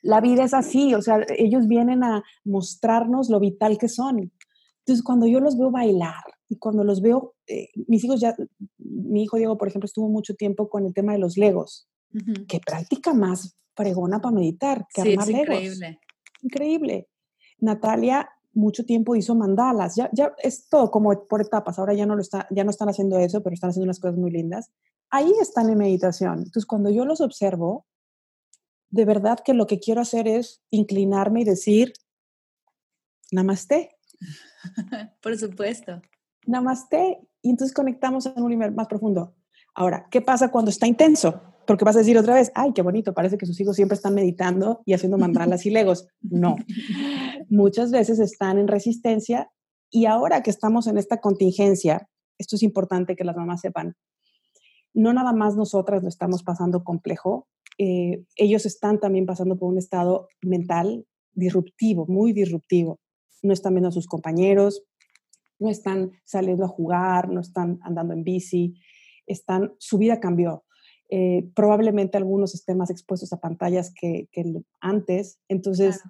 la 0.01 0.21
vida 0.21 0.45
es 0.45 0.53
así, 0.53 0.95
o 0.95 1.01
sea, 1.01 1.19
ellos 1.37 1.67
vienen 1.67 2.05
a 2.05 2.23
mostrarnos 2.45 3.29
lo 3.29 3.41
vital 3.41 3.77
que 3.77 3.89
son. 3.89 4.31
Entonces, 4.79 5.03
cuando 5.03 5.27
yo 5.27 5.41
los 5.41 5.57
veo 5.57 5.71
bailar 5.71 6.23
y 6.47 6.55
cuando 6.55 6.85
los 6.85 7.01
veo, 7.01 7.35
eh, 7.47 7.67
mis 7.85 8.05
hijos 8.05 8.21
ya, 8.21 8.33
mi 8.77 9.23
hijo 9.23 9.35
Diego, 9.35 9.57
por 9.57 9.67
ejemplo, 9.67 9.87
estuvo 9.87 10.07
mucho 10.07 10.35
tiempo 10.35 10.69
con 10.69 10.85
el 10.85 10.93
tema 10.93 11.11
de 11.11 11.19
los 11.19 11.35
legos, 11.35 11.89
que 12.47 12.61
práctica 12.65 13.13
más 13.13 13.57
fregona 13.75 14.21
para 14.21 14.35
meditar 14.35 14.87
que 14.93 15.01
armar 15.01 15.27
legos. 15.27 15.49
Increíble. 15.49 15.99
Increíble. 16.41 17.09
Natalia 17.59 18.29
mucho 18.53 18.85
tiempo 18.85 19.15
hizo 19.15 19.35
mandalas. 19.35 19.95
Ya, 19.95 20.09
ya 20.13 20.33
es 20.43 20.67
todo 20.69 20.91
como 20.91 21.27
por 21.27 21.41
etapas. 21.41 21.79
Ahora 21.79 21.93
ya 21.93 22.05
no, 22.05 22.15
lo 22.15 22.21
está, 22.21 22.47
ya 22.49 22.63
no 22.63 22.69
están 22.69 22.89
haciendo 22.89 23.17
eso, 23.19 23.43
pero 23.43 23.53
están 23.53 23.69
haciendo 23.69 23.85
unas 23.85 23.99
cosas 23.99 24.17
muy 24.17 24.31
lindas. 24.31 24.71
Ahí 25.09 25.31
están 25.41 25.69
en 25.69 25.77
meditación. 25.77 26.39
Entonces, 26.39 26.65
cuando 26.65 26.89
yo 26.89 27.05
los 27.05 27.21
observo, 27.21 27.85
de 28.89 29.05
verdad 29.05 29.39
que 29.43 29.53
lo 29.53 29.67
que 29.67 29.79
quiero 29.79 30.01
hacer 30.01 30.27
es 30.27 30.61
inclinarme 30.71 31.41
y 31.41 31.45
decir, 31.45 31.93
namaste. 33.31 33.95
por 35.21 35.37
supuesto. 35.37 36.01
Namaste. 36.45 37.19
Y 37.41 37.51
entonces 37.51 37.73
conectamos 37.73 38.25
en 38.25 38.41
un 38.41 38.49
nivel 38.49 38.73
más 38.73 38.87
profundo. 38.87 39.35
Ahora, 39.75 40.07
¿qué 40.11 40.21
pasa 40.21 40.51
cuando 40.51 40.71
está 40.71 40.87
intenso? 40.87 41.41
Porque 41.65 41.85
vas 41.85 41.95
a 41.95 41.99
decir 41.99 42.17
otra 42.17 42.33
vez, 42.33 42.51
ay, 42.55 42.73
qué 42.73 42.81
bonito, 42.81 43.13
parece 43.13 43.37
que 43.37 43.45
sus 43.45 43.59
hijos 43.61 43.75
siempre 43.75 43.95
están 43.95 44.15
meditando 44.15 44.81
y 44.85 44.93
haciendo 44.93 45.17
mandalas 45.17 45.65
y 45.65 45.69
legos. 45.69 46.07
No, 46.21 46.55
muchas 47.49 47.91
veces 47.91 48.19
están 48.19 48.57
en 48.57 48.67
resistencia 48.67 49.51
y 49.89 50.05
ahora 50.05 50.43
que 50.43 50.49
estamos 50.49 50.87
en 50.87 50.97
esta 50.97 51.19
contingencia, 51.19 52.09
esto 52.37 52.55
es 52.55 52.63
importante 52.63 53.15
que 53.15 53.23
las 53.23 53.35
mamás 53.35 53.61
sepan, 53.61 53.95
no 54.93 55.13
nada 55.13 55.33
más 55.33 55.55
nosotras 55.55 56.03
lo 56.03 56.09
estamos 56.09 56.43
pasando 56.43 56.83
complejo, 56.83 57.47
eh, 57.77 58.25
ellos 58.35 58.65
están 58.65 58.99
también 58.99 59.25
pasando 59.25 59.57
por 59.57 59.69
un 59.69 59.77
estado 59.77 60.27
mental 60.41 61.05
disruptivo, 61.33 62.05
muy 62.07 62.33
disruptivo. 62.33 62.99
No 63.41 63.53
están 63.53 63.73
viendo 63.73 63.87
a 63.87 63.93
sus 63.93 64.05
compañeros, 64.05 64.83
no 65.59 65.69
están 65.69 66.11
saliendo 66.25 66.65
a 66.65 66.67
jugar, 66.67 67.29
no 67.29 67.39
están 67.39 67.79
andando 67.83 68.13
en 68.13 68.23
bici, 68.23 68.75
están, 69.25 69.73
su 69.77 69.97
vida 69.97 70.19
cambió. 70.19 70.65
Eh, 71.09 71.49
probablemente 71.55 72.17
algunos 72.17 72.53
estén 72.53 72.77
más 72.77 72.89
expuestos 72.89 73.31
a 73.33 73.39
pantallas 73.39 73.93
que, 73.93 74.27
antes. 74.81 75.39
Entonces, 75.47 76.01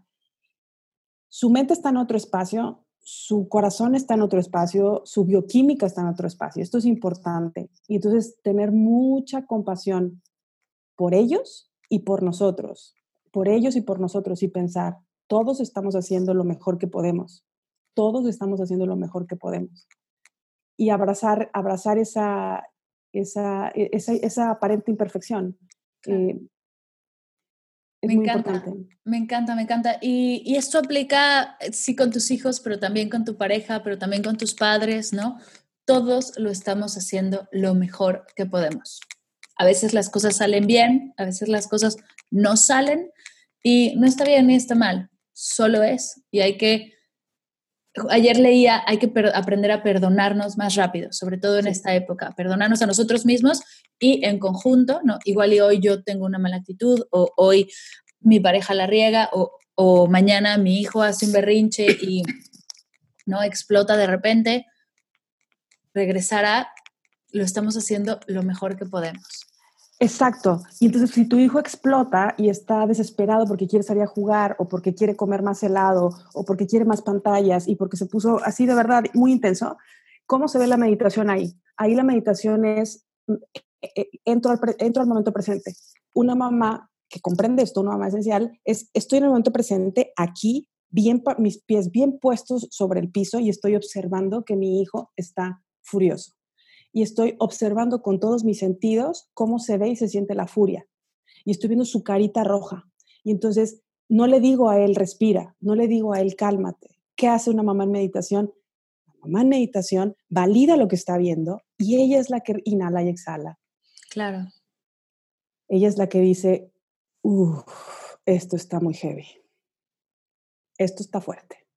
su 1.30 1.49
mente 1.49 1.73
está 1.73 1.89
en 1.89 1.97
otro 1.97 2.17
espacio, 2.17 2.84
su 2.99 3.47
corazón 3.47 3.95
está 3.95 4.15
en 4.15 4.21
otro 4.21 4.39
espacio, 4.39 5.01
su 5.05 5.25
bioquímica 5.25 5.86
está 5.86 6.01
en 6.01 6.07
otro 6.07 6.27
espacio. 6.27 6.61
Esto 6.61 6.77
es 6.77 6.86
importante. 6.86 7.69
Y 7.88 7.95
entonces, 7.95 8.39
tener 8.43 8.71
mucha 8.71 9.45
compasión 9.45 10.21
por 10.95 11.13
ellos 11.13 11.71
y 11.89 11.99
por 11.99 12.23
nosotros, 12.23 12.95
por 13.32 13.47
ellos 13.47 13.75
y 13.75 13.82
por 13.82 13.99
nosotros 13.99 14.43
y 14.43 14.47
pensar, 14.47 14.97
todos 15.27 15.61
estamos 15.61 15.95
haciendo 15.95 16.34
lo 16.34 16.43
mejor 16.43 16.77
que 16.77 16.88
podemos, 16.88 17.45
todos 17.93 18.27
estamos 18.27 18.59
haciendo 18.59 18.86
lo 18.86 18.95
mejor 18.95 19.27
que 19.27 19.36
podemos. 19.36 19.88
Y 20.77 20.89
abrazar, 20.89 21.49
abrazar 21.53 21.97
esa, 21.97 22.63
esa, 23.11 23.69
e, 23.69 23.89
esa, 23.93 24.13
esa 24.13 24.51
aparente 24.51 24.91
imperfección. 24.91 25.57
Eh, 26.05 26.39
me 28.02 28.14
encanta, 28.14 28.64
me 29.04 29.18
encanta, 29.18 29.56
me 29.56 29.62
encanta. 29.64 29.97
Y, 30.02 30.41
y, 30.45 30.56
esto 30.56 30.80
aplica, 30.80 31.58
eh, 31.60 31.74
sí, 31.74 31.95
con 31.95 32.12
tus 32.12 32.32
hijos, 32.32 32.60
pero 32.60 32.80
también 32.80 33.10
con 33.10 33.26
tu 33.26 33.38
pareja, 33.38 33.84
pero 33.84 33.97
también 33.97 34.24
con 34.24 34.38
tus 34.38 34.54
padres, 34.54 35.12
¿no? 35.12 35.38
Todos 35.86 36.38
lo 36.38 36.50
estamos 36.50 36.95
haciendo 36.97 37.47
lo 37.52 37.76
mejor 37.76 38.26
que 38.36 38.45
podemos. 38.45 39.02
A 39.58 39.66
veces 39.66 39.93
las 39.93 40.10
cosas 40.10 40.38
salen 40.38 40.68
bien, 40.68 41.14
a 41.18 41.26
veces 41.26 41.50
las 41.50 41.68
cosas 41.68 41.97
no 42.32 42.56
salen 42.56 43.12
y 43.62 43.95
no 43.97 44.08
está 44.08 44.24
bien 44.24 44.47
ni 44.47 44.56
está 44.56 44.76
mal, 44.76 45.10
solo 45.34 45.84
es. 45.84 46.22
Y 46.32 46.39
hay 46.39 46.58
que 46.58 46.93
ayer 48.10 48.38
leía, 48.38 48.84
hay 48.86 48.98
que 48.98 49.12
aprender 49.34 49.72
a 49.72 49.84
perdonarnos 49.84 50.58
más 50.58 50.76
rápido, 50.76 51.12
sobre 51.12 51.38
todo 51.38 51.60
en 51.60 51.68
esta 51.68 51.94
época, 51.96 52.34
perdonarnos 52.36 52.82
a 52.82 52.88
nosotros 52.88 53.26
mismos 53.26 53.62
y 54.00 54.26
en 54.26 54.40
conjunto, 54.40 55.02
¿no? 55.04 55.18
Igual 55.26 55.54
y 55.54 55.60
hoy 55.60 55.80
yo 55.80 56.04
tengo 56.04 56.26
una 56.26 56.40
mala 56.40 56.58
actitud 56.58 57.06
o 57.12 57.32
hoy 57.36 57.70
mi 58.20 58.40
pareja 58.40 58.74
la 58.74 58.88
riega 58.88 59.30
o, 59.34 59.58
o 59.76 60.08
mañana 60.08 60.58
mi 60.58 60.80
hijo 60.80 61.02
hace 61.02 61.26
un 61.26 61.32
berrinche 61.32 61.88
y 62.02 62.24
no 63.26 63.44
explota 63.44 63.96
de 63.96 64.08
repente, 64.08 64.66
regresar 65.94 66.46
a 66.46 66.74
lo 67.32 67.44
estamos 67.44 67.76
haciendo 67.78 68.20
lo 68.28 68.44
mejor 68.44 68.78
que 68.78 68.86
podemos. 68.86 69.49
Exacto. 70.02 70.62
Y 70.80 70.86
entonces 70.86 71.12
si 71.12 71.28
tu 71.28 71.38
hijo 71.38 71.60
explota 71.60 72.34
y 72.38 72.50
está 72.50 72.88
desesperado 72.88 73.45
porque 73.45 73.68
quiere 73.68 73.84
salir 73.84 74.04
a 74.04 74.08
jugar 74.08 74.56
o 74.58 74.68
porque 74.70 74.95
quiere 74.95 75.18
comer 75.18 75.43
más 75.43 75.62
helado 75.62 76.12
o 76.34 76.45
porque 76.45 76.68
quiere 76.68 76.86
más 76.86 77.02
pantallas 77.02 77.68
y 77.68 77.76
porque 77.76 77.97
se 77.97 78.06
puso 78.06 78.39
así 78.45 78.66
de 78.66 78.76
verdad 78.76 79.04
muy 79.14 79.34
intenso, 79.34 79.78
¿cómo 80.26 80.47
se 80.47 80.58
ve 80.58 80.68
la 80.68 80.78
meditación 80.78 81.30
ahí? 81.30 81.54
Ahí 81.76 81.95
la 81.95 82.04
meditación 82.04 82.64
es, 82.64 83.06
mm, 83.28 83.34
eh, 83.82 83.91
eh, 83.95 84.10
entro 84.24 84.52
al, 84.52 84.60
entro 84.80 85.02
al 85.02 85.10
momento 85.10 85.34
presente. 85.34 85.74
Una 86.14 86.34
mamá 86.34 86.89
que 87.10 87.20
comprende 87.20 87.64
esto, 87.64 87.82
una 87.82 87.91
mamá 87.91 88.08
esencial, 88.08 88.58
es 88.64 88.89
estoy 88.93 89.18
en 89.18 89.26
el 89.26 89.30
momento 89.32 89.52
presente 89.52 90.14
aquí, 90.16 90.70
bien, 90.89 91.22
mis 91.39 91.62
pies 91.62 91.91
bien 91.91 92.20
puestos 92.20 92.68
sobre 92.72 93.02
el 93.02 93.12
piso 93.12 93.39
y 93.39 93.50
estoy 93.50 93.76
observando 93.76 94.45
que 94.45 94.56
mi 94.56 94.82
hijo 94.82 95.12
está 95.18 95.62
furioso 95.82 96.39
y 96.92 97.04
estoy 97.04 97.36
observando 97.40 98.02
con 98.02 98.20
todos 98.20 98.44
mis 98.44 98.60
sentidos 98.60 99.30
cómo 99.34 99.60
se 99.60 99.78
ve 99.78 99.90
y 99.90 99.96
se 99.96 100.08
siente 100.08 100.36
la 100.36 100.48
furia. 100.48 100.88
Y 101.46 101.52
estoy 101.52 101.70
viendo 101.70 101.86
su 101.86 102.04
carita 102.04 102.44
roja. 102.44 102.90
Y 103.24 103.32
entonces 103.32 103.82
no 104.08 104.28
le 104.28 104.40
digo 104.40 104.70
a 104.70 104.80
él 104.80 104.96
respira, 104.96 105.56
no 105.60 105.76
le 105.76 105.88
digo 105.88 106.14
a 106.14 106.22
él 106.22 106.36
cálmate. 106.36 106.90
¿Qué 107.16 107.28
hace 107.28 107.50
una 107.52 107.64
mamá 107.64 107.84
en 107.84 107.92
meditación? 107.92 108.54
La 109.08 109.14
mamá 109.22 109.42
en 109.42 109.50
meditación 109.50 110.16
valida 110.30 110.78
lo 110.78 110.88
que 110.88 110.96
está 110.96 111.18
viendo 111.18 111.62
y 111.78 112.02
ella 112.02 112.20
es 112.20 112.30
la 112.30 112.40
que 112.42 112.62
inhala 112.66 113.04
y 113.04 113.10
exhala. 113.10 113.60
Claro. 114.10 114.48
Ella 115.68 115.88
es 115.88 115.98
la 115.98 116.10
que 116.10 116.20
dice, 116.22 116.72
esto 118.26 118.56
está 118.56 118.80
muy 118.80 118.96
heavy. 118.96 119.28
Esto 120.78 121.04
está 121.04 121.22
fuerte 121.22 121.70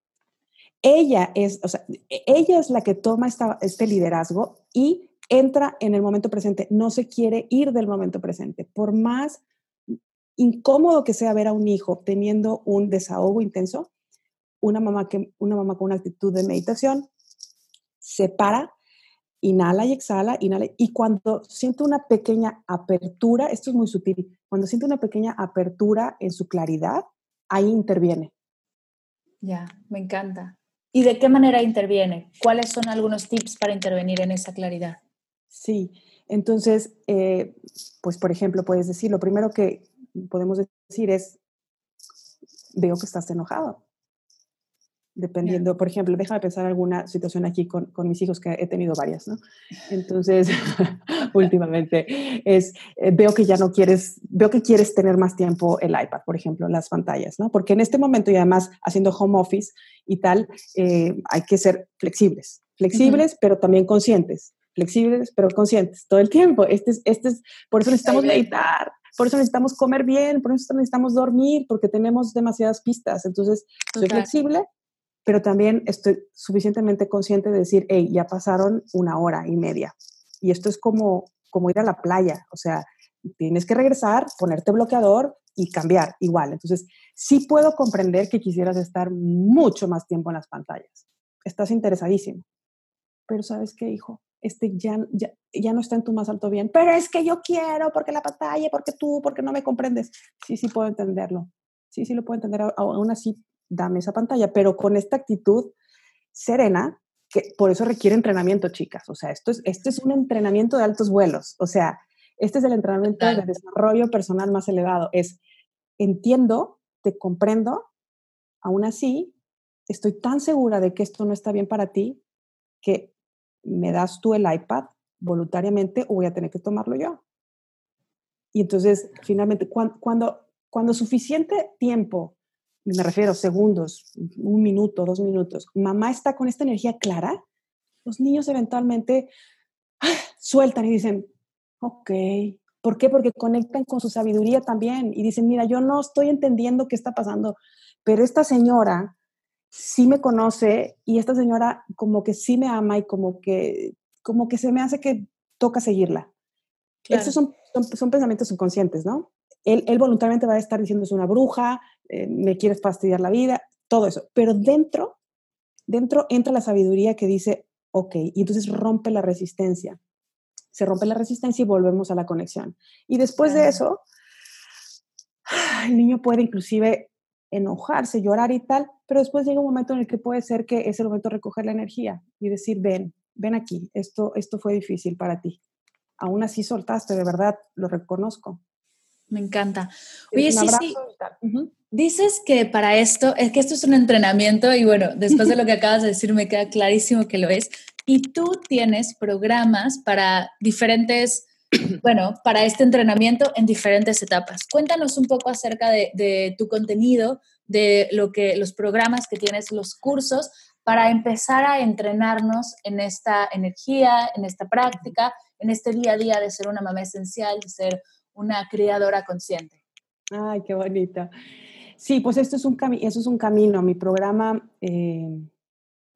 ella 0.82 1.30
es, 1.34 1.60
o 1.62 1.68
sea, 1.68 1.84
e, 1.88 2.24
ella 2.26 2.58
es 2.58 2.68
la 2.68 2.82
que 2.82 2.94
toma 2.94 3.28
este 3.60 3.86
liderazgo 3.86 4.58
y 4.72 5.10
entra 5.28 5.76
en 5.80 5.94
el 5.94 6.02
momento 6.02 6.30
presente, 6.30 6.66
no 6.70 6.90
se 6.90 7.08
quiere 7.08 7.46
ir 7.50 7.72
del 7.72 7.86
momento 7.86 8.20
presente. 8.20 8.64
Por 8.64 8.92
más 8.92 9.42
incómodo 10.36 11.04
que 11.04 11.14
sea 11.14 11.32
ver 11.34 11.48
a 11.48 11.52
un 11.52 11.68
hijo 11.68 12.02
teniendo 12.04 12.62
un 12.64 12.90
desahogo 12.90 13.40
intenso, 13.40 13.92
una 14.60 14.80
mamá, 14.80 15.08
que, 15.08 15.32
una 15.38 15.56
mamá 15.56 15.76
con 15.76 15.86
una 15.86 15.96
actitud 15.96 16.32
de 16.32 16.44
meditación 16.44 17.08
se 17.98 18.28
para, 18.28 18.74
inhala 19.40 19.84
y 19.84 19.92
exhala, 19.92 20.36
inhala, 20.40 20.66
y 20.76 20.92
cuando 20.92 21.42
siente 21.44 21.82
una 21.82 22.06
pequeña 22.06 22.62
apertura, 22.66 23.46
esto 23.46 23.70
es 23.70 23.76
muy 23.76 23.86
sutil, 23.86 24.38
cuando 24.48 24.66
siente 24.66 24.86
una 24.86 24.98
pequeña 24.98 25.34
apertura 25.36 26.16
en 26.20 26.30
su 26.30 26.46
claridad, 26.46 27.04
ahí 27.48 27.68
interviene. 27.68 28.32
Ya, 29.40 29.66
me 29.88 29.98
encanta. 29.98 30.56
¿Y 30.92 31.04
de 31.04 31.18
qué 31.18 31.28
manera 31.28 31.62
interviene? 31.62 32.30
¿Cuáles 32.40 32.70
son 32.70 32.88
algunos 32.88 33.28
tips 33.28 33.56
para 33.56 33.72
intervenir 33.72 34.20
en 34.20 34.30
esa 34.30 34.52
claridad? 34.52 34.98
Sí, 35.48 35.92
entonces, 36.28 36.94
eh, 37.06 37.54
pues 38.02 38.18
por 38.18 38.30
ejemplo, 38.30 38.64
puedes 38.64 38.88
decir, 38.88 39.10
lo 39.10 39.18
primero 39.18 39.50
que 39.50 39.82
podemos 40.28 40.58
decir 40.88 41.10
es, 41.10 41.38
veo 42.74 42.96
que 42.96 43.06
estás 43.06 43.30
enojado 43.30 43.84
dependiendo, 45.14 45.76
por 45.76 45.88
ejemplo, 45.88 46.16
déjame 46.16 46.40
pensar 46.40 46.66
alguna 46.66 47.06
situación 47.06 47.44
aquí 47.44 47.66
con, 47.66 47.86
con, 47.86 48.08
mis 48.08 48.22
hijos, 48.22 48.40
que 48.40 48.56
he 48.58 48.66
tenido 48.66 48.94
varias, 48.96 49.28
¿no? 49.28 49.36
Entonces, 49.90 50.48
últimamente, 51.34 52.06
es, 52.44 52.72
eh, 52.96 53.10
veo 53.12 53.34
que 53.34 53.44
ya 53.44 53.56
no 53.56 53.72
quieres, 53.72 54.20
veo 54.28 54.50
que 54.50 54.62
quieres 54.62 54.94
tener 54.94 55.18
más 55.18 55.36
tiempo 55.36 55.78
el 55.80 55.90
iPad, 55.90 56.20
por 56.24 56.36
ejemplo, 56.36 56.68
las 56.68 56.88
pantallas, 56.88 57.38
¿no? 57.38 57.50
Porque 57.50 57.74
en 57.74 57.80
este 57.80 57.98
momento 57.98 58.30
y 58.30 58.36
además 58.36 58.70
haciendo 58.82 59.10
home 59.10 59.38
office 59.38 59.72
y 60.06 60.18
tal, 60.18 60.48
eh, 60.76 61.14
hay 61.30 61.42
que 61.42 61.58
ser 61.58 61.88
flexibles, 61.98 62.62
flexibles, 62.76 63.36
pero 63.40 63.58
también 63.58 63.84
conscientes, 63.84 64.54
flexibles, 64.74 65.32
pero 65.34 65.48
conscientes 65.48 66.06
todo 66.08 66.20
el 66.20 66.30
tiempo. 66.30 66.64
Este 66.64 66.92
es, 66.92 67.02
este 67.04 67.28
es, 67.28 67.42
por 67.68 67.82
eso 67.82 67.90
necesitamos 67.90 68.24
meditar, 68.24 68.92
por 69.16 69.26
eso 69.26 69.36
necesitamos 69.36 69.74
comer 69.74 70.04
bien, 70.04 70.40
por 70.40 70.52
eso 70.52 70.72
necesitamos 70.72 71.14
dormir, 71.14 71.66
porque 71.68 71.88
tenemos 71.88 72.32
demasiadas 72.32 72.80
pistas. 72.80 73.26
Entonces, 73.26 73.66
soy 73.94 74.08
flexible, 74.08 74.64
pero 75.24 75.42
también 75.42 75.82
estoy 75.86 76.18
suficientemente 76.32 77.08
consciente 77.08 77.50
de 77.50 77.60
decir, 77.60 77.86
hey, 77.88 78.08
ya 78.12 78.26
pasaron 78.26 78.82
una 78.92 79.18
hora 79.18 79.46
y 79.46 79.56
media. 79.56 79.94
Y 80.40 80.50
esto 80.50 80.68
es 80.68 80.78
como, 80.78 81.24
como 81.50 81.70
ir 81.70 81.78
a 81.78 81.84
la 81.84 82.00
playa, 82.00 82.46
o 82.50 82.56
sea, 82.56 82.84
tienes 83.38 83.66
que 83.66 83.74
regresar, 83.74 84.26
ponerte 84.38 84.72
bloqueador 84.72 85.36
y 85.54 85.70
cambiar 85.70 86.16
igual. 86.20 86.52
Entonces, 86.52 86.86
sí 87.14 87.46
puedo 87.46 87.72
comprender 87.72 88.28
que 88.28 88.40
quisieras 88.40 88.76
estar 88.76 89.10
mucho 89.10 89.86
más 89.86 90.06
tiempo 90.06 90.30
en 90.30 90.36
las 90.36 90.48
pantallas. 90.48 91.06
Estás 91.44 91.70
interesadísimo. 91.70 92.42
pero 93.26 93.42
¿sabes 93.42 93.74
qué, 93.74 93.88
hijo? 93.90 94.20
Este 94.40 94.72
ya, 94.76 94.98
ya, 95.12 95.32
ya 95.54 95.72
no 95.72 95.80
está 95.80 95.94
en 95.94 96.02
tu 96.02 96.12
más 96.12 96.28
alto 96.28 96.50
bien, 96.50 96.68
pero 96.72 96.90
es 96.90 97.08
que 97.08 97.24
yo 97.24 97.40
quiero, 97.42 97.92
porque 97.92 98.10
la 98.10 98.22
pantalla, 98.22 98.68
porque 98.70 98.92
tú, 98.92 99.20
porque 99.22 99.40
no 99.40 99.52
me 99.52 99.62
comprendes. 99.62 100.10
Sí, 100.44 100.56
sí 100.56 100.68
puedo 100.68 100.88
entenderlo. 100.88 101.48
Sí, 101.90 102.04
sí 102.04 102.14
lo 102.14 102.24
puedo 102.24 102.36
entender. 102.36 102.62
Aún 102.76 103.10
así, 103.10 103.40
dame 103.72 104.00
esa 104.00 104.12
pantalla, 104.12 104.52
pero 104.52 104.76
con 104.76 104.96
esta 104.96 105.16
actitud 105.16 105.72
serena, 106.30 107.00
que 107.28 107.54
por 107.56 107.70
eso 107.70 107.84
requiere 107.84 108.14
entrenamiento, 108.14 108.68
chicas. 108.68 109.08
O 109.08 109.14
sea, 109.14 109.30
esto 109.30 109.50
es, 109.50 109.62
este 109.64 109.88
es 109.88 109.98
un 110.00 110.12
entrenamiento 110.12 110.76
de 110.76 110.84
altos 110.84 111.10
vuelos. 111.10 111.56
O 111.58 111.66
sea, 111.66 111.98
este 112.36 112.58
es 112.58 112.64
el 112.64 112.72
entrenamiento 112.72 113.24
de 113.24 113.42
desarrollo 113.42 114.10
personal 114.10 114.50
más 114.52 114.68
elevado. 114.68 115.08
Es, 115.12 115.40
entiendo, 115.98 116.80
te 117.02 117.16
comprendo, 117.16 117.86
aún 118.60 118.84
así, 118.84 119.34
estoy 119.88 120.20
tan 120.20 120.40
segura 120.40 120.80
de 120.80 120.92
que 120.92 121.02
esto 121.02 121.24
no 121.24 121.32
está 121.32 121.52
bien 121.52 121.66
para 121.66 121.92
ti 121.92 122.22
que 122.82 123.14
me 123.62 123.92
das 123.92 124.20
tú 124.20 124.34
el 124.34 124.44
iPad 124.52 124.86
voluntariamente 125.20 126.04
o 126.08 126.14
voy 126.14 126.26
a 126.26 126.34
tener 126.34 126.50
que 126.50 126.58
tomarlo 126.58 126.96
yo. 126.96 127.24
Y 128.52 128.60
entonces, 128.60 129.10
finalmente, 129.22 129.68
cuando, 129.68 129.98
cuando, 130.00 130.40
cuando 130.68 130.92
suficiente 130.92 131.70
tiempo 131.78 132.36
me 132.84 133.02
refiero 133.02 133.34
segundos, 133.34 134.12
un 134.36 134.62
minuto, 134.62 135.04
dos 135.04 135.20
minutos, 135.20 135.66
mamá 135.74 136.10
está 136.10 136.34
con 136.34 136.48
esta 136.48 136.64
energía 136.64 136.98
clara, 136.98 137.44
los 138.04 138.20
niños 138.20 138.48
eventualmente 138.48 139.28
¡ah! 140.00 140.06
sueltan 140.38 140.84
y 140.86 140.90
dicen, 140.90 141.26
ok, 141.80 142.10
¿por 142.80 142.98
qué? 142.98 143.08
Porque 143.08 143.32
conectan 143.32 143.84
con 143.84 144.00
su 144.00 144.10
sabiduría 144.10 144.60
también 144.60 145.12
y 145.14 145.22
dicen, 145.22 145.46
mira, 145.46 145.64
yo 145.64 145.80
no 145.80 146.00
estoy 146.00 146.28
entendiendo 146.28 146.88
qué 146.88 146.96
está 146.96 147.12
pasando, 147.12 147.56
pero 148.04 148.24
esta 148.24 148.44
señora 148.44 149.16
sí 149.68 150.06
me 150.06 150.20
conoce 150.20 150.98
y 151.04 151.18
esta 151.18 151.34
señora 151.34 151.84
como 151.96 152.22
que 152.22 152.34
sí 152.34 152.58
me 152.58 152.68
ama 152.68 152.98
y 152.98 153.06
como 153.06 153.40
que, 153.40 153.94
como 154.22 154.48
que 154.48 154.58
se 154.58 154.72
me 154.72 154.82
hace 154.82 155.00
que 155.00 155.26
toca 155.58 155.80
seguirla. 155.80 156.30
Esos 157.08 157.34
son, 157.34 157.54
son, 157.94 158.10
pensamientos 158.10 158.48
subconscientes, 158.48 159.04
¿no? 159.04 159.32
Él, 159.64 159.84
él, 159.86 159.98
voluntariamente 159.98 160.46
va 160.46 160.54
a 160.54 160.58
estar 160.58 160.80
diciendo 160.80 161.04
es 161.04 161.12
una 161.12 161.26
bruja, 161.26 161.80
eh, 162.08 162.26
me 162.26 162.56
quieres 162.56 162.80
fastidiar 162.80 163.20
la 163.20 163.30
vida, 163.30 163.62
todo 163.88 164.06
eso. 164.06 164.28
Pero 164.34 164.54
dentro, 164.54 165.18
dentro 165.86 166.26
entra 166.28 166.52
la 166.52 166.60
sabiduría 166.60 167.14
que 167.14 167.26
dice, 167.26 167.66
ok, 167.92 168.14
y 168.16 168.40
entonces 168.40 168.68
rompe 168.68 169.10
la 169.10 169.22
resistencia. 169.22 170.00
Se 170.70 170.86
rompe 170.86 171.06
la 171.06 171.14
resistencia 171.14 171.62
y 171.62 171.66
volvemos 171.66 172.10
a 172.10 172.14
la 172.14 172.26
conexión. 172.26 172.76
Y 173.06 173.18
después 173.18 173.54
de 173.54 173.68
eso, 173.68 174.00
el 175.86 175.96
niño 175.96 176.22
puede 176.22 176.42
inclusive 176.42 177.10
enojarse, 177.50 178.22
llorar 178.22 178.50
y 178.50 178.60
tal, 178.60 178.90
pero 179.06 179.20
después 179.20 179.46
llega 179.46 179.60
un 179.60 179.66
momento 179.66 179.92
en 179.92 180.00
el 180.00 180.06
que 180.06 180.18
puede 180.18 180.40
ser 180.40 180.64
que 180.64 180.88
es 180.88 180.98
el 181.00 181.06
momento 181.06 181.28
de 181.28 181.34
recoger 181.34 181.66
la 181.66 181.72
energía 181.72 182.22
y 182.40 182.48
decir, 182.48 182.78
ven, 182.80 183.14
ven 183.34 183.54
aquí, 183.54 183.90
esto, 183.92 184.32
esto 184.34 184.58
fue 184.58 184.72
difícil 184.72 185.16
para 185.16 185.40
ti. 185.40 185.60
Aún 186.16 186.42
así 186.42 186.62
soltaste, 186.62 187.14
de 187.14 187.24
verdad, 187.24 187.58
lo 187.74 187.88
reconozco. 187.88 188.60
Me 189.32 189.40
encanta. 189.40 189.88
Oye, 190.30 190.52
sí, 190.52 190.66
sí. 190.78 190.94
Dices 191.90 192.42
que 192.44 192.66
para 192.66 192.96
esto, 192.96 193.34
es 193.36 193.50
que 193.50 193.60
esto 193.60 193.72
es 193.72 193.82
un 193.82 193.94
entrenamiento 193.94 194.74
y 194.74 194.84
bueno, 194.84 195.08
después 195.16 195.48
de 195.48 195.56
lo 195.56 195.64
que 195.64 195.72
acabas 195.72 196.02
de 196.02 196.08
decir 196.08 196.34
me 196.34 196.48
queda 196.48 196.68
clarísimo 196.68 197.26
que 197.28 197.38
lo 197.38 197.48
es. 197.48 197.70
Y 198.04 198.20
tú 198.20 198.60
tienes 198.68 199.14
programas 199.18 200.00
para 200.04 200.50
diferentes, 200.60 201.46
bueno, 202.02 202.34
para 202.44 202.64
este 202.64 202.82
entrenamiento 202.82 203.52
en 203.56 203.64
diferentes 203.64 204.22
etapas. 204.22 204.66
Cuéntanos 204.70 205.16
un 205.16 205.24
poco 205.24 205.48
acerca 205.48 205.88
de, 205.90 206.54
tu 206.58 206.68
contenido, 206.68 207.40
de 207.66 208.10
lo 208.12 208.32
que, 208.32 208.56
los 208.58 208.74
programas 208.74 209.26
que 209.26 209.38
tienes, 209.38 209.72
los 209.72 209.94
cursos, 209.94 210.50
para 210.84 211.10
empezar 211.10 211.64
a 211.64 211.80
entrenarnos 211.80 212.74
en 212.84 213.00
esta 213.00 213.48
energía, 213.50 214.30
en 214.36 214.44
esta 214.44 214.68
práctica, 214.68 215.32
en 215.58 215.70
este 215.70 215.92
día 215.92 216.12
a 216.12 216.18
día 216.18 216.38
de 216.38 216.50
ser 216.50 216.68
una 216.68 216.82
mamá 216.82 217.00
esencial, 217.00 217.60
de 217.60 217.68
ser 217.70 218.02
una 218.34 218.68
criadora 218.70 219.24
consciente. 219.24 219.82
Ay, 220.30 220.62
qué 220.62 220.74
bonito. 220.74 221.28
Sí, 221.96 222.20
pues 222.20 222.36
esto 222.36 222.56
es 222.56 222.64
un 222.64 222.76
eso 223.00 223.20
es 223.20 223.26
un 223.26 223.38
camino. 223.38 223.82
Mi 223.82 223.94
programa 223.94 224.68
eh, 224.80 225.38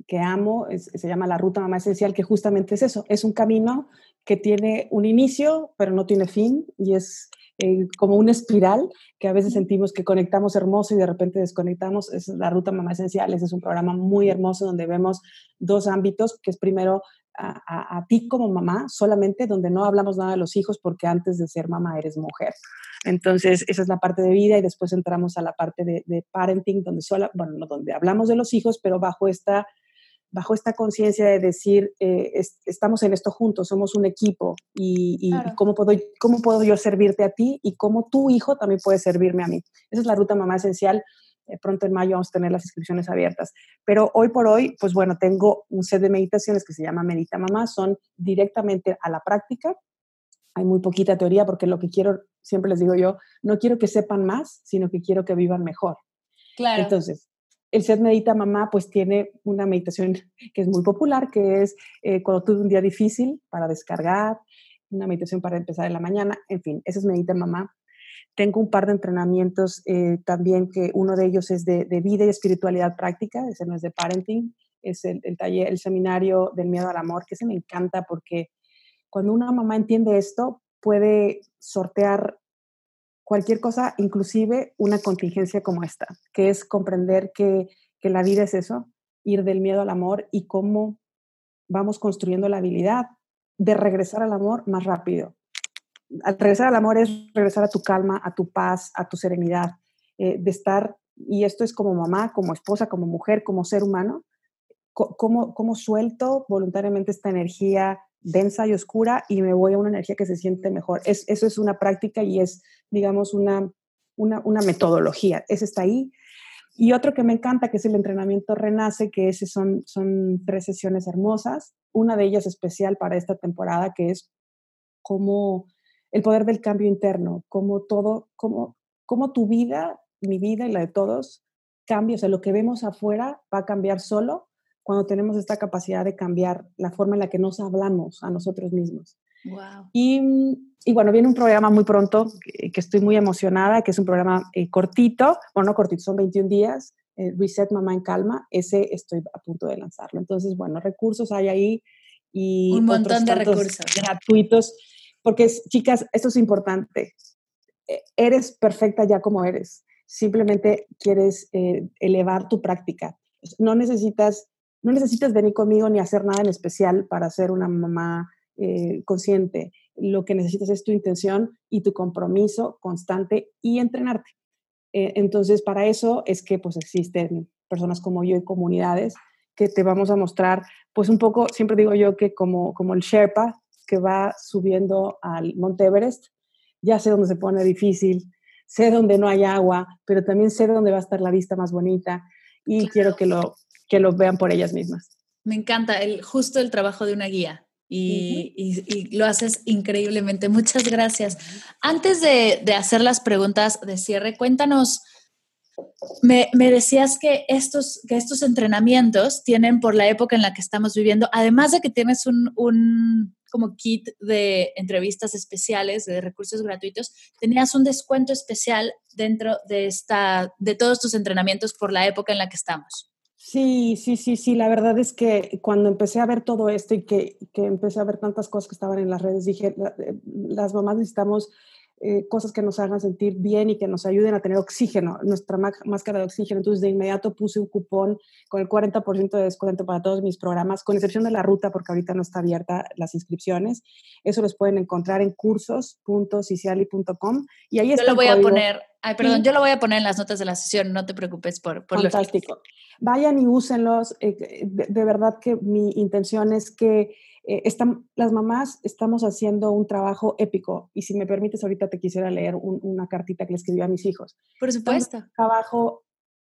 que 0.07 0.19
amo 0.19 0.67
se 0.77 1.09
llama 1.09 1.27
La 1.27 1.39
Ruta 1.39 1.61
Mamá 1.61 1.79
Esencial, 1.79 2.15
que 2.15 2.23
justamente 2.23 2.75
es 2.75 2.83
eso, 2.83 3.05
es 3.09 3.25
un 3.25 3.33
camino 3.33 3.89
que 4.25 4.37
tiene 4.37 4.89
un 4.91 5.05
inicio, 5.05 5.73
pero 5.77 5.93
no 5.93 6.07
tiene 6.07 6.27
fin, 6.27 6.67
y 6.77 6.95
es 6.95 7.31
eh, 7.59 7.89
como 7.97 8.17
una 8.17 8.33
espiral 8.33 8.89
que 9.19 9.29
a 9.29 9.33
veces 9.33 9.55
sentimos 9.55 9.93
que 9.93 10.05
conectamos 10.05 10.57
hermoso 10.57 10.95
y 10.95 10.99
de 10.99 11.07
repente 11.07 11.39
desconectamos. 11.39 12.13
Es 12.13 12.29
la 12.29 12.51
Ruta 12.51 12.73
Mamá 12.73 12.93
Esencial, 12.93 13.33
ese 13.33 13.47
es 13.47 13.53
un 13.53 13.61
programa 13.61 13.95
muy 13.95 14.29
hermoso 14.29 14.67
donde 14.67 14.87
vemos 14.87 15.23
dos 15.59 15.89
ámbitos, 15.89 16.39
que 16.43 16.51
es 16.51 16.59
primero 16.59 17.03
a, 17.39 18.05
ti 18.09 18.29
como 18.29 18.49
mamá 18.49 18.87
solamente, 18.89 19.47
donde 19.47 19.71
no 19.71 19.85
hablamos 19.85 20.17
nada 20.17 20.33
de 20.33 20.37
los 20.37 20.57
hijos 20.57 20.79
porque 20.79 21.07
antes 21.07 21.39
de 21.39 21.49
ser 21.49 21.69
mamá 21.69 21.99
eres 21.99 22.17
mujer. 22.17 22.55
Entonces, 23.05 23.65
esa 23.69 23.83
es 23.83 23.89
la 23.89 23.99
parte 23.99 24.23
de 24.23 24.31
vida 24.31 24.59
y 24.59 24.63
después 24.63 24.93
entramos 24.93 25.37
a 25.37 25.43
la 25.43 25.53
parte 25.53 25.85
de, 25.85 26.25
parenting, 26.31 26.83
donde, 26.83 27.03
solo, 27.03 27.31
bueno, 27.35 27.67
donde 27.67 27.93
hablamos 27.93 28.29
de 28.29 28.37
los 28.37 28.55
hijos, 28.55 28.81
pero 28.83 28.99
bajo 28.99 29.29
esta 29.29 29.67
bajo 30.37 30.53
esta 30.53 30.75
conciencia 30.75 31.25
de 31.25 31.39
decir, 31.39 31.95
eh, 31.99 32.31
estamos 32.67 33.03
en 33.03 33.15
esto 33.15 33.31
juntos, 33.31 33.69
somos 33.69 33.97
un 33.97 34.05
equipo 34.05 34.55
y, 34.75 35.31
cómo, 35.57 35.75
puedo, 35.75 35.99
cómo 36.21 36.43
puedo 36.43 36.63
yo 36.63 36.77
servirte 36.77 37.25
a 37.25 37.31
ti 37.31 37.59
y 37.63 37.75
cómo 37.77 38.09
tu 38.13 38.29
hijo 38.29 38.59
también 38.59 38.79
puede 38.85 38.99
servirme 38.99 39.45
a 39.45 39.47
mí. 39.47 39.63
Esa 39.91 40.03
es 40.03 40.07
la 40.07 40.15
ruta 40.15 40.35
mamá 40.35 40.57
esencial 40.57 41.03
eh, 41.47 41.57
pronto 41.59 41.87
en 41.87 41.95
mayo 41.95 42.13
vamos 42.13 42.29
a 42.29 42.33
tener 42.33 42.53
las 42.53 42.67
inscripciones 42.67 43.09
abiertas. 43.09 43.55
Pero 43.87 44.11
hoy 44.13 44.29
por 44.29 44.47
hoy, 44.47 44.77
pues 44.79 44.93
bueno, 44.93 45.17
tengo 45.19 45.65
un 45.71 45.85
set 45.85 46.03
de 46.03 46.11
meditaciones 46.11 46.65
que 46.67 46.75
se 46.75 46.83
llama 46.83 47.03
Medita 47.03 47.39
Mamá, 47.39 47.67
son 47.67 47.97
directamente 48.15 48.99
a 49.01 49.09
la 49.09 49.21
práctica. 49.25 49.75
Hay 50.55 50.67
muy 50.67 50.81
poquita 50.81 51.17
teoría 51.17 51.47
porque 51.47 51.67
lo 51.67 51.79
que 51.79 51.89
quiero, 51.89 52.21
siempre 52.43 52.69
les 52.69 52.81
digo 52.81 52.95
yo, 52.95 53.17
no 53.41 53.59
quiero 53.59 53.79
que 53.79 53.87
sepan 53.87 54.27
más, 54.27 54.61
sino 54.65 54.91
que 54.91 55.01
quiero 55.01 55.25
que 55.25 55.35
vivan 55.35 55.65
mejor. 55.65 55.97
Claro. 56.59 56.83
Entonces, 56.83 57.27
el 57.71 57.83
set 57.83 58.01
Medita 58.01 58.35
Mamá 58.35 58.69
pues 58.71 58.89
tiene 58.89 59.33
una 59.45 59.67
meditación 59.67 60.15
que 60.55 60.63
es 60.63 60.69
muy 60.69 60.83
popular, 60.83 61.31
que 61.31 61.63
es 61.63 61.77
eh, 62.03 62.23
cuando 62.23 62.45
tuve 62.45 62.61
un 62.61 62.69
día 62.69 62.81
difícil 62.81 63.43
para 63.49 63.69
descargar, 63.69 64.39
una 64.91 65.07
meditación 65.07 65.41
para 65.41 65.57
empezar 65.57 65.87
en 65.87 65.93
la 65.93 66.01
mañana, 66.01 66.39
en 66.49 66.63
fin, 66.63 66.83
ese 66.85 67.01
es 67.01 67.05
Medita 67.05 67.35
Mamá. 67.35 67.75
Tengo 68.35 68.61
un 68.61 68.71
par 68.71 68.87
de 68.87 68.93
entrenamientos 68.93 69.83
eh, 69.87 70.19
también 70.25 70.71
que 70.71 70.91
uno 70.95 71.17
de 71.17 71.27
ellos 71.27 71.51
es 71.51 71.65
de, 71.65 71.85
vida 72.03 72.25
y 72.25 72.29
espiritualidad 72.29 72.95
práctica, 72.97 73.49
ese 73.49 73.67
no 73.67 73.75
es 73.75 73.83
de 73.83 73.91
parenting, 73.91 74.55
es 74.83 75.05
el, 75.05 75.21
taller, 75.37 75.69
el 75.69 75.79
seminario 75.79 76.53
del 76.55 76.69
miedo 76.69 76.89
al 76.89 76.97
amor, 76.97 77.25
que 77.27 77.35
se 77.35 77.47
me 77.47 77.55
encanta 77.55 78.03
porque 78.03 78.51
cuando 79.11 79.33
una 79.33 79.51
mamá 79.51 79.75
entiende 79.75 80.19
esto, 80.19 80.63
puede 80.81 81.41
sortear 81.59 82.39
cualquier 83.27 83.59
cosa, 83.59 83.95
inclusive 83.99 84.73
una 84.79 85.01
contingencia 85.01 85.61
como 85.61 85.83
esta, 85.83 86.07
que 86.33 86.49
es 86.49 86.65
comprender 86.65 87.33
que, 87.35 87.69
que 88.01 88.09
la 88.09 88.23
vida 88.23 88.45
es 88.45 88.55
eso, 88.55 88.89
ir 89.25 89.43
del 89.43 89.61
miedo 89.61 89.81
al 89.81 89.91
amor 89.91 90.29
y 90.31 90.47
cómo 90.47 90.97
vamos 91.69 91.99
construyendo 91.99 92.49
la 92.49 92.59
habilidad 92.59 93.07
de 93.59 93.75
regresar 93.75 94.23
al 94.23 94.33
amor 94.33 94.63
más 94.69 94.85
rápido. 94.85 95.35
Al 96.23 96.39
regresar 96.39 96.69
al 96.69 96.77
amor 96.77 96.99
es 96.99 97.11
regresar 97.35 97.65
a 97.65 97.69
tu 97.69 97.83
calma, 97.83 98.23
a 98.23 98.33
tu 98.33 98.49
paz, 98.49 98.93
a 98.95 99.09
tu 99.09 99.17
serenidad, 99.17 99.73
eh, 100.19 100.37
de 100.39 100.51
estar, 100.53 100.97
y 101.17 101.43
esto 101.43 101.65
es 101.65 101.73
como 101.73 101.95
mamá, 101.95 102.33
como 102.33 102.53
esposa, 102.53 102.89
como 102.89 103.07
mujer, 103.07 103.43
como 103.43 103.65
ser 103.65 103.83
humano, 103.83 104.23
cómo, 104.93 105.53
cómo 105.53 105.75
suelto 105.75 106.47
voluntariamente 106.49 107.11
esta 107.11 107.29
energía 107.29 107.99
densa 108.21 108.67
y 108.67 108.73
oscura 108.73 109.25
y 109.29 109.43
me 109.43 109.55
voy 109.55 109.75
a 109.75 109.79
una 109.79 109.89
energía 109.89 110.17
que 110.17 110.27
se 110.27 110.37
siente 110.37 110.71
mejor. 110.71 111.01
Es, 111.05 111.25
eso 111.29 111.47
es 111.47 111.59
una 111.59 111.79
práctica 111.79 112.23
y 112.23 112.41
es, 112.41 112.63
digamos, 112.91 113.35
una, 113.35 113.71
una, 114.17 114.41
una 114.45 114.63
metodología. 114.63 115.45
Ese 115.49 115.65
está 115.65 115.83
ahí. 115.83 116.11
Y 116.75 116.93
otro 116.93 117.15
que 117.15 117.23
me 117.23 117.33
encanta, 117.33 117.71
que 117.71 117.79
es 117.79 117.85
el 117.87 117.95
entrenamiento 117.95 118.55
Renace, 118.55 119.11
que 119.11 119.29
ese 119.29 119.47
son, 119.47 119.83
son 119.87 120.45
tres 120.45 120.65
sesiones 120.65 121.07
hermosas. 121.07 121.75
Una 121.93 122.17
de 122.17 122.25
ellas 122.25 122.47
especial 122.47 122.97
para 122.97 123.17
esta 123.17 123.37
temporada, 123.37 123.95
que 123.95 124.11
es 124.11 124.31
cómo 125.03 125.67
el 126.13 126.23
poder 126.23 126.45
del 126.45 126.61
cambio 126.61 126.87
interno, 126.87 127.45
como 127.49 127.83
todo, 127.83 128.29
como, 128.37 128.77
como 129.07 129.33
tu 129.33 129.47
vida, 129.47 130.01
mi 130.21 130.39
vida 130.39 130.67
y 130.67 130.73
la 130.73 130.81
de 130.81 130.89
todos 130.89 131.47
cambia, 131.87 132.17
o 132.17 132.19
sea, 132.19 132.29
lo 132.29 132.41
que 132.41 132.53
vemos 132.53 132.85
afuera 132.85 133.43
va 133.53 133.59
a 133.59 133.65
cambiar 133.65 134.01
solo 134.01 134.46
cuando 134.87 135.05
tenemos 135.05 135.37
esta 135.37 135.57
capacidad 135.57 136.05
de 136.05 136.15
cambiar 136.15 136.65
la 136.77 136.93
forma 136.93 137.17
en 137.17 137.21
la 137.21 137.29
que 137.29 137.41
nos 137.41 137.59
hablamos 137.59 138.23
a 138.23 138.31
nosotros 138.31 138.73
mismos. 138.73 139.19
Wow. 139.45 139.91
Y, 139.93 140.21
y, 140.85 140.93
bueno, 140.93 141.11
viene 141.11 141.27
un 141.27 141.35
programa 141.35 141.71
muy 141.71 141.83
pronto 141.83 142.33
que, 142.45 142.71
estoy 142.73 143.01
muy 143.01 143.17
emocionada, 143.17 143.83
que 143.83 143.91
es 143.91 143.99
un 143.99 144.05
programa 144.05 144.49
eh, 144.55 144.71
cortito, 144.71 145.39
bueno, 145.57 145.71
no 145.71 145.75
cortito, 145.75 146.03
son 146.03 146.15
21 146.15 146.49
días, 146.49 146.95
eh, 147.17 147.35
Reset 147.37 147.73
Mamá 147.73 147.95
en 147.95 148.01
Calma, 148.01 148.47
ese 148.49 148.95
estoy 148.95 149.25
a 149.35 149.41
punto 149.41 149.67
de 149.67 149.77
lanzarlo. 149.77 150.21
Entonces, 150.21 150.57
bueno, 150.57 150.79
recursos 150.79 151.33
hay 151.33 151.49
ahí 151.49 151.83
y... 152.33 152.73
Un 152.79 152.85
montón 152.85 153.25
de 153.25 153.35
recursos. 153.35 153.85
Gratuitos 154.01 154.73
porque, 155.27 155.51
chicas, 155.69 156.07
esto 156.13 156.29
es 156.29 156.37
importante. 156.37 157.17
E, 157.89 158.05
eres 158.15 158.53
perfecta 158.53 159.03
ya 159.03 159.21
como 159.21 159.45
eres. 159.45 159.85
Simplemente 160.07 160.87
quieres 161.01 161.49
eh, 161.53 161.89
elevar 161.99 162.49
tu 162.49 162.63
práctica. 162.63 163.19
No 163.59 163.75
necesitas 163.75 164.47
no 164.87 164.93
necesitas 164.93 165.33
venir 165.33 165.53
conmigo 165.53 165.89
ni 165.89 165.99
hacer 165.99 166.25
nada 166.25 166.41
en 166.41 166.49
especial 166.49 167.07
para 167.09 167.29
ser 167.29 167.51
una 167.51 167.67
mamá 167.67 168.31
eh, 168.57 169.03
consciente. 169.05 169.73
Lo 169.97 170.25
que 170.25 170.37
necesitas 170.37 170.69
es 170.69 170.85
tu 170.85 170.93
intención 170.93 171.59
y 171.69 171.81
tu 171.81 171.93
compromiso 171.93 172.79
constante 172.81 173.51
y 173.61 173.81
entrenarte. 173.81 174.31
Eh, 174.93 175.15
entonces, 175.17 175.63
para 175.63 175.87
eso 175.87 176.23
es 176.25 176.41
que 176.45 176.61
pues 176.61 176.77
existen 176.77 177.51
personas 177.67 178.01
como 178.01 178.23
yo 178.23 178.37
y 178.37 178.45
comunidades 178.45 179.17
que 179.57 179.69
te 179.69 179.83
vamos 179.83 180.09
a 180.11 180.17
mostrar, 180.17 180.63
pues 180.93 181.09
un 181.09 181.19
poco, 181.19 181.49
siempre 181.49 181.77
digo 181.77 181.93
yo 181.97 182.17
que 182.17 182.33
como, 182.33 182.73
como 182.73 182.95
el 182.95 183.01
Sherpa 183.01 183.61
que 183.89 183.99
va 183.99 184.37
subiendo 184.41 185.19
al 185.21 185.57
Monte 185.57 185.87
Everest, 185.87 186.27
ya 186.81 187.01
sé 187.01 187.11
dónde 187.11 187.27
se 187.27 187.35
pone 187.35 187.65
difícil, 187.65 188.33
sé 188.67 188.93
dónde 188.93 189.19
no 189.19 189.27
hay 189.27 189.43
agua, 189.43 189.99
pero 190.05 190.23
también 190.23 190.53
sé 190.53 190.69
dónde 190.69 190.93
va 190.93 190.99
a 190.99 191.01
estar 191.01 191.21
la 191.21 191.33
vista 191.33 191.57
más 191.57 191.73
bonita 191.73 192.23
y 192.65 192.89
quiero 192.89 193.17
que 193.17 193.27
lo, 193.27 193.57
que 193.89 194.01
lo 194.01 194.13
vean 194.13 194.39
por 194.39 194.53
ellas 194.53 194.73
mismas. 194.73 195.09
Me 195.45 195.55
encanta 195.55 196.01
el, 196.03 196.23
justo 196.23 196.59
el 196.59 196.71
trabajo 196.71 197.07
de 197.07 197.13
una 197.13 197.27
guía. 197.27 197.67
Y, 197.89 199.17
lo 199.17 199.27
haces 199.27 199.63
increíblemente. 199.65 200.49
Muchas 200.49 200.85
gracias. 200.85 201.39
Antes 201.81 202.21
de, 202.21 202.61
de 202.65 202.75
hacer 202.75 203.01
las 203.01 203.21
preguntas 203.21 203.81
de 203.81 203.97
cierre, 203.97 204.37
cuéntanos, 204.37 205.03
me, 206.23 206.49
me, 206.53 206.71
decías 206.71 207.19
que 207.21 207.45
estos, 207.49 208.01
que 208.09 208.17
estos 208.17 208.43
entrenamientos 208.43 209.45
tienen 209.45 209.81
por 209.81 209.95
la 209.95 210.09
época 210.09 210.35
en 210.35 210.43
la 210.43 210.55
que 210.55 210.61
estamos 210.61 210.95
viviendo, 210.95 211.29
además 211.33 211.71
de 211.71 211.81
que 211.81 211.91
tienes 211.91 212.27
un, 212.27 212.51
un 212.57 213.37
como 213.51 213.77
kit 213.77 214.09
de 214.21 214.73
entrevistas 214.77 215.35
especiales, 215.35 216.05
de 216.05 216.21
recursos 216.21 216.63
gratuitos, 216.63 217.13
tenías 217.41 217.75
un 217.75 217.85
descuento 217.85 218.33
especial 218.33 218.93
dentro 219.15 219.59
de, 219.69 219.87
esta, 219.87 220.53
de 220.59 220.75
todos 220.75 221.01
tus 221.01 221.15
entrenamientos 221.15 221.75
por 221.75 221.93
la 221.93 222.07
época 222.07 222.33
en 222.33 222.39
la 222.39 222.49
que 222.49 222.57
estamos. 222.57 223.11
Sí, 223.39 223.97
sí, 223.97 224.17
sí, 224.17 224.37
sí. 224.37 224.55
La 224.55 224.69
verdad 224.69 224.99
es 224.99 225.13
que 225.13 225.59
cuando 225.63 225.89
empecé 225.89 226.21
a 226.21 226.27
ver 226.27 226.41
todo 226.43 226.69
esto 226.71 226.95
y 226.95 227.03
que, 227.05 227.37
que 227.53 227.65
empecé 227.67 228.01
a 228.01 228.05
ver 228.05 228.17
tantas 228.19 228.49
cosas 228.49 228.69
que 228.69 228.75
estaban 228.75 228.99
en 228.99 229.11
las 229.11 229.21
redes, 229.23 229.45
dije, 229.45 229.75
eh, 229.99 230.15
las 230.49 230.73
mamás 230.75 230.97
necesitamos 230.97 231.51
eh, 232.03 232.29
cosas 232.29 232.53
que 232.53 232.61
nos 232.61 232.79
hagan 232.79 233.01
sentir 233.01 233.37
bien 233.39 233.71
y 233.71 233.79
que 233.79 233.89
nos 233.89 234.05
ayuden 234.05 234.35
a 234.35 234.41
tener 234.41 234.59
oxígeno, 234.59 235.19
nuestra 235.23 235.57
máscara 235.87 236.19
de 236.19 236.27
oxígeno. 236.27 236.61
Entonces, 236.61 236.83
de 236.83 236.91
inmediato 236.91 237.35
puse 237.35 237.59
un 237.59 237.67
cupón 237.67 238.19
con 238.51 238.61
el 238.61 238.69
40% 238.69 239.31
de 239.31 239.45
descuento 239.45 239.87
para 239.87 240.03
todos 240.03 240.21
mis 240.23 240.37
programas, 240.37 240.85
con 240.85 240.97
excepción 240.97 241.25
de 241.25 241.31
la 241.31 241.43
ruta, 241.43 241.71
porque 241.71 241.93
ahorita 241.93 242.13
no 242.13 242.21
está 242.21 242.41
abierta 242.41 242.85
las 242.97 243.15
inscripciones. 243.15 243.83
Eso 244.25 244.43
los 244.43 244.55
pueden 244.55 244.77
encontrar 244.77 245.23
en 245.23 245.33
cursos.ciciali.com 245.33 247.47
y 247.71 247.79
ahí 247.79 247.97
Yo 247.97 248.05
lo 248.05 248.15
voy 248.15 248.27
a 248.27 248.39
poner, 248.43 248.83
ay, 249.01 249.15
perdón, 249.15 249.43
yo 249.43 249.53
lo 249.53 249.61
voy 249.61 249.71
a 249.71 249.81
poner 249.81 249.97
en 249.99 250.05
las 250.05 250.19
notas 250.19 250.39
de 250.39 250.45
la 250.45 250.55
sesión, 250.55 250.93
no 250.93 251.07
te 251.07 251.15
preocupes 251.15 251.61
por, 251.61 251.87
por 251.87 252.03
Fantástico. 252.03 252.61
Vayan 253.01 253.39
y 253.39 253.47
úsenlos. 253.47 254.15
Eh, 254.21 254.65
de 254.65 255.05
verdad 255.05 255.39
que 255.41 255.57
mi 255.57 255.93
intención 255.93 256.53
es 256.53 256.71
que 256.71 257.15
eh, 257.49 257.63
las 258.17 258.33
mamás 258.33 258.81
estamos 258.83 259.23
haciendo 259.23 259.71
un 259.71 259.87
trabajo 259.87 260.35
épico 260.39 260.91
y 260.95 261.03
si 261.03 261.17
me 261.17 261.27
permites 261.27 261.63
ahorita 261.63 261.89
te 261.89 262.01
quisiera 262.01 262.29
leer 262.29 262.57
una 262.57 263.07
cartita 263.07 263.47
que 263.47 263.53
le 263.53 263.57
escribí 263.57 263.81
a 263.83 263.89
mis 263.89 264.05
hijos. 264.05 264.37
Por 264.59 264.73
supuesto. 264.73 265.19
Un 265.19 265.31
trabajo 265.37 266.05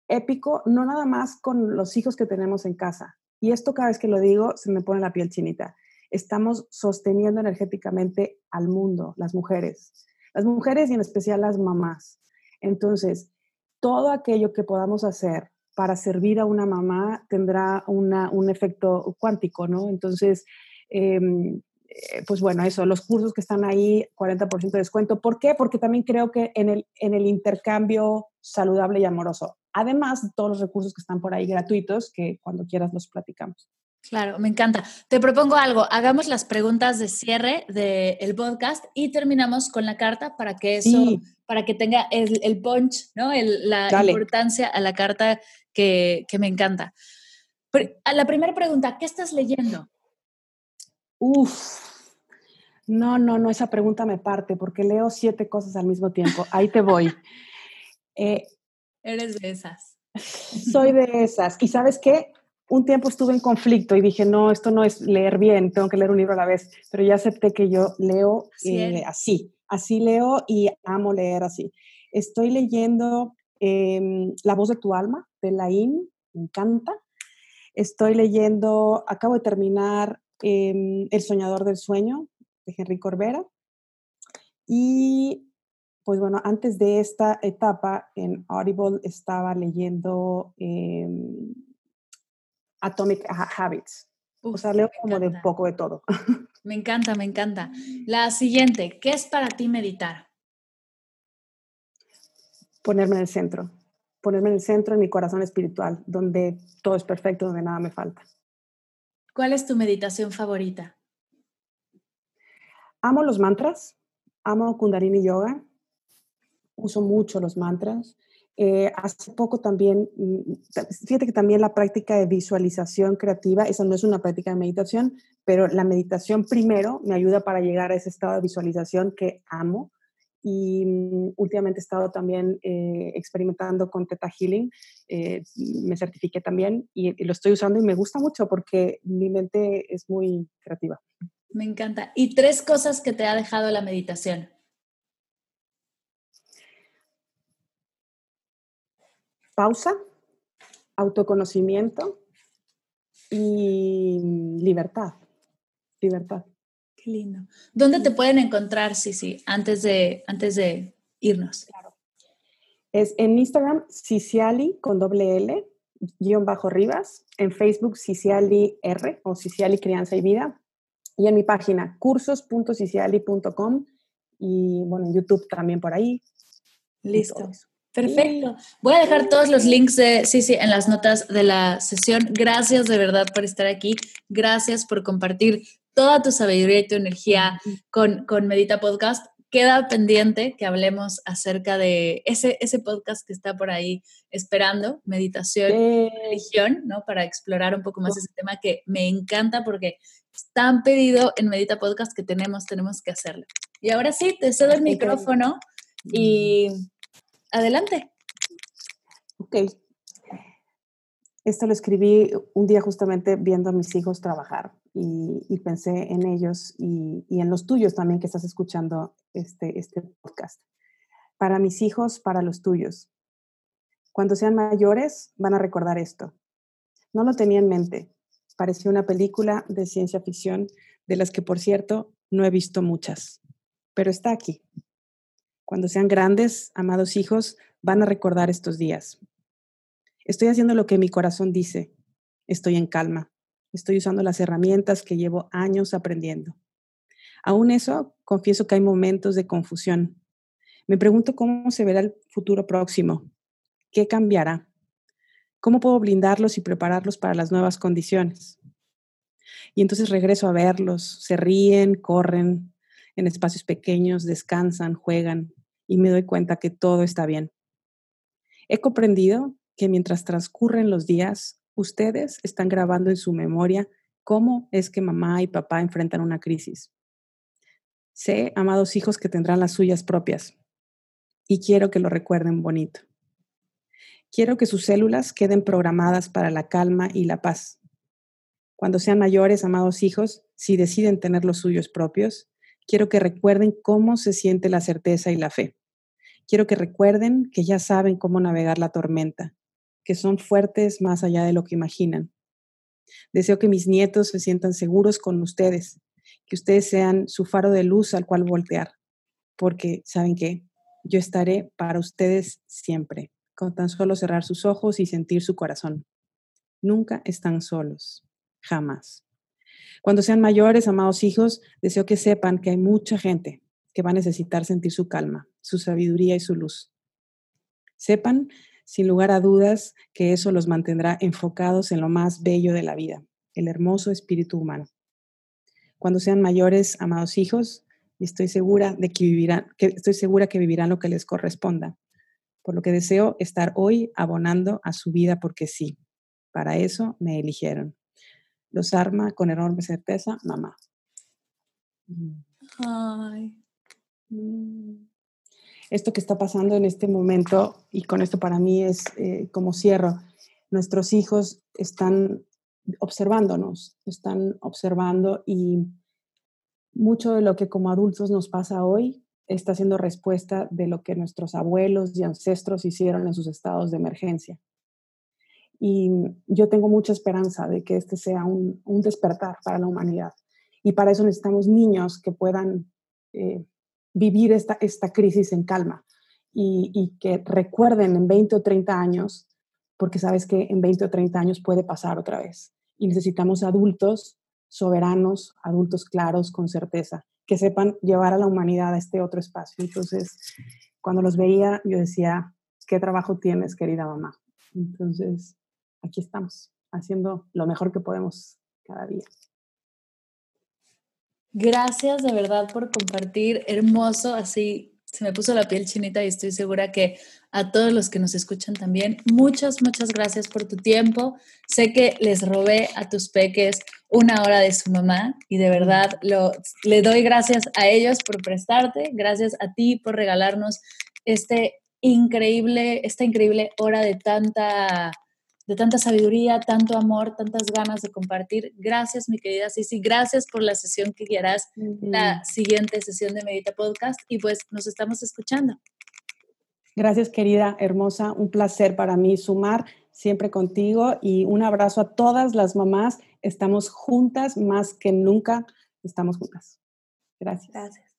épico, 0.07 0.63
no 0.65 0.85
nada 0.85 1.05
más 1.05 1.41
con 1.41 1.75
los 1.75 1.97
hijos 1.97 2.15
que 2.15 2.25
tenemos 2.25 2.67
en 2.67 2.75
casa. 2.75 3.17
Y 3.41 3.51
esto 3.51 3.75
cada 3.75 3.89
vez 3.89 3.99
que 3.99 4.07
lo 4.07 4.21
digo 4.21 4.57
se 4.57 4.71
me 4.71 4.81
pone 4.81 5.01
la 5.01 5.13
piel 5.13 5.29
chinita. 5.29 5.75
Estamos 6.13 6.69
sosteniendo 6.71 7.41
energéticamente 7.41 8.39
al 8.53 8.69
mundo, 8.69 9.15
las 9.17 9.35
mujeres. 9.35 9.93
Las 10.35 10.45
mujeres 10.45 10.89
y 10.91 10.95
en 10.95 11.01
especial 11.01 11.41
las 11.41 11.59
mamás. 11.59 12.21
Entonces, 12.61 13.33
todo 13.81 14.11
aquello 14.11 14.53
que 14.53 14.63
podamos 14.63 15.03
hacer 15.03 15.51
para 15.75 15.97
servir 15.97 16.39
a 16.39 16.47
una 16.47 16.65
mamá 16.65 17.27
tendrá 17.29 17.83
un 17.89 18.51
efecto 18.51 19.17
cuántico, 19.19 19.67
¿no? 19.67 19.89
Entonces, 19.91 20.45
eh, 20.91 22.23
pues 22.27 22.41
bueno, 22.41 22.65
eso, 22.65 22.85
los 22.85 23.01
cursos 23.03 23.33
que 23.33 23.41
están 23.41 23.65
ahí, 23.65 24.07
40% 24.17 24.71
de 24.71 24.79
descuento. 24.79 25.21
¿Por 25.21 25.39
qué? 25.39 25.55
Porque 25.55 25.79
también 25.79 26.05
creo 26.05 26.31
que 26.31 26.53
en 26.55 26.69
el, 26.69 26.87
en 26.97 27.15
el 27.15 27.27
intercambio 27.27 28.27
saludable 28.41 29.01
y 29.01 29.05
amoroso, 29.05 29.57
además 29.73 30.23
de 30.23 30.29
todos 30.35 30.51
los 30.51 30.61
recursos 30.61 30.93
que 30.93 31.01
están 31.01 31.21
por 31.21 31.35
ahí 31.35 31.47
gratuitos, 31.47 32.13
que 32.13 32.39
cuando 32.43 32.67
quieras 32.67 32.93
los 32.93 33.09
platicamos. 33.09 33.69
Claro, 34.03 34.39
me 34.39 34.49
encanta. 34.49 34.85
Te 35.09 35.19
propongo 35.19 35.57
algo, 35.57 35.87
hagamos 35.91 36.29
las 36.29 36.45
preguntas 36.45 36.99
de 36.99 37.09
cierre 37.09 37.65
del 37.69 38.37
podcast 38.37 38.85
y 38.95 39.11
terminamos 39.11 39.69
con 39.69 39.85
la 39.85 39.97
carta 39.97 40.37
para 40.37 40.55
que 40.57 40.77
eso, 40.77 41.21
para 41.47 41.65
que 41.65 41.75
tenga 41.75 42.07
el, 42.13 42.39
el 42.45 42.61
punch, 42.61 43.11
¿no? 43.17 43.33
la 43.33 44.05
importancia 44.05 44.69
a 44.69 44.81
la 44.81 44.93
carta 44.93 45.41
que, 45.73 46.25
que 46.29 46.39
me 46.39 46.47
encanta. 46.47 46.95
A 48.05 48.13
la 48.13 48.27
primera 48.27 48.55
pregunta, 48.55 48.97
¿qué 48.99 49.07
estás 49.07 49.33
leyendo? 49.33 49.89
Uf, 51.19 51.87
no, 52.87 53.19
no, 53.19 53.39
no, 53.39 53.51
esa 53.51 53.69
pregunta 53.69 54.07
me 54.07 54.19
parte 54.19 54.57
porque 54.57 54.85
leo 54.85 55.11
siete 55.11 55.49
cosas 55.49 55.77
al 55.77 55.87
mismo 55.87 56.13
tiempo. 56.13 56.47
Ahí 56.51 56.69
te 56.69 56.81
voy. 56.81 57.13
Eh, 58.19 58.47
Eres 59.03 59.39
de 59.39 59.51
esas. 59.51 59.99
Soy 60.15 60.93
de 60.93 61.23
esas. 61.23 61.59
¿Y 61.61 61.69
sabes 61.69 61.99
qué? 61.99 62.33
Un 62.71 62.87
tiempo 62.87 63.11
estuve 63.11 63.35
en 63.35 63.41
conflicto 63.41 63.95
y 63.95 64.01
dije, 64.01 64.25
no, 64.25 64.51
esto 64.51 64.71
no 64.71 64.85
es 64.85 65.03
leer 65.03 65.37
bien, 65.37 65.71
tengo 65.71 65.91
que 65.91 65.99
leer 65.99 66.11
un 66.11 66.17
libro 66.17 66.33
a 66.33 66.37
la 66.37 66.47
vez, 66.47 66.71
pero 66.91 67.05
ya 67.05 67.17
acepté 67.17 67.53
que 67.53 67.69
yo 67.69 67.89
leo 67.99 68.49
eh, 68.65 69.03
así, 69.05 69.55
así 69.69 70.01
leo 70.01 70.45
y 70.49 70.71
amo 70.83 71.13
leer 71.13 71.43
así. 71.43 71.71
Estoy 72.11 72.51
leyendo 72.51 73.35
em, 73.61 74.35
La 74.43 74.55
voz 74.55 74.71
de 74.71 74.77
tu 74.77 74.95
alma, 74.95 75.29
de 75.43 75.51
Laín, 75.51 76.09
me 76.33 76.45
encanta. 76.45 76.93
Estoy 77.75 78.15
leyendo, 78.15 79.05
acabo 79.07 79.35
de 79.35 79.41
terminar 79.41 80.23
Em, 80.43 81.09
el 81.11 81.23
soñador 81.23 81.65
del 81.65 81.77
sueño, 81.77 82.29
de 82.67 82.75
Henry 82.77 82.99
Corbera. 82.99 83.45
Y 84.67 85.51
pues 86.05 86.21
bueno, 86.21 86.41
antes 86.45 86.79
de 86.79 87.01
esta 87.01 87.39
etapa 87.43 88.11
en 88.15 88.45
Audible 88.49 89.01
estaba 89.03 89.55
leyendo 89.55 90.55
em, 90.59 91.55
Atomic 92.81 93.25
Habits. 93.57 94.09
o 94.43 94.57
sea, 94.57 94.73
leo 94.73 94.91
como 95.01 95.19
de 95.19 95.29
un 95.29 95.41
poco 95.43 95.67
de 95.67 95.73
todo. 95.73 96.03
Me 96.65 96.75
encanta, 96.75 97.15
me 97.15 97.23
encanta. 97.23 97.71
La 98.07 98.33
siguiente, 98.33 98.99
¿qué 99.01 99.11
es 99.11 99.27
para 99.27 99.47
ti 99.47 99.69
meditar? 99.69 100.27
Ponerme 102.83 103.15
en 103.15 103.21
el 103.21 103.29
centro, 103.29 103.71
ponerme 104.21 104.49
en 104.49 104.55
el 104.57 104.61
centro 104.61 104.95
en 104.95 105.01
mi 105.01 105.09
corazón 105.09 105.43
espiritual, 105.43 106.03
donde 106.09 106.59
todo 106.83 106.97
es 106.97 107.05
perfecto, 107.05 107.47
donde 107.47 107.63
nada 107.63 107.79
me 107.79 107.93
falta. 107.93 108.21
¿Cuál 109.37 109.53
es 109.53 109.67
tu 109.67 109.77
meditación 109.77 110.33
favorita? 110.33 110.97
Amo 113.03 113.23
los 113.23 113.39
mantras, 113.39 113.95
amo 114.45 114.79
Kundalini 114.79 115.23
Yoga, 115.23 115.63
uso 116.75 117.03
mucho 117.03 117.39
los 117.39 117.59
mantras. 117.59 118.17
Eh, 118.57 118.91
hace 118.97 119.33
poco 119.33 119.61
también, 119.61 120.09
mm, 120.17 120.55
fíjate 121.07 121.27
que 121.27 121.33
también 121.33 121.61
la 121.61 121.75
práctica 121.75 122.17
de 122.17 122.25
visualización 122.25 123.17
creativa, 123.17 123.65
esa 123.65 123.85
no 123.85 123.95
es 123.95 124.05
una 124.05 124.21
práctica 124.21 124.53
de 124.53 124.57
meditación, 124.57 125.19
pero 125.45 125.69
la 125.69 125.85
meditación 125.85 126.47
primero 126.47 127.03
me 127.05 127.15
ayuda 127.15 127.41
para 127.41 127.61
llegar 127.61 127.93
a 127.93 127.95
ese 127.95 128.09
estado 128.09 128.37
de 128.37 128.41
visualización 128.41 129.13
que 129.15 129.43
amo 129.51 129.91
y 130.49 130.87
mm, 130.87 131.33
últimamente 131.37 131.81
he 131.81 131.83
estado 131.83 132.13
también 132.13 132.61
eh, 132.63 133.11
experimentando 133.17 133.91
con 133.91 134.07
Theta 134.07 134.31
Healing. 134.31 134.71
Eh, 135.09 135.43
me 135.57 135.97
certifiqué 135.97 136.41
también 136.41 136.89
y, 136.95 137.25
lo 137.25 137.33
estoy 137.33 137.51
usando 137.51 137.81
y 137.81 137.83
me 137.83 137.97
gusta 137.97 138.21
mucho 138.21 138.47
porque 138.47 139.01
mi 139.03 139.29
mente 139.29 139.93
es 139.93 140.09
muy 140.09 140.49
creativa. 140.61 141.01
Me 141.51 141.65
encanta. 141.65 142.13
¿Y 142.15 142.37
tres 142.37 142.63
cosas 142.63 143.01
que 143.01 143.13
te 143.13 143.27
ha 143.27 143.35
dejado 143.35 143.73
la 143.73 143.83
meditación? 143.83 144.49
Pausa, 149.57 149.95
autoconocimiento 150.95 152.21
y 153.31 154.21
libertad. 154.63 155.15
Libertad 156.01 156.45
lindo. 157.07 157.41
¿Dónde 157.73 158.01
te 158.01 158.11
pueden 158.11 158.39
encontrar, 158.39 158.95
Sisi, 158.95 159.43
antes 159.47 159.83
de, 159.83 160.25
antes 160.27 160.55
de 160.55 160.95
irnos? 161.21 161.67
Claro. 161.67 161.95
Es 162.93 163.15
en 163.19 163.39
Instagram, 163.39 163.85
Ciciali 163.91 164.79
con 164.81 164.99
doble 164.99 165.37
L, 165.37 165.67
guion 166.19 166.45
bajo 166.45 166.71
Rivas, 166.71 167.25
en 167.39 167.53
Facebook, 167.53 167.99
Ciciali 167.99 168.79
R 168.83 169.21
o 169.23 169.35
Ciciali 169.35 169.79
Crianza 169.79 170.17
y 170.17 170.21
Vida, 170.21 170.61
y 171.17 171.27
en 171.29 171.35
mi 171.35 171.43
página, 171.43 171.97
cursos.ciciali.com, 171.99 173.87
y 174.39 174.83
bueno, 174.85 175.07
en 175.07 175.15
YouTube 175.15 175.47
también 175.49 175.81
por 175.81 175.95
ahí. 175.95 176.23
Listo. 177.03 177.51
Perfecto. 177.93 178.57
Voy 178.83 178.93
a 178.93 178.99
dejar 178.99 179.31
todos 179.31 179.49
los 179.49 179.65
links 179.65 179.97
de 179.97 180.27
Sisi 180.27 180.53
en 180.53 180.69
las 180.69 180.87
notas 180.87 181.29
de 181.29 181.43
la 181.43 181.81
sesión. 181.81 182.29
Gracias 182.31 182.85
de 182.85 182.99
verdad 182.99 183.27
por 183.35 183.45
estar 183.45 183.67
aquí. 183.67 183.97
Gracias 184.29 184.85
por 184.85 185.03
compartir 185.03 185.63
toda 185.97 186.21
tu 186.21 186.31
sabiduría 186.31 186.81
y 186.81 186.87
tu 186.87 186.95
energía 186.95 187.59
con, 187.91 188.27
con 188.27 188.47
Medita 188.47 188.79
Podcast. 188.81 189.27
queda 189.49 189.89
pendiente 189.89 190.55
que 190.59 190.67
hablemos 190.67 191.23
acerca 191.25 191.79
de 191.79 192.23
ese, 192.27 192.59
ese 192.61 192.81
podcast 192.81 193.27
que 193.27 193.33
está 193.33 193.57
por 193.57 193.71
ahí 193.71 194.03
esperando, 194.31 195.01
meditación 195.05 195.73
y 195.73 196.11
religión, 196.11 196.83
¿no? 196.85 197.03
Para 197.07 197.25
explorar 197.25 197.75
un 197.75 197.83
poco 197.83 198.03
más 198.03 198.15
ese 198.19 198.29
tema 198.35 198.59
que 198.61 198.83
me 198.85 199.09
encanta 199.09 199.65
porque 199.65 199.97
es 200.35 200.51
tan 200.53 200.83
pedido 200.83 201.33
en 201.37 201.49
Medita 201.49 201.79
Podcast 201.79 202.13
que 202.15 202.23
tenemos, 202.23 202.67
tenemos 202.67 203.01
que 203.01 203.13
hacerlo. 203.13 203.47
Y 203.81 203.91
ahora 203.91 204.13
sí, 204.13 204.37
te 204.39 204.53
cedo 204.53 204.73
el 204.73 204.83
micrófono 204.83 205.59
y 206.05 206.69
adelante. 207.53 208.11
Ok. 209.39 209.57
Esto 211.47 211.67
lo 211.67 211.73
escribí 211.73 212.31
un 212.53 212.67
día 212.67 212.83
justamente 212.83 213.37
viendo 213.37 213.71
a 213.71 213.73
mis 213.73 213.95
hijos 213.95 214.21
trabajar 214.21 214.73
y, 214.99 215.59
pensé 215.59 216.11
en 216.11 216.27
ellos 216.27 216.75
y, 216.79 217.27
en 217.29 217.51
los 217.51 217.67
tuyos 217.67 217.95
también 217.95 218.19
que 218.19 218.27
estás 218.27 218.45
escuchando 218.45 219.15
este, 219.35 219.79
este 219.79 220.01
podcast. 220.23 220.63
Para 221.37 221.59
mis 221.59 221.83
hijos, 221.83 222.19
para 222.19 222.41
los 222.41 222.63
tuyos. 222.63 223.11
Cuando 224.13 224.37
sean 224.37 224.55
mayores, 224.55 225.35
van 225.37 225.53
a 225.53 225.59
recordar 225.59 225.99
esto. 225.99 226.33
No 227.13 227.25
lo 227.25 227.35
tenía 227.35 227.59
en 227.59 227.69
mente. 227.69 228.11
Parecía 228.57 228.91
una 228.91 229.05
película 229.05 229.67
de 229.69 229.85
ciencia 229.85 230.21
ficción, 230.21 230.69
de 231.07 231.17
las 231.17 231.31
que, 231.31 231.43
por 231.43 231.59
cierto, 231.59 232.15
no 232.31 232.47
he 232.47 232.51
visto 232.51 232.81
muchas, 232.81 233.43
pero 233.93 234.11
está 234.11 234.31
aquí. 234.31 234.63
Cuando 235.67 235.89
sean 235.89 236.09
grandes, 236.09 236.71
amados 236.75 237.17
hijos, 237.17 237.59
van 237.83 238.03
a 238.03 238.07
recordar 238.07 238.49
estos 238.49 238.79
días. 238.79 239.21
Estoy 240.25 240.49
haciendo 240.49 240.75
lo 240.75 240.87
que 240.87 240.97
mi 240.97 241.11
corazón 241.11 241.53
dice. 241.53 241.93
Estoy 242.47 242.77
en 242.77 242.87
calma. 242.87 243.31
Estoy 243.77 243.99
usando 243.99 244.23
las 244.23 244.41
herramientas 244.41 245.03
que 245.03 245.19
llevo 245.19 245.51
años 245.53 245.93
aprendiendo. 245.93 246.57
Aún 247.45 247.71
eso, 247.71 248.17
confieso 248.25 248.67
que 248.67 248.75
hay 248.75 248.81
momentos 248.81 249.35
de 249.35 249.47
confusión. 249.47 250.19
Me 250.87 250.97
pregunto 250.97 251.37
cómo 251.37 251.71
se 251.71 251.85
verá 251.85 252.01
el 252.01 252.15
futuro 252.29 252.67
próximo. 252.67 253.31
¿Qué 253.91 254.09
cambiará? 254.09 254.67
¿Cómo 255.61 255.79
puedo 255.79 256.01
blindarlos 256.01 256.57
y 256.57 256.63
prepararlos 256.63 257.19
para 257.19 257.35
las 257.35 257.53
nuevas 257.53 257.77
condiciones? 257.77 258.59
Y 259.75 259.83
entonces 259.83 260.09
regreso 260.09 260.49
a 260.49 260.53
verlos. 260.53 261.23
Se 261.23 261.37
ríen, 261.37 261.97
corren 261.97 262.73
en 263.15 263.27
espacios 263.27 263.63
pequeños, 263.63 264.25
descansan, 264.25 264.95
juegan 264.95 265.53
y 265.87 265.99
me 265.99 266.09
doy 266.09 266.23
cuenta 266.23 266.57
que 266.57 266.71
todo 266.71 267.03
está 267.03 267.27
bien. 267.27 267.53
He 268.69 268.79
comprendido 268.79 269.55
que 269.77 269.91
mientras 269.91 270.25
transcurren 270.25 270.89
los 270.89 271.07
días, 271.07 271.61
ustedes 271.77 272.41
están 272.43 272.69
grabando 272.69 273.11
en 273.11 273.17
su 273.17 273.33
memoria 273.33 273.89
cómo 274.25 274.69
es 274.73 274.91
que 274.91 275.01
mamá 275.01 275.43
y 275.43 275.47
papá 275.47 275.81
enfrentan 275.81 276.21
una 276.21 276.41
crisis. 276.41 276.91
Sé, 278.13 278.53
amados 278.57 278.97
hijos, 278.97 279.19
que 279.19 279.29
tendrán 279.29 279.61
las 279.61 279.73
suyas 279.73 280.03
propias 280.03 280.57
y 281.47 281.61
quiero 281.61 281.91
que 281.91 282.01
lo 282.01 282.09
recuerden 282.09 282.63
bonito. 282.63 283.01
Quiero 284.33 284.57
que 284.57 284.67
sus 284.67 284.85
células 284.85 285.33
queden 285.33 285.63
programadas 285.63 286.29
para 286.29 286.51
la 286.51 286.69
calma 286.69 287.09
y 287.13 287.27
la 287.27 287.41
paz. 287.41 287.79
Cuando 288.75 288.99
sean 288.99 289.19
mayores, 289.19 289.65
amados 289.65 290.03
hijos, 290.03 290.45
si 290.57 290.77
deciden 290.77 291.21
tener 291.21 291.45
los 291.45 291.59
suyos 291.59 291.89
propios, 291.89 292.51
quiero 292.87 293.09
que 293.09 293.21
recuerden 293.21 293.75
cómo 293.83 294.17
se 294.17 294.33
siente 294.33 294.69
la 294.69 294.81
certeza 294.81 295.31
y 295.31 295.37
la 295.37 295.51
fe. 295.51 295.77
Quiero 296.49 296.67
que 296.67 296.75
recuerden 296.75 297.51
que 297.53 297.65
ya 297.65 297.79
saben 297.79 298.17
cómo 298.17 298.41
navegar 298.41 298.79
la 298.79 298.89
tormenta 298.89 299.55
que 300.07 300.15
son 300.15 300.39
fuertes 300.39 301.03
más 301.03 301.25
allá 301.25 301.45
de 301.45 301.53
lo 301.53 301.65
que 301.65 301.75
imaginan. 301.75 302.33
Deseo 303.33 303.59
que 303.59 303.69
mis 303.69 303.89
nietos 303.89 304.29
se 304.29 304.39
sientan 304.39 304.73
seguros 304.73 305.19
con 305.19 305.43
ustedes, 305.43 306.01
que 306.47 306.55
ustedes 306.55 306.89
sean 306.89 307.29
su 307.29 307.45
faro 307.45 307.73
de 307.73 307.83
luz 307.83 308.15
al 308.15 308.25
cual 308.25 308.45
voltear, 308.45 308.93
porque, 309.57 310.03
¿saben 310.05 310.37
qué? 310.37 310.63
Yo 311.03 311.19
estaré 311.19 311.73
para 311.77 311.99
ustedes 311.99 312.63
siempre, 312.67 313.33
con 313.57 313.75
tan 313.75 313.89
solo 313.89 314.15
cerrar 314.15 314.45
sus 314.45 314.65
ojos 314.65 315.01
y 315.01 315.07
sentir 315.07 315.43
su 315.43 315.57
corazón. 315.57 316.07
Nunca 316.81 317.21
están 317.25 317.61
solos, 317.61 318.25
jamás. 318.61 319.25
Cuando 320.03 320.23
sean 320.23 320.41
mayores, 320.41 320.87
amados 320.87 321.25
hijos, 321.25 321.61
deseo 321.83 322.07
que 322.07 322.17
sepan 322.17 322.59
que 322.59 322.71
hay 322.71 322.77
mucha 322.77 323.19
gente 323.19 323.61
que 323.93 324.03
va 324.03 324.11
a 324.11 324.15
necesitar 324.15 324.65
sentir 324.65 324.93
su 324.93 325.09
calma, 325.09 325.49
su 325.63 325.79
sabiduría 325.79 326.37
y 326.37 326.41
su 326.41 326.55
luz. 326.55 326.93
Sepan 327.97 328.49
sin 328.87 329.09
lugar 329.09 329.33
a 329.33 329.41
dudas 329.41 329.95
que 330.15 330.33
eso 330.33 330.53
los 330.53 330.69
mantendrá 330.69 331.19
enfocados 331.21 331.91
en 331.91 332.01
lo 332.01 332.09
más 332.09 332.43
bello 332.43 332.73
de 332.73 332.85
la 332.85 332.95
vida, 332.95 333.23
el 333.55 333.69
hermoso 333.69 334.13
espíritu 334.13 334.59
humano. 334.59 334.87
Cuando 335.99 336.21
sean 336.21 336.41
mayores, 336.41 336.97
amados 337.01 337.37
hijos, 337.37 337.85
estoy 338.21 338.47
segura 338.49 338.95
de 338.95 339.11
que 339.11 339.25
vivirán, 339.25 339.67
que 339.77 339.87
estoy 339.87 340.15
segura 340.15 340.47
que 340.47 340.61
vivirán 340.61 340.89
lo 340.89 341.01
que 341.01 341.09
les 341.09 341.27
corresponda. 341.27 341.99
Por 342.63 342.75
lo 342.75 342.83
que 342.83 342.93
deseo 342.93 343.37
estar 343.41 343.73
hoy 343.75 344.13
abonando 344.15 344.81
a 344.85 344.93
su 344.93 345.11
vida 345.11 345.41
porque 345.41 345.67
sí. 345.67 345.99
Para 346.53 346.77
eso 346.77 347.17
me 347.19 347.41
eligieron. 347.41 347.97
Los 348.71 348.95
arma 348.95 349.33
con 349.33 349.51
enorme 349.51 349.83
certeza, 349.83 350.39
mamá. 350.45 350.77
Ay. 352.79 353.53
Mm 354.29 355.16
esto 355.91 356.13
que 356.13 356.21
está 356.21 356.39
pasando 356.39 356.75
en 356.75 356.85
este 356.85 357.07
momento, 357.07 357.77
y 357.91 358.03
con 358.03 358.23
esto 358.23 358.39
para 358.39 358.59
mí 358.59 358.83
es 358.83 359.05
eh, 359.17 359.49
como 359.53 359.73
cierro, 359.73 360.19
nuestros 360.71 361.13
hijos 361.13 361.63
están 361.75 362.45
observándonos, 363.01 363.97
están 364.05 364.57
observando 364.61 365.43
y 365.47 365.87
mucho 366.93 367.35
de 367.35 367.43
lo 367.43 367.57
que 367.57 367.69
como 367.69 367.91
adultos 367.91 368.31
nos 368.31 368.49
pasa 368.49 368.85
hoy 368.85 369.23
está 369.49 369.75
siendo 369.75 369.97
respuesta 369.97 370.67
de 370.71 370.89
lo 370.89 371.03
que 371.03 371.15
nuestros 371.15 371.55
abuelos 371.55 372.17
y 372.17 372.25
ancestros 372.25 372.85
hicieron 372.85 373.27
en 373.27 373.35
sus 373.35 373.47
estados 373.47 373.91
de 373.91 373.99
emergencia. 373.99 374.59
Y 375.79 376.11
yo 376.47 376.69
tengo 376.69 376.89
mucha 376.89 377.13
esperanza 377.13 377.69
de 377.69 377.85
que 377.85 377.97
este 377.97 378.17
sea 378.17 378.45
un, 378.45 378.83
despertar 379.03 379.59
para 379.63 379.79
la 379.79 379.87
humanidad. 379.87 380.33
Y 380.83 380.93
para 380.93 381.11
eso 381.11 381.23
necesitamos 381.23 381.69
niños 381.69 382.21
que 382.21 382.33
puedan 382.33 382.91
eh, 383.33 383.65
vivir 384.17 384.51
esta, 384.53 384.79
esta 384.81 385.13
crisis 385.13 385.53
en 385.53 385.65
calma 385.65 386.03
y, 386.55 387.15
que 387.21 387.43
recuerden 387.45 388.17
en 388.17 388.27
20 388.27 388.57
o 388.57 388.63
30 388.63 388.99
años, 388.99 389.47
porque 389.99 390.19
sabes 390.19 390.47
que 390.47 390.69
en 390.71 390.81
20 390.81 391.05
o 391.05 391.11
30 391.11 391.39
años 391.39 391.61
puede 391.63 391.85
pasar 391.85 392.19
otra 392.19 392.39
vez. 392.39 392.73
Y 392.97 393.09
necesitamos 393.09 393.63
adultos 393.63 394.39
soberanos, 394.69 395.55
adultos 395.63 396.07
claros, 396.07 396.51
con 396.51 396.67
certeza, 396.69 397.27
que 397.47 397.59
sepan 397.59 397.97
llevar 398.01 398.33
a 398.33 398.39
la 398.39 398.47
humanidad 398.47 398.95
a 398.95 398.99
este 398.99 399.21
otro 399.21 399.39
espacio. 399.39 399.85
Entonces, 399.85 400.39
cuando 401.03 401.21
los 401.21 401.37
veía, 401.37 401.83
yo 401.85 401.99
decía, 401.99 402.55
¿qué 402.87 402.99
trabajo 402.99 403.39
tienes, 403.39 403.77
querida 403.77 404.07
mamá? 404.07 404.35
Entonces, 404.75 405.59
aquí 406.03 406.23
estamos, 406.23 406.73
haciendo 406.91 407.47
lo 407.53 407.67
mejor 407.67 407.93
que 407.93 408.01
podemos 408.01 408.59
cada 408.83 409.07
día. 409.07 409.25
Gracias 411.59 412.23
de 412.23 412.35
verdad 412.35 412.69
por 412.71 412.91
compartir. 412.91 413.65
Hermoso, 413.67 414.35
así 414.35 414.93
se 415.07 415.25
me 415.25 415.33
puso 415.33 415.55
la 415.55 415.67
piel 415.67 415.87
chinita 415.87 416.23
y 416.23 416.29
estoy 416.29 416.53
segura 416.53 416.93
que 416.93 417.19
a 417.51 417.73
todos 417.73 417.95
los 417.95 418.11
que 418.11 418.19
nos 418.19 418.35
escuchan 418.35 418.75
también. 418.75 419.17
Muchas, 419.25 419.81
muchas 419.81 420.11
gracias 420.11 420.49
por 420.49 420.69
tu 420.69 420.77
tiempo. 420.77 421.39
Sé 421.67 421.95
que 421.95 422.19
les 422.21 422.47
robé 422.47 422.91
a 422.95 423.09
tus 423.09 423.31
peques 423.31 423.79
una 424.11 424.43
hora 424.43 424.61
de 424.61 424.71
su 424.75 424.91
mamá 424.91 425.35
y 425.49 425.57
de 425.57 425.71
verdad 425.71 426.19
le 426.21 427.01
doy 427.01 427.23
gracias 427.23 427.63
a 427.75 427.89
ellos 427.89 428.19
por 428.23 428.43
prestarte, 428.43 429.09
gracias 429.15 429.55
a 429.59 429.73
ti 429.73 429.97
por 429.97 430.15
regalarnos 430.15 430.83
este 431.25 431.77
increíble, 432.03 433.01
esta 433.03 433.25
increíble 433.25 433.71
hora 433.79 434.01
de 434.01 434.17
tanta 434.17 435.11
de 435.67 435.75
tanta 435.75 435.99
sabiduría, 435.99 436.61
tanto 436.61 436.97
amor, 436.97 437.35
tantas 437.37 437.67
ganas 437.67 438.03
de 438.03 438.11
compartir. 438.11 438.73
Gracias, 438.77 439.29
mi 439.29 439.39
querida 439.39 439.69
Cici. 439.69 440.01
Gracias 440.01 440.47
por 440.47 440.63
la 440.63 440.75
sesión 440.75 441.13
que 441.13 441.25
quieras, 441.25 441.71
la 441.75 442.45
siguiente 442.45 443.01
sesión 443.01 443.35
de 443.35 443.43
Medita 443.43 443.73
Podcast. 443.73 444.21
Y 444.29 444.39
pues 444.39 444.61
nos 444.71 444.87
estamos 444.87 445.23
escuchando. 445.23 445.79
Gracias, 446.95 447.29
querida, 447.29 447.77
hermosa. 447.79 448.33
Un 448.33 448.51
placer 448.51 448.97
para 448.97 449.17
mí 449.17 449.37
sumar 449.37 449.85
siempre 450.13 450.51
contigo 450.51 451.19
y 451.21 451.45
un 451.45 451.63
abrazo 451.63 452.01
a 452.01 452.15
todas 452.15 452.55
las 452.55 452.75
mamás. 452.75 453.19
Estamos 453.43 453.91
juntas 453.91 454.57
más 454.57 454.95
que 454.95 455.13
nunca. 455.13 455.67
Estamos 456.03 456.39
juntas. 456.39 456.81
Gracias. 457.39 457.73
Gracias. 457.73 458.16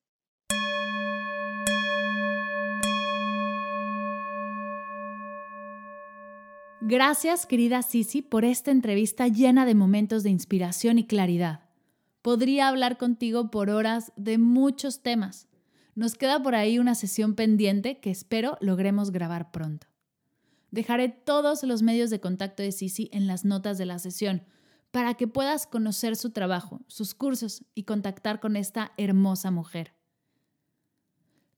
Gracias, 6.89 7.45
querida 7.45 7.81
Sisi, 7.81 8.21
por 8.21 8.45
esta 8.45 8.71
entrevista 8.71 9.27
llena 9.27 9.65
de 9.65 9.75
momentos 9.75 10.23
de 10.23 10.29
inspiración 10.29 10.97
y 10.97 11.05
claridad. 11.05 11.65
Podría 12.21 12.69
hablar 12.69 12.97
contigo 12.97 13.51
por 13.51 13.69
horas 13.69 14.13
de 14.15 14.37
muchos 14.37 15.03
temas. 15.03 15.49
Nos 15.95 16.15
queda 16.15 16.41
por 16.41 16.55
ahí 16.55 16.79
una 16.79 16.95
sesión 16.95 17.35
pendiente 17.35 17.99
que 17.99 18.09
espero 18.09 18.57
logremos 18.61 19.11
grabar 19.11 19.51
pronto. 19.51 19.87
Dejaré 20.71 21.09
todos 21.09 21.61
los 21.63 21.81
medios 21.81 22.09
de 22.09 22.21
contacto 22.21 22.63
de 22.63 22.71
Sisi 22.71 23.09
en 23.11 23.27
las 23.27 23.43
notas 23.43 23.77
de 23.77 23.85
la 23.85 23.99
sesión 23.99 24.45
para 24.91 25.15
que 25.15 25.27
puedas 25.27 25.67
conocer 25.67 26.15
su 26.15 26.29
trabajo, 26.29 26.79
sus 26.87 27.13
cursos 27.13 27.65
y 27.75 27.83
contactar 27.83 28.39
con 28.39 28.55
esta 28.55 28.93
hermosa 28.95 29.51
mujer. 29.51 29.93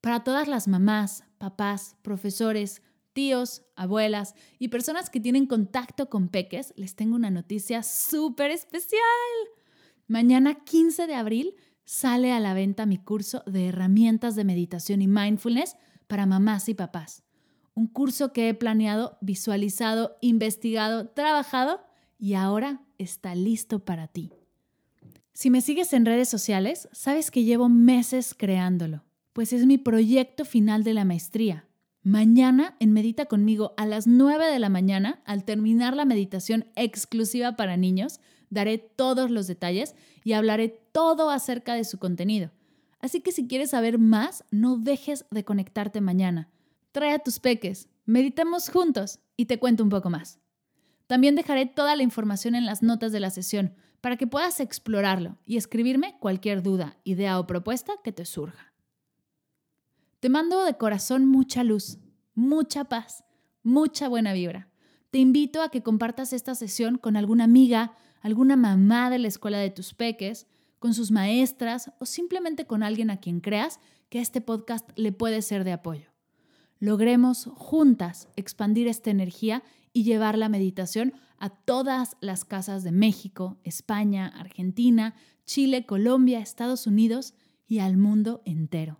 Para 0.02 0.24
todas 0.24 0.48
las 0.48 0.68
mamás, 0.68 1.24
papás, 1.38 1.98
profesores, 2.02 2.82
tíos, 3.14 3.64
abuelas 3.76 4.36
y 4.58 4.70
personas 4.70 5.10
que 5.10 5.20
tienen 5.20 5.46
contacto 5.46 6.10
con 6.10 6.30
peques, 6.30 6.74
les 6.76 6.96
tengo 6.96 7.16
una 7.16 7.32
noticia 7.32 7.84
súper 7.84 8.52
especial. 8.52 9.02
Mañana 10.08 10.56
15 10.64 11.08
de 11.08 11.16
abril 11.16 11.56
sale 11.86 12.32
a 12.32 12.40
la 12.40 12.54
venta 12.54 12.86
mi 12.86 12.98
curso 12.98 13.44
de 13.46 13.68
herramientas 13.68 14.36
de 14.36 14.44
meditación 14.44 15.02
y 15.02 15.08
mindfulness 15.08 15.76
para 16.08 16.26
mamás 16.26 16.70
y 16.70 16.74
papás. 16.74 17.24
Un 17.76 17.88
curso 17.88 18.34
que 18.34 18.50
he 18.50 18.54
planeado, 18.54 19.18
visualizado, 19.22 20.18
investigado, 20.22 21.10
trabajado 21.10 21.82
y 22.18 22.34
ahora 22.34 22.82
está 22.98 23.36
listo 23.36 23.86
para 23.86 24.08
ti. 24.08 24.32
Si 25.32 25.50
me 25.50 25.62
sigues 25.62 25.94
en 25.94 26.06
redes 26.06 26.28
sociales, 26.28 26.90
sabes 26.92 27.32
que 27.32 27.46
llevo 27.46 27.70
meses 27.70 28.36
creándolo, 28.38 29.06
pues 29.32 29.54
es 29.54 29.66
mi 29.66 29.78
proyecto 29.78 30.44
final 30.44 30.84
de 30.84 30.94
la 30.94 31.06
maestría. 31.06 31.69
Mañana 32.04 32.78
en 32.80 32.94
Medita 32.94 33.26
conmigo 33.26 33.74
a 33.76 33.86
las 33.86 34.08
9 34.08 34.46
de 34.46 34.60
la 34.60 34.70
mañana, 34.70 35.22
al 35.26 35.44
terminar 35.44 35.98
la 35.98 36.06
meditación 36.06 36.66
exclusiva 36.76 37.58
para 37.58 37.76
niños, 37.76 38.22
daré 38.50 38.78
todos 38.78 39.30
los 39.30 39.48
detalles 39.48 39.96
y 40.24 40.32
hablaré 40.32 40.70
todo 40.70 41.30
acerca 41.30 41.74
de 41.74 41.84
su 41.84 42.00
contenido. 42.00 42.52
Así 43.02 43.20
que 43.20 43.34
si 43.34 43.48
quieres 43.48 43.72
saber 43.72 44.00
más, 44.00 44.46
no 44.50 44.78
dejes 44.78 45.26
de 45.30 45.44
conectarte 45.44 46.00
mañana. 46.00 46.50
Trae 46.94 47.14
a 47.14 47.20
tus 47.20 47.40
peques, 47.40 47.90
meditemos 48.06 48.70
juntos 48.70 49.20
y 49.36 49.46
te 49.46 49.60
cuento 49.60 49.84
un 49.84 49.90
poco 49.90 50.10
más. 50.10 50.40
También 51.06 51.36
dejaré 51.36 51.66
toda 51.66 51.98
la 51.98 52.04
información 52.04 52.56
en 52.56 52.66
las 52.66 52.82
notas 52.82 53.12
de 53.12 53.20
la 53.20 53.30
sesión 53.30 53.74
para 54.00 54.16
que 54.16 54.28
puedas 54.28 54.62
explorarlo 54.62 55.38
y 55.46 55.58
escribirme 55.58 56.18
cualquier 56.20 56.64
duda, 56.64 56.98
idea 57.04 57.40
o 57.40 57.46
propuesta 57.46 57.94
que 58.04 58.14
te 58.14 58.24
surja. 58.24 58.69
Te 60.20 60.28
mando 60.28 60.66
de 60.66 60.74
corazón 60.76 61.26
mucha 61.26 61.64
luz, 61.64 61.98
mucha 62.36 62.84
paz, 62.86 63.24
mucha 63.64 64.10
buena 64.10 64.34
vibra. 64.34 64.70
Te 65.12 65.18
invito 65.18 65.62
a 65.62 65.70
que 65.70 65.82
compartas 65.82 66.34
esta 66.34 66.56
sesión 66.56 66.98
con 66.98 67.16
alguna 67.16 67.46
amiga, 67.46 67.94
alguna 68.20 68.58
mamá 68.58 69.10
de 69.10 69.18
la 69.18 69.30
escuela 69.30 69.60
de 69.60 69.70
tus 69.70 69.94
peques, 69.94 70.46
con 70.78 70.94
sus 70.94 71.12
maestras 71.12 71.94
o 72.00 72.06
simplemente 72.06 72.68
con 72.68 72.84
alguien 72.84 73.12
a 73.12 73.22
quien 73.22 73.40
creas 73.40 73.80
que 74.10 74.20
este 74.20 74.42
podcast 74.42 74.90
le 74.98 75.14
puede 75.14 75.42
ser 75.42 75.64
de 75.64 75.72
apoyo. 75.72 76.10
Logremos 76.80 77.46
juntas 77.56 78.28
expandir 78.36 78.90
esta 78.90 79.12
energía 79.12 79.64
y 79.94 80.04
llevar 80.04 80.38
la 80.38 80.50
meditación 80.50 81.14
a 81.38 81.50
todas 81.50 82.18
las 82.20 82.44
casas 82.44 82.84
de 82.84 82.92
México, 82.92 83.58
España, 83.64 84.28
Argentina, 84.28 85.16
Chile, 85.46 85.86
Colombia, 85.86 86.40
Estados 86.40 86.88
Unidos 86.88 87.34
y 87.68 87.80
al 87.80 87.96
mundo 87.96 88.42
entero. 88.44 89.00